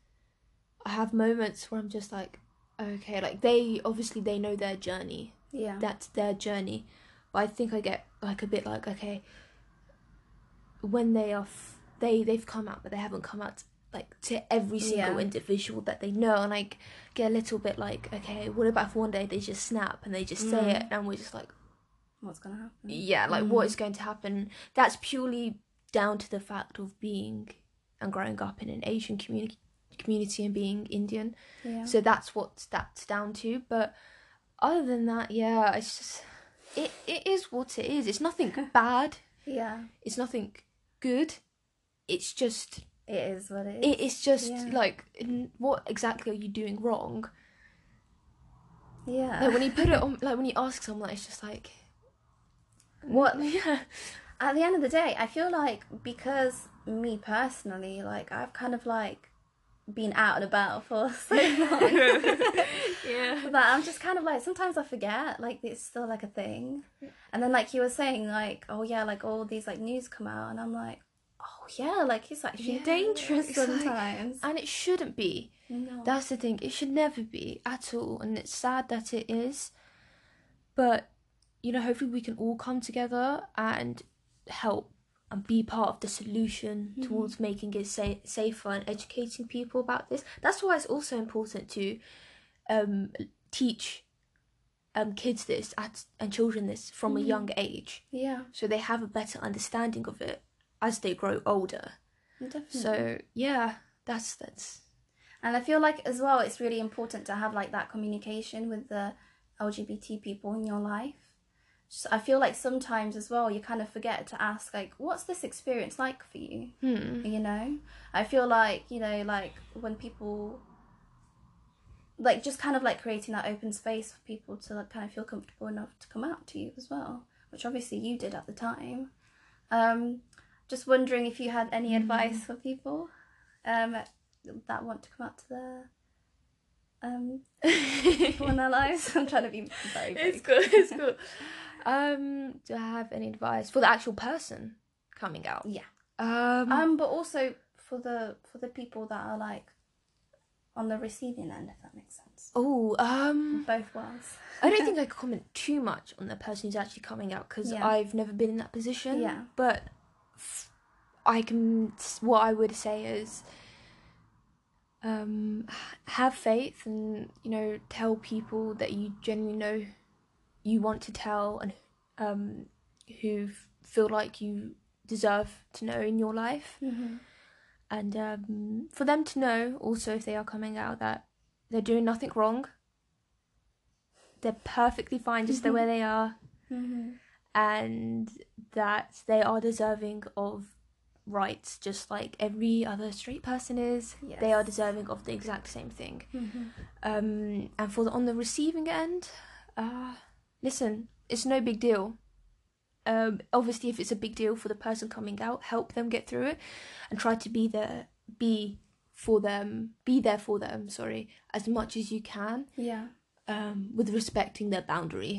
I 0.84 0.90
have 0.90 1.12
moments 1.12 1.70
where 1.70 1.80
I'm 1.80 1.88
just 1.88 2.10
like 2.10 2.40
okay 2.80 3.20
like 3.20 3.40
they 3.40 3.80
obviously 3.84 4.20
they 4.20 4.38
know 4.38 4.54
their 4.56 4.76
journey 4.76 5.32
Yeah. 5.52 5.78
that's 5.80 6.06
their 6.08 6.34
journey. 6.34 6.84
But 7.32 7.38
I 7.44 7.46
think 7.48 7.72
I 7.72 7.80
get 7.80 8.06
like 8.22 8.42
a 8.42 8.46
bit 8.46 8.64
like 8.66 8.86
okay, 8.88 9.22
when 10.80 11.12
they 11.14 11.32
are 11.32 11.42
f- 11.42 11.76
they 12.00 12.22
they've 12.22 12.44
come 12.46 12.68
out, 12.68 12.82
but 12.82 12.92
they 12.92 12.98
haven't 12.98 13.22
come 13.22 13.40
out 13.42 13.62
like 13.92 14.18
to 14.22 14.50
every 14.52 14.78
single 14.80 15.14
Yeah. 15.14 15.18
individual 15.20 15.80
that 15.82 16.00
they 16.00 16.10
know, 16.10 16.36
and 16.36 16.50
like 16.50 16.78
get 17.14 17.30
a 17.30 17.34
little 17.34 17.58
bit 17.58 17.78
like 17.78 18.12
okay, 18.12 18.48
what 18.48 18.66
about 18.66 18.88
if 18.88 18.94
one 18.96 19.10
day 19.10 19.26
they 19.26 19.38
just 19.40 19.64
snap 19.66 20.00
and 20.04 20.14
they 20.14 20.24
just 20.24 20.48
say 20.50 20.56
Mm. 20.58 20.76
it, 20.80 20.86
and 20.90 21.06
we're 21.06 21.14
just 21.16 21.34
like 21.34 21.48
What's 22.20 22.38
gonna 22.38 22.56
happen? 22.56 22.70
yeah, 22.90 23.26
like 23.26 23.44
Mm. 23.44 23.48
what 23.48 23.66
is 23.66 23.76
going 23.76 23.92
to 23.94 24.02
happen? 24.02 24.50
That's 24.74 24.96
purely 25.00 25.58
down 25.92 26.18
to 26.18 26.30
the 26.30 26.40
fact 26.40 26.78
of 26.78 26.98
being 27.00 27.50
and 28.00 28.12
growing 28.12 28.40
up 28.42 28.60
in 28.62 28.68
an 28.68 28.80
Asian 28.84 29.16
community 29.16 29.56
community 29.98 30.44
and 30.44 30.52
being 30.54 30.86
Indian. 30.86 31.34
Yeah. 31.64 31.84
So 31.84 32.00
that's 32.00 32.34
what 32.34 32.66
that's 32.70 33.06
down 33.06 33.32
to. 33.34 33.62
But 33.68 33.94
other 34.60 34.84
than 34.84 35.06
that, 35.06 35.30
yeah, 35.30 35.72
it's 35.74 35.98
just 35.98 36.24
it, 36.76 36.90
it 37.06 37.26
is 37.26 37.50
what 37.52 37.78
it 37.78 37.86
is. 37.86 38.06
It's 38.06 38.20
nothing 38.20 38.52
bad. 38.72 39.18
yeah. 39.44 39.84
It's 40.02 40.18
nothing 40.18 40.54
good. 41.00 41.34
It's 42.08 42.32
just 42.32 42.80
It 43.08 43.14
is 43.36 43.50
what 43.50 43.66
it 43.66 43.84
is. 43.84 43.92
It 43.92 44.00
is 44.00 44.20
just 44.20 44.50
Yeah. 44.52 44.70
like 44.72 45.04
what 45.58 45.82
exactly 45.86 46.32
are 46.32 46.40
you 46.40 46.48
doing 46.48 46.80
wrong? 46.80 47.28
yeah. 49.06 49.40
Like 49.44 49.52
when 49.54 49.62
you 49.62 49.70
put 49.70 49.88
it 49.88 50.02
on, 50.02 50.18
like 50.22 50.36
when 50.36 50.46
you 50.46 50.52
ask 50.56 50.82
someone, 50.82 51.10
it's 51.10 51.26
just 51.26 51.42
like 51.42 51.70
what 53.02 53.40
yeah, 53.42 53.80
at 54.40 54.54
the 54.54 54.62
end 54.62 54.74
of 54.76 54.82
the 54.82 54.88
day, 54.88 55.14
I 55.18 55.26
feel 55.26 55.50
like 55.50 55.84
because 56.02 56.68
me 56.86 57.18
personally, 57.18 58.02
like 58.02 58.32
I've 58.32 58.52
kind 58.52 58.74
of 58.74 58.84
like 58.86 59.30
been 59.92 60.12
out 60.14 60.36
and 60.36 60.44
about 60.44 60.84
for 60.84 61.08
so 61.28 61.34
long 61.36 61.42
yeah, 63.08 63.40
But 63.44 63.54
I'm 63.64 63.82
just 63.84 64.00
kind 64.00 64.18
of 64.18 64.24
like 64.24 64.42
sometimes 64.42 64.76
I 64.76 64.82
forget 64.82 65.38
like 65.40 65.60
it's 65.62 65.82
still 65.82 66.08
like 66.08 66.22
a 66.22 66.26
thing, 66.28 66.82
and 67.32 67.42
then 67.42 67.52
like 67.52 67.72
you 67.74 67.80
were 67.80 67.88
saying 67.88 68.26
like 68.26 68.64
oh 68.68 68.82
yeah 68.82 69.04
like 69.04 69.24
all 69.24 69.44
these 69.44 69.66
like 69.66 69.78
news 69.78 70.08
come 70.08 70.26
out 70.26 70.50
and 70.50 70.60
I'm 70.60 70.72
like 70.72 71.00
oh 71.40 71.66
yeah 71.78 72.02
like 72.06 72.30
it's 72.32 72.44
actually 72.44 72.78
Yeah, 72.78 72.84
dangerous 72.84 73.48
it's 73.50 73.58
like- 73.58 73.66
sometimes. 73.68 74.38
and 74.42 74.58
it 74.58 74.66
shouldn't 74.66 75.14
be. 75.16 75.52
no. 75.68 76.02
That's 76.04 76.28
the 76.30 76.36
thing. 76.36 76.58
It 76.62 76.72
should 76.72 76.90
never 76.90 77.22
be 77.22 77.60
at 77.64 77.92
all, 77.94 78.20
and 78.20 78.36
it's 78.38 78.54
sad 78.54 78.88
that 78.88 79.12
it 79.14 79.30
is. 79.32 79.70
But 80.74 81.08
you 81.62 81.72
know, 81.72 81.80
hopefully, 81.80 82.10
we 82.10 82.20
can 82.20 82.36
all 82.38 82.56
come 82.56 82.80
together 82.80 83.42
and 83.56 84.02
help 84.48 84.90
and 85.30 85.46
be 85.46 85.62
part 85.62 85.88
of 85.88 86.00
the 86.00 86.08
solution 86.08 86.94
Mhm. 86.98 87.02
towards 87.06 87.40
making 87.40 87.74
it 87.74 87.86
sa- 87.86 88.20
safer 88.24 88.70
and 88.70 88.88
educating 88.88 89.46
people 89.48 89.80
about 89.80 90.08
this. 90.08 90.24
That's 90.42 90.62
why 90.62 90.76
it's 90.76 90.86
also 90.86 91.16
important 91.18 91.68
to 91.70 91.98
um, 92.68 93.12
teach 93.50 94.04
um, 94.94 95.12
kids 95.12 95.44
this 95.44 95.74
at, 95.76 96.04
and 96.18 96.32
children 96.32 96.66
this 96.66 96.90
from 96.90 97.16
a 97.16 97.20
Mhm. 97.20 97.26
young 97.26 97.50
age, 97.56 98.06
yeah, 98.10 98.44
so 98.52 98.66
they 98.66 98.78
have 98.78 99.02
a 99.02 99.06
better 99.06 99.38
understanding 99.40 100.06
of 100.08 100.20
it 100.22 100.42
as 100.80 101.00
they 101.00 101.14
grow 101.14 101.42
older. 101.44 101.92
definitely. 102.40 102.80
So 102.80 103.18
yeah, 103.34 103.76
that's 104.06 104.36
that's 104.36 104.80
And 105.42 105.56
I 105.56 105.60
feel 105.60 105.80
like 105.80 106.00
as 106.08 106.20
well, 106.20 106.40
it's 106.40 106.60
really 106.60 106.80
important 106.80 107.26
to 107.26 107.34
have 107.34 107.54
like 107.54 107.72
that 107.72 107.90
communication 107.90 108.68
with 108.68 108.88
the 108.88 109.14
LGBT 109.60 110.18
people 110.22 110.54
in 110.54 110.64
your 110.64 110.80
life. 110.80 111.25
I 112.10 112.18
feel 112.18 112.38
like 112.38 112.54
sometimes 112.54 113.16
as 113.16 113.30
well, 113.30 113.50
you 113.50 113.60
kind 113.60 113.80
of 113.80 113.88
forget 113.88 114.26
to 114.28 114.42
ask 114.42 114.74
like, 114.74 114.92
what's 114.98 115.22
this 115.24 115.44
experience 115.44 115.98
like 115.98 116.22
for 116.30 116.38
you? 116.38 116.70
hmm. 116.80 117.24
You 117.24 117.38
know, 117.38 117.78
I 118.12 118.24
feel 118.24 118.46
like 118.46 118.84
you 118.88 119.00
know, 119.00 119.22
like 119.22 119.54
when 119.74 119.94
people 119.94 120.58
like 122.18 122.42
just 122.42 122.58
kind 122.58 122.74
of 122.76 122.82
like 122.82 123.02
creating 123.02 123.34
that 123.34 123.46
open 123.46 123.72
space 123.72 124.12
for 124.12 124.18
people 124.26 124.56
to 124.56 124.74
like 124.74 124.88
kind 124.90 125.04
of 125.04 125.12
feel 125.12 125.24
comfortable 125.24 125.66
enough 125.66 125.90
to 126.00 126.08
come 126.08 126.24
out 126.24 126.46
to 126.48 126.58
you 126.58 126.72
as 126.76 126.88
well, 126.90 127.24
which 127.50 127.66
obviously 127.66 127.98
you 127.98 128.18
did 128.18 128.34
at 128.34 128.46
the 128.46 128.52
time. 128.52 129.10
Um, 129.70 130.20
just 130.68 130.86
wondering 130.86 131.26
if 131.26 131.38
you 131.40 131.50
had 131.50 131.68
any 131.72 131.90
Mm. 131.90 131.96
advice 131.96 132.44
for 132.44 132.54
people 132.54 133.08
um, 133.64 133.96
that 134.68 134.84
want 134.84 135.02
to 135.02 135.10
come 135.16 135.26
out 135.26 135.38
to 135.38 135.48
their 135.48 135.90
um 137.02 137.40
people 137.62 138.48
in 138.48 138.56
their 138.56 138.70
lives. 138.70 139.12
I'm 139.16 139.26
trying 139.26 139.42
to 139.44 139.50
be 139.50 139.68
very 139.92 140.14
It's 140.14 140.40
vague. 140.40 140.44
good. 140.44 140.72
It's 140.72 140.92
good. 140.96 141.16
Um, 141.86 142.60
do 142.66 142.74
I 142.74 142.78
have 142.78 143.12
any 143.12 143.28
advice 143.28 143.70
for 143.70 143.80
the 143.80 143.88
actual 143.88 144.12
person 144.12 144.74
coming 145.14 145.46
out? 145.46 145.64
Yeah. 145.66 145.82
Um, 146.18 146.70
Um, 146.72 146.96
but 146.96 147.08
also 147.08 147.54
for 147.76 147.98
the 147.98 148.36
for 148.50 148.58
the 148.58 148.66
people 148.68 149.06
that 149.06 149.20
are 149.24 149.38
like 149.38 149.66
on 150.74 150.88
the 150.88 150.98
receiving 150.98 151.50
end, 151.50 151.70
if 151.70 151.80
that 151.82 151.94
makes 151.94 152.16
sense. 152.16 152.50
oh, 152.54 152.94
um, 152.98 153.64
Both 153.66 153.94
worlds. 153.94 154.36
I 154.62 154.68
don't 154.68 154.84
think 154.84 154.98
I 154.98 155.06
could 155.06 155.16
comment 155.16 155.44
too 155.54 155.80
much 155.80 156.12
on 156.18 156.28
the 156.28 156.36
person 156.36 156.68
who's 156.68 156.76
actually 156.76 157.02
coming 157.02 157.32
out 157.32 157.48
because 157.48 157.72
Yeah. 157.72 157.86
I've 157.86 158.12
never 158.12 158.32
been 158.32 158.50
in 158.50 158.56
that 158.58 158.72
position. 158.72 159.22
Yeah. 159.22 159.42
But 159.56 159.82
I 161.24 161.40
can. 161.42 161.92
What 162.20 162.40
I 162.42 162.52
would 162.52 162.74
say 162.74 163.04
is, 163.04 163.42
um, 165.02 165.66
have 166.08 166.34
faith 166.34 166.84
and 166.86 167.30
you 167.42 167.50
know 167.50 167.78
tell 167.88 168.16
people 168.16 168.74
that 168.74 168.92
you 168.92 169.12
genuinely 169.22 169.56
know 169.58 169.86
you 170.66 170.80
want 170.80 171.00
to 171.02 171.12
tell 171.12 171.58
and 171.62 171.72
um 172.18 172.66
who 173.20 173.48
feel 173.82 174.08
like 174.08 174.40
you 174.40 174.74
deserve 175.06 175.50
to 175.72 175.84
know 175.84 176.00
in 176.00 176.18
your 176.18 176.34
life 176.34 176.70
Mm-hmm. 176.82 177.14
and 177.90 178.16
um, 178.16 178.88
for 178.92 179.04
them 179.04 179.22
to 179.30 179.38
know 179.38 179.76
also 179.80 180.14
if 180.16 180.24
they 180.24 180.36
are 180.36 180.44
coming 180.54 180.76
out 180.76 180.98
that 180.98 181.24
they're 181.70 181.80
doing 181.92 182.04
nothing 182.04 182.32
wrong 182.34 182.66
they're 184.40 184.56
perfectly 184.64 185.18
fine 185.18 185.46
just 185.46 185.62
the 185.62 185.72
way 185.72 185.86
they 185.86 186.02
are 186.02 186.36
Mm-hmm. 186.72 187.10
and 187.54 188.28
that 188.72 189.14
they 189.28 189.40
are 189.40 189.60
deserving 189.60 190.24
of 190.36 190.64
rights 191.26 191.78
just 191.78 192.10
like 192.10 192.34
every 192.40 192.84
other 192.84 193.12
straight 193.12 193.42
person 193.42 193.78
is 193.78 194.16
Yes. 194.20 194.40
they 194.40 194.52
are 194.52 194.64
deserving 194.64 195.08
of 195.08 195.24
the 195.26 195.32
exact 195.32 195.68
same 195.68 195.90
thing 195.90 196.22
Mm-hmm. 196.34 196.64
um, 197.04 197.70
and 197.78 197.92
for 197.92 198.02
the, 198.04 198.10
on 198.10 198.24
the 198.24 198.34
receiving 198.34 198.88
end 198.88 199.28
uh, 199.76 200.14
listen 200.66 201.08
it's 201.28 201.46
no 201.46 201.60
big 201.60 201.80
deal. 201.88 202.04
Um, 203.12 203.32
obviously 203.52 203.88
if 203.90 203.98
it's 204.00 204.10
a 204.12 204.16
big 204.24 204.34
deal 204.34 204.54
for 204.56 204.68
the 204.68 204.74
person 204.88 205.08
coming 205.08 205.38
out 205.40 205.62
help 205.74 205.92
them 205.92 206.08
get 206.08 206.26
through 206.26 206.46
it 206.52 206.58
and 207.08 207.18
try 207.20 207.34
to 207.44 207.48
be 207.58 207.64
there 207.68 208.08
be 208.44 208.78
for 209.24 209.40
them 209.48 209.68
be 210.04 210.16
there 210.20 210.38
for 210.46 210.56
them 210.58 210.88
sorry 210.88 211.28
as 211.58 211.64
much 211.78 211.96
as 211.96 212.10
you 212.14 212.20
can 212.20 212.66
Yeah. 212.90 213.06
um, 213.48 213.78
with 213.98 214.08
respecting 214.20 214.70
their 214.70 214.82
boundary. 214.94 215.36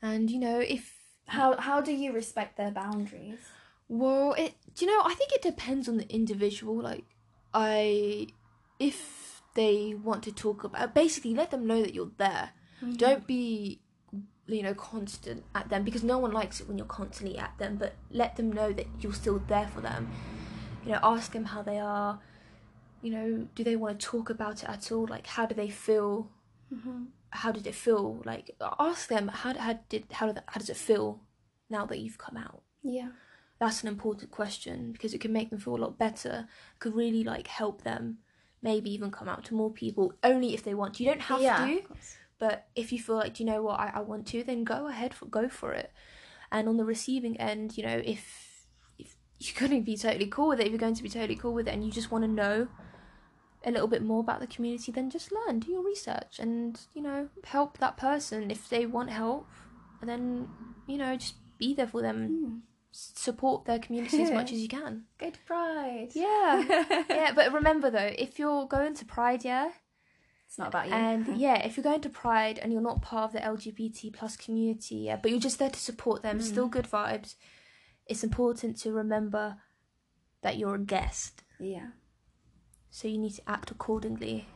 And 0.00 0.30
you 0.30 0.38
know 0.46 0.58
if 0.76 0.84
How 1.26 1.48
how 1.68 1.78
do 1.88 1.92
you 2.02 2.10
respect 2.12 2.56
their 2.56 2.70
boundaries? 2.82 3.40
well 3.88 4.32
it 4.44 4.52
do 4.74 4.78
you 4.84 4.90
know 4.90 5.02
i 5.04 5.14
think 5.18 5.30
it 5.32 5.42
depends 5.52 5.84
on 5.90 5.96
the 5.98 6.08
individual. 6.20 6.76
Like 6.90 7.04
i 7.52 8.26
if 8.90 8.98
they 9.54 9.94
want 10.08 10.22
to 10.24 10.32
talk 10.32 10.64
about 10.64 10.94
basically 11.02 11.34
let 11.34 11.50
them 11.50 11.66
know 11.70 11.80
that 11.82 11.94
you're 11.96 12.16
there. 12.26 12.46
Don't 13.04 13.26
be 13.26 13.80
you 14.46 14.62
know 14.62 14.74
constant 14.74 15.42
at 15.54 15.68
them 15.70 15.84
because 15.84 16.02
no 16.02 16.18
one 16.18 16.30
likes 16.32 16.60
it 16.60 16.68
when 16.68 16.76
you're 16.76 16.86
constantly 16.86 17.38
at 17.38 17.56
them 17.58 17.76
but 17.76 17.94
let 18.10 18.36
them 18.36 18.52
know 18.52 18.72
that 18.72 18.86
you're 19.00 19.12
still 19.12 19.40
there 19.48 19.68
for 19.74 19.80
them 19.80 20.10
you 20.84 20.92
know 20.92 20.98
ask 21.02 21.32
them 21.32 21.44
how 21.46 21.62
they 21.62 21.78
are 21.78 22.20
you 23.00 23.10
know 23.10 23.46
do 23.54 23.64
they 23.64 23.76
want 23.76 23.98
to 23.98 24.06
talk 24.06 24.28
about 24.30 24.62
it 24.62 24.68
at 24.68 24.92
all 24.92 25.06
like 25.06 25.26
how 25.26 25.46
do 25.46 25.54
they 25.54 25.68
feel 25.70 26.30
Mm-hmm. 26.74 27.04
how 27.30 27.52
did 27.52 27.66
it 27.66 27.74
feel 27.74 28.22
like 28.24 28.50
ask 28.80 29.08
them 29.08 29.28
how, 29.28 29.56
how 29.56 29.78
did 29.88 30.04
how, 30.10 30.26
did, 30.26 30.42
how 30.48 30.58
does 30.58 30.70
it 30.70 30.76
feel 30.76 31.20
now 31.70 31.84
that 31.86 31.98
you've 31.98 32.18
come 32.18 32.36
out 32.36 32.62
Yeah. 32.82 33.10
that's 33.60 33.82
an 33.82 33.88
important 33.88 34.30
question 34.30 34.90
because 34.90 35.12
it 35.14 35.20
can 35.20 35.32
make 35.32 35.50
them 35.50 35.58
feel 35.60 35.76
a 35.76 35.84
lot 35.84 35.98
better 35.98 36.48
could 36.80 36.94
really 36.96 37.22
like 37.22 37.46
help 37.46 37.82
them 37.84 38.18
maybe 38.62 38.90
even 38.92 39.10
come 39.10 39.28
out 39.28 39.44
to 39.44 39.54
more 39.54 39.70
people 39.70 40.14
only 40.24 40.54
if 40.54 40.64
they 40.64 40.74
want 40.74 40.98
you 40.98 41.06
don't 41.06 41.20
have 41.20 41.40
yeah. 41.42 41.64
to 41.66 41.78
of 41.78 41.88
course. 41.88 42.16
But 42.38 42.66
if 42.74 42.92
you 42.92 42.98
feel 42.98 43.16
like 43.16 43.34
do 43.34 43.44
you 43.44 43.50
know 43.50 43.62
what? 43.62 43.80
I, 43.80 43.92
I 43.94 44.00
want 44.00 44.26
to 44.28 44.42
then 44.44 44.64
go 44.64 44.86
ahead 44.88 45.14
for 45.14 45.26
go 45.26 45.48
for 45.48 45.72
it. 45.72 45.92
And 46.50 46.68
on 46.68 46.76
the 46.76 46.84
receiving 46.84 47.40
end 47.40 47.76
you 47.76 47.84
know 47.84 48.00
if 48.04 48.66
if 48.98 49.16
you're 49.38 49.68
going 49.68 49.80
to 49.80 49.84
be 49.84 49.96
totally 49.96 50.26
cool 50.26 50.48
with 50.48 50.60
it 50.60 50.66
if 50.66 50.70
you're 50.70 50.78
going 50.78 50.94
to 50.94 51.02
be 51.02 51.08
totally 51.08 51.36
cool 51.36 51.52
with 51.52 51.68
it 51.68 51.74
and 51.74 51.84
you 51.84 51.90
just 51.90 52.10
want 52.10 52.24
to 52.24 52.28
know 52.30 52.68
a 53.66 53.70
little 53.70 53.88
bit 53.88 54.02
more 54.02 54.20
about 54.20 54.40
the 54.40 54.46
community 54.46 54.92
then 54.92 55.08
just 55.10 55.32
learn 55.32 55.58
do 55.58 55.70
your 55.70 55.82
research 55.82 56.38
and 56.38 56.80
you 56.94 57.02
know 57.02 57.28
help 57.44 57.78
that 57.78 57.96
person. 57.96 58.50
If 58.50 58.68
they 58.68 58.86
want 58.86 59.10
help 59.10 59.48
and 60.00 60.08
then 60.08 60.48
you 60.86 60.98
know 60.98 61.16
just 61.16 61.36
be 61.58 61.74
there 61.74 61.86
for 61.86 62.02
them. 62.02 62.18
Mm. 62.28 62.60
support 62.92 63.64
their 63.64 63.78
community 63.80 64.22
as 64.22 64.30
much 64.30 64.52
as 64.54 64.58
you 64.60 64.68
can. 64.68 65.04
Go 65.18 65.30
to 65.30 65.38
Pride. 65.46 66.10
yeah. 66.14 66.62
Yeah 67.08 67.32
but 67.34 67.52
remember 67.52 67.90
though 67.90 68.12
if 68.18 68.38
you're 68.38 68.66
going 68.66 68.94
to 68.94 69.04
pride 69.04 69.44
yeah 69.44 69.70
It's 70.54 70.58
not 70.60 70.68
about 70.68 70.86
you. 70.86 70.94
and 70.94 71.36
yeah, 71.36 71.66
if 71.66 71.76
you're 71.76 71.82
going 71.82 72.00
to 72.02 72.08
Pride 72.08 72.60
and 72.60 72.72
you're 72.72 72.80
not 72.80 73.02
part 73.02 73.24
of 73.24 73.32
the 73.32 73.40
LGBT 73.40 74.12
plus 74.12 74.36
community, 74.36 74.94
yeah, 74.94 75.16
but 75.16 75.32
you're 75.32 75.40
just 75.40 75.58
there 75.58 75.68
to 75.68 75.80
support 75.80 76.22
them, 76.22 76.40
still 76.40 76.68
mm. 76.68 76.70
good 76.70 76.88
vibes. 76.88 77.34
It's 78.06 78.22
important 78.22 78.78
to 78.82 78.92
remember 78.92 79.56
that 80.42 80.56
you're 80.56 80.76
a 80.76 80.78
guest, 80.78 81.42
yeah. 81.58 81.88
so 82.88 83.08
you 83.08 83.18
need 83.18 83.34
to 83.34 83.42
act 83.50 83.72
accordingly. 83.72 84.46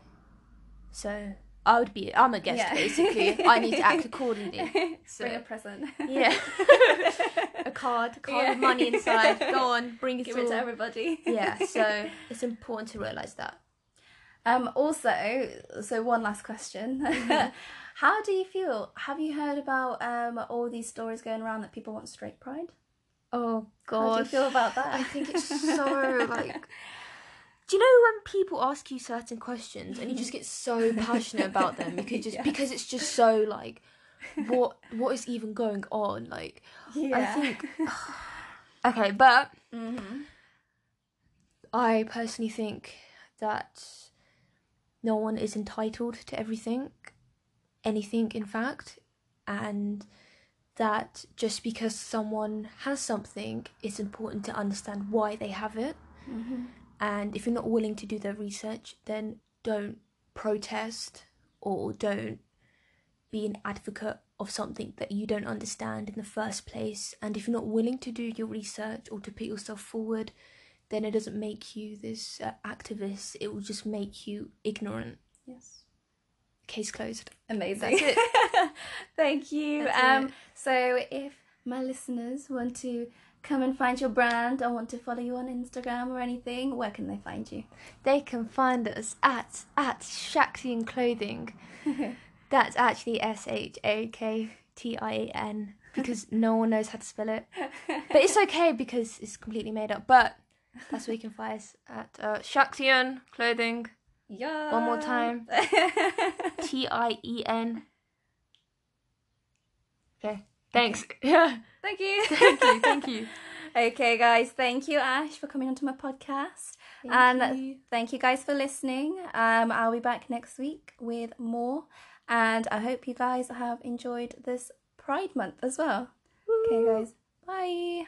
So 0.92 1.32
I 1.66 1.80
would 1.80 1.92
be, 1.92 2.14
I'm 2.14 2.32
a 2.32 2.38
guest 2.38 2.58
Yeah. 2.58 2.74
basically. 2.74 3.44
I 3.44 3.58
need 3.58 3.72
to 3.72 3.80
act 3.84 4.04
accordingly. 4.04 5.00
So 5.04 5.24
Bring 5.24 5.36
a 5.36 5.40
present. 5.40 5.84
yeah, 6.06 6.38
a 7.66 7.72
card, 7.72 8.18
a 8.18 8.20
card 8.20 8.44
Yeah. 8.44 8.50
with 8.50 8.58
money 8.60 8.86
inside. 8.94 9.40
Go 9.40 9.72
on, 9.72 9.96
bring 9.98 10.20
it 10.20 10.26
Give 10.26 10.36
all. 10.36 10.44
it 10.44 10.48
to 10.50 10.54
everybody. 10.54 11.18
yeah, 11.26 11.58
so 11.66 12.08
it's 12.30 12.44
important 12.44 12.90
to 12.90 13.00
realize 13.00 13.34
that. 13.34 13.58
Um, 14.48 14.70
also, 14.74 15.48
so 15.82 16.02
one 16.02 16.22
last 16.22 16.42
question. 16.42 17.04
How 17.96 18.22
do 18.22 18.32
you 18.32 18.44
feel? 18.44 18.92
Have 18.96 19.20
you 19.20 19.34
heard 19.38 19.58
about 19.58 20.00
um, 20.02 20.40
all 20.48 20.70
these 20.70 20.88
stories 20.88 21.20
going 21.20 21.42
around 21.42 21.62
that 21.62 21.72
people 21.72 21.92
want 21.92 22.08
straight 22.08 22.40
pride? 22.40 22.68
Oh 23.32 23.66
god. 23.86 24.00
How 24.00 24.14
do 24.16 24.20
you 24.20 24.24
feel 24.26 24.46
about 24.46 24.74
that? 24.76 24.94
I 24.94 25.02
think 25.02 25.28
it's 25.28 25.44
so 25.76 26.26
like. 26.30 26.68
Do 27.68 27.76
you 27.76 27.82
know 27.82 28.02
when 28.06 28.22
people 28.24 28.62
ask 28.64 28.90
you 28.90 28.98
certain 28.98 29.36
questions 29.36 29.98
and 29.98 30.10
you 30.10 30.16
just 30.16 30.32
get 30.32 30.46
so 30.46 30.90
passionate 30.94 31.44
about 31.44 31.76
them 31.76 31.96
because 31.96 32.20
just 32.24 32.36
Yeah. 32.36 32.42
because 32.42 32.70
it's 32.70 32.86
just 32.86 33.12
so 33.12 33.44
like, 33.46 33.82
what 34.46 34.78
what 34.92 35.12
is 35.12 35.28
even 35.28 35.52
going 35.52 35.84
on? 35.90 36.28
Like, 36.30 36.62
I 37.12 37.26
think. 37.26 37.66
okay, 38.86 39.10
but 39.10 39.50
hmm 39.72 40.22
I 41.72 42.06
personally 42.08 42.48
think 42.48 42.94
that 43.40 44.07
no 45.02 45.16
one 45.16 45.38
is 45.38 45.56
entitled 45.56 46.14
to 46.26 46.38
everything, 46.38 46.90
anything, 47.84 48.32
in 48.34 48.44
fact, 48.44 48.98
and 49.46 50.06
that 50.76 51.24
just 51.36 51.62
because 51.62 51.94
someone 51.94 52.68
has 52.80 53.00
something, 53.00 53.66
it's 53.82 54.00
important 54.00 54.44
to 54.44 54.52
understand 54.52 55.10
why 55.10 55.36
they 55.36 55.48
have 55.48 55.76
it. 55.76 55.96
hmm 56.24 56.66
And 57.00 57.36
if 57.36 57.46
you're 57.46 57.54
not 57.54 57.70
willing 57.70 57.96
to 57.96 58.06
do 58.06 58.18
the 58.18 58.34
research, 58.34 58.96
then 59.04 59.40
don't 59.62 59.98
protest 60.34 61.24
or 61.60 61.92
don't 61.92 62.40
be 63.30 63.46
an 63.46 63.58
advocate 63.64 64.18
of 64.40 64.50
something 64.50 64.94
that 64.96 65.12
you 65.12 65.26
don't 65.26 65.46
understand 65.46 66.08
in 66.08 66.14
the 66.14 66.24
first 66.24 66.66
place. 66.66 67.14
And 67.20 67.36
if 67.36 67.46
you're 67.46 67.60
not 67.60 67.66
willing 67.66 67.98
to 67.98 68.12
do 68.12 68.22
your 68.22 68.46
research 68.46 69.08
or 69.10 69.20
to 69.20 69.32
put 69.32 69.46
yourself 69.46 69.80
forward, 69.80 70.32
then 70.90 71.04
it 71.04 71.10
doesn't 71.10 71.38
make 71.38 71.76
you 71.76 71.96
this 71.96 72.40
uh, 72.42 72.52
activist. 72.66 73.36
It 73.40 73.52
will 73.52 73.60
just 73.60 73.84
make 73.84 74.26
you 74.26 74.50
ignorant. 74.64 75.18
Yes. 75.46 75.84
Case 76.66 76.90
closed. 76.90 77.30
Amazing. 77.48 77.98
That's 77.98 78.02
it. 78.02 78.70
Thank 79.16 79.52
you. 79.52 79.84
That's 79.84 80.02
um, 80.02 80.26
it. 80.26 80.32
so 80.54 80.98
if 81.10 81.32
my 81.64 81.82
listeners 81.82 82.48
want 82.48 82.76
to 82.76 83.08
come 83.42 83.62
and 83.62 83.76
find 83.76 84.00
your 84.00 84.10
brand 84.10 84.62
or 84.62 84.70
want 84.72 84.88
to 84.90 84.98
follow 84.98 85.20
you 85.20 85.36
on 85.36 85.46
Instagram 85.46 86.08
or 86.08 86.18
anything, 86.20 86.76
where 86.76 86.90
can 86.90 87.06
they 87.06 87.18
find 87.18 87.50
you? 87.50 87.64
They 88.02 88.20
can 88.20 88.46
find 88.46 88.88
us 88.88 89.16
at 89.22 89.64
at 89.76 90.00
Shaktian 90.00 90.86
Clothing. 90.86 91.54
That's 92.50 92.76
actually 92.76 93.20
S 93.20 93.46
H 93.46 93.78
A 93.84 94.08
K 94.08 94.50
T 94.74 94.98
I 94.98 95.12
A 95.12 95.30
N 95.34 95.74
because 95.94 96.26
no 96.32 96.56
one 96.56 96.70
knows 96.70 96.88
how 96.88 96.98
to 96.98 97.04
spell 97.04 97.28
it. 97.28 97.46
But 97.86 98.22
it's 98.22 98.36
okay 98.36 98.72
because 98.72 99.18
it's 99.20 99.36
completely 99.36 99.72
made 99.72 99.92
up. 99.92 100.06
But 100.06 100.36
that's 100.90 101.06
where 101.06 101.14
you 101.14 101.20
can 101.20 101.30
find 101.30 101.58
us 101.60 101.76
at 101.88 102.10
uh, 102.20 102.38
Shaktian 102.38 103.20
Clothing. 103.32 103.86
yeah. 104.28 104.72
One 104.72 104.84
more 104.84 105.00
time. 105.00 105.46
T 106.62 106.86
I 106.90 107.18
E 107.22 107.42
N. 107.46 107.82
Okay. 110.24 110.44
Thanks. 110.72 111.04
Yeah. 111.22 111.58
thank 111.82 112.00
you. 112.00 112.24
Thank 112.26 112.62
you. 112.62 112.80
Thank 112.80 113.08
you. 113.08 113.26
Okay, 113.76 114.16
guys. 114.16 114.50
Thank 114.50 114.88
you, 114.88 114.98
Ash, 114.98 115.32
for 115.36 115.46
coming 115.46 115.68
onto 115.68 115.84
my 115.84 115.92
podcast. 115.92 116.72
Thank 117.02 117.14
and 117.14 117.58
you. 117.58 117.76
thank 117.90 118.12
you 118.14 118.18
guys 118.18 118.42
for 118.42 118.54
listening. 118.54 119.18
Um, 119.34 119.70
I'll 119.70 119.92
be 119.92 120.00
back 120.00 120.28
next 120.30 120.58
week 120.58 120.94
with 120.98 121.38
more. 121.38 121.84
And 122.28 122.66
I 122.72 122.80
hope 122.80 123.06
you 123.06 123.14
guys 123.14 123.48
have 123.48 123.78
enjoyed 123.82 124.34
this 124.42 124.72
Pride 124.96 125.36
Month 125.36 125.56
as 125.62 125.76
well. 125.78 126.08
Okay, 126.66 126.84
guys. 126.86 127.14
Bye. 127.46 128.06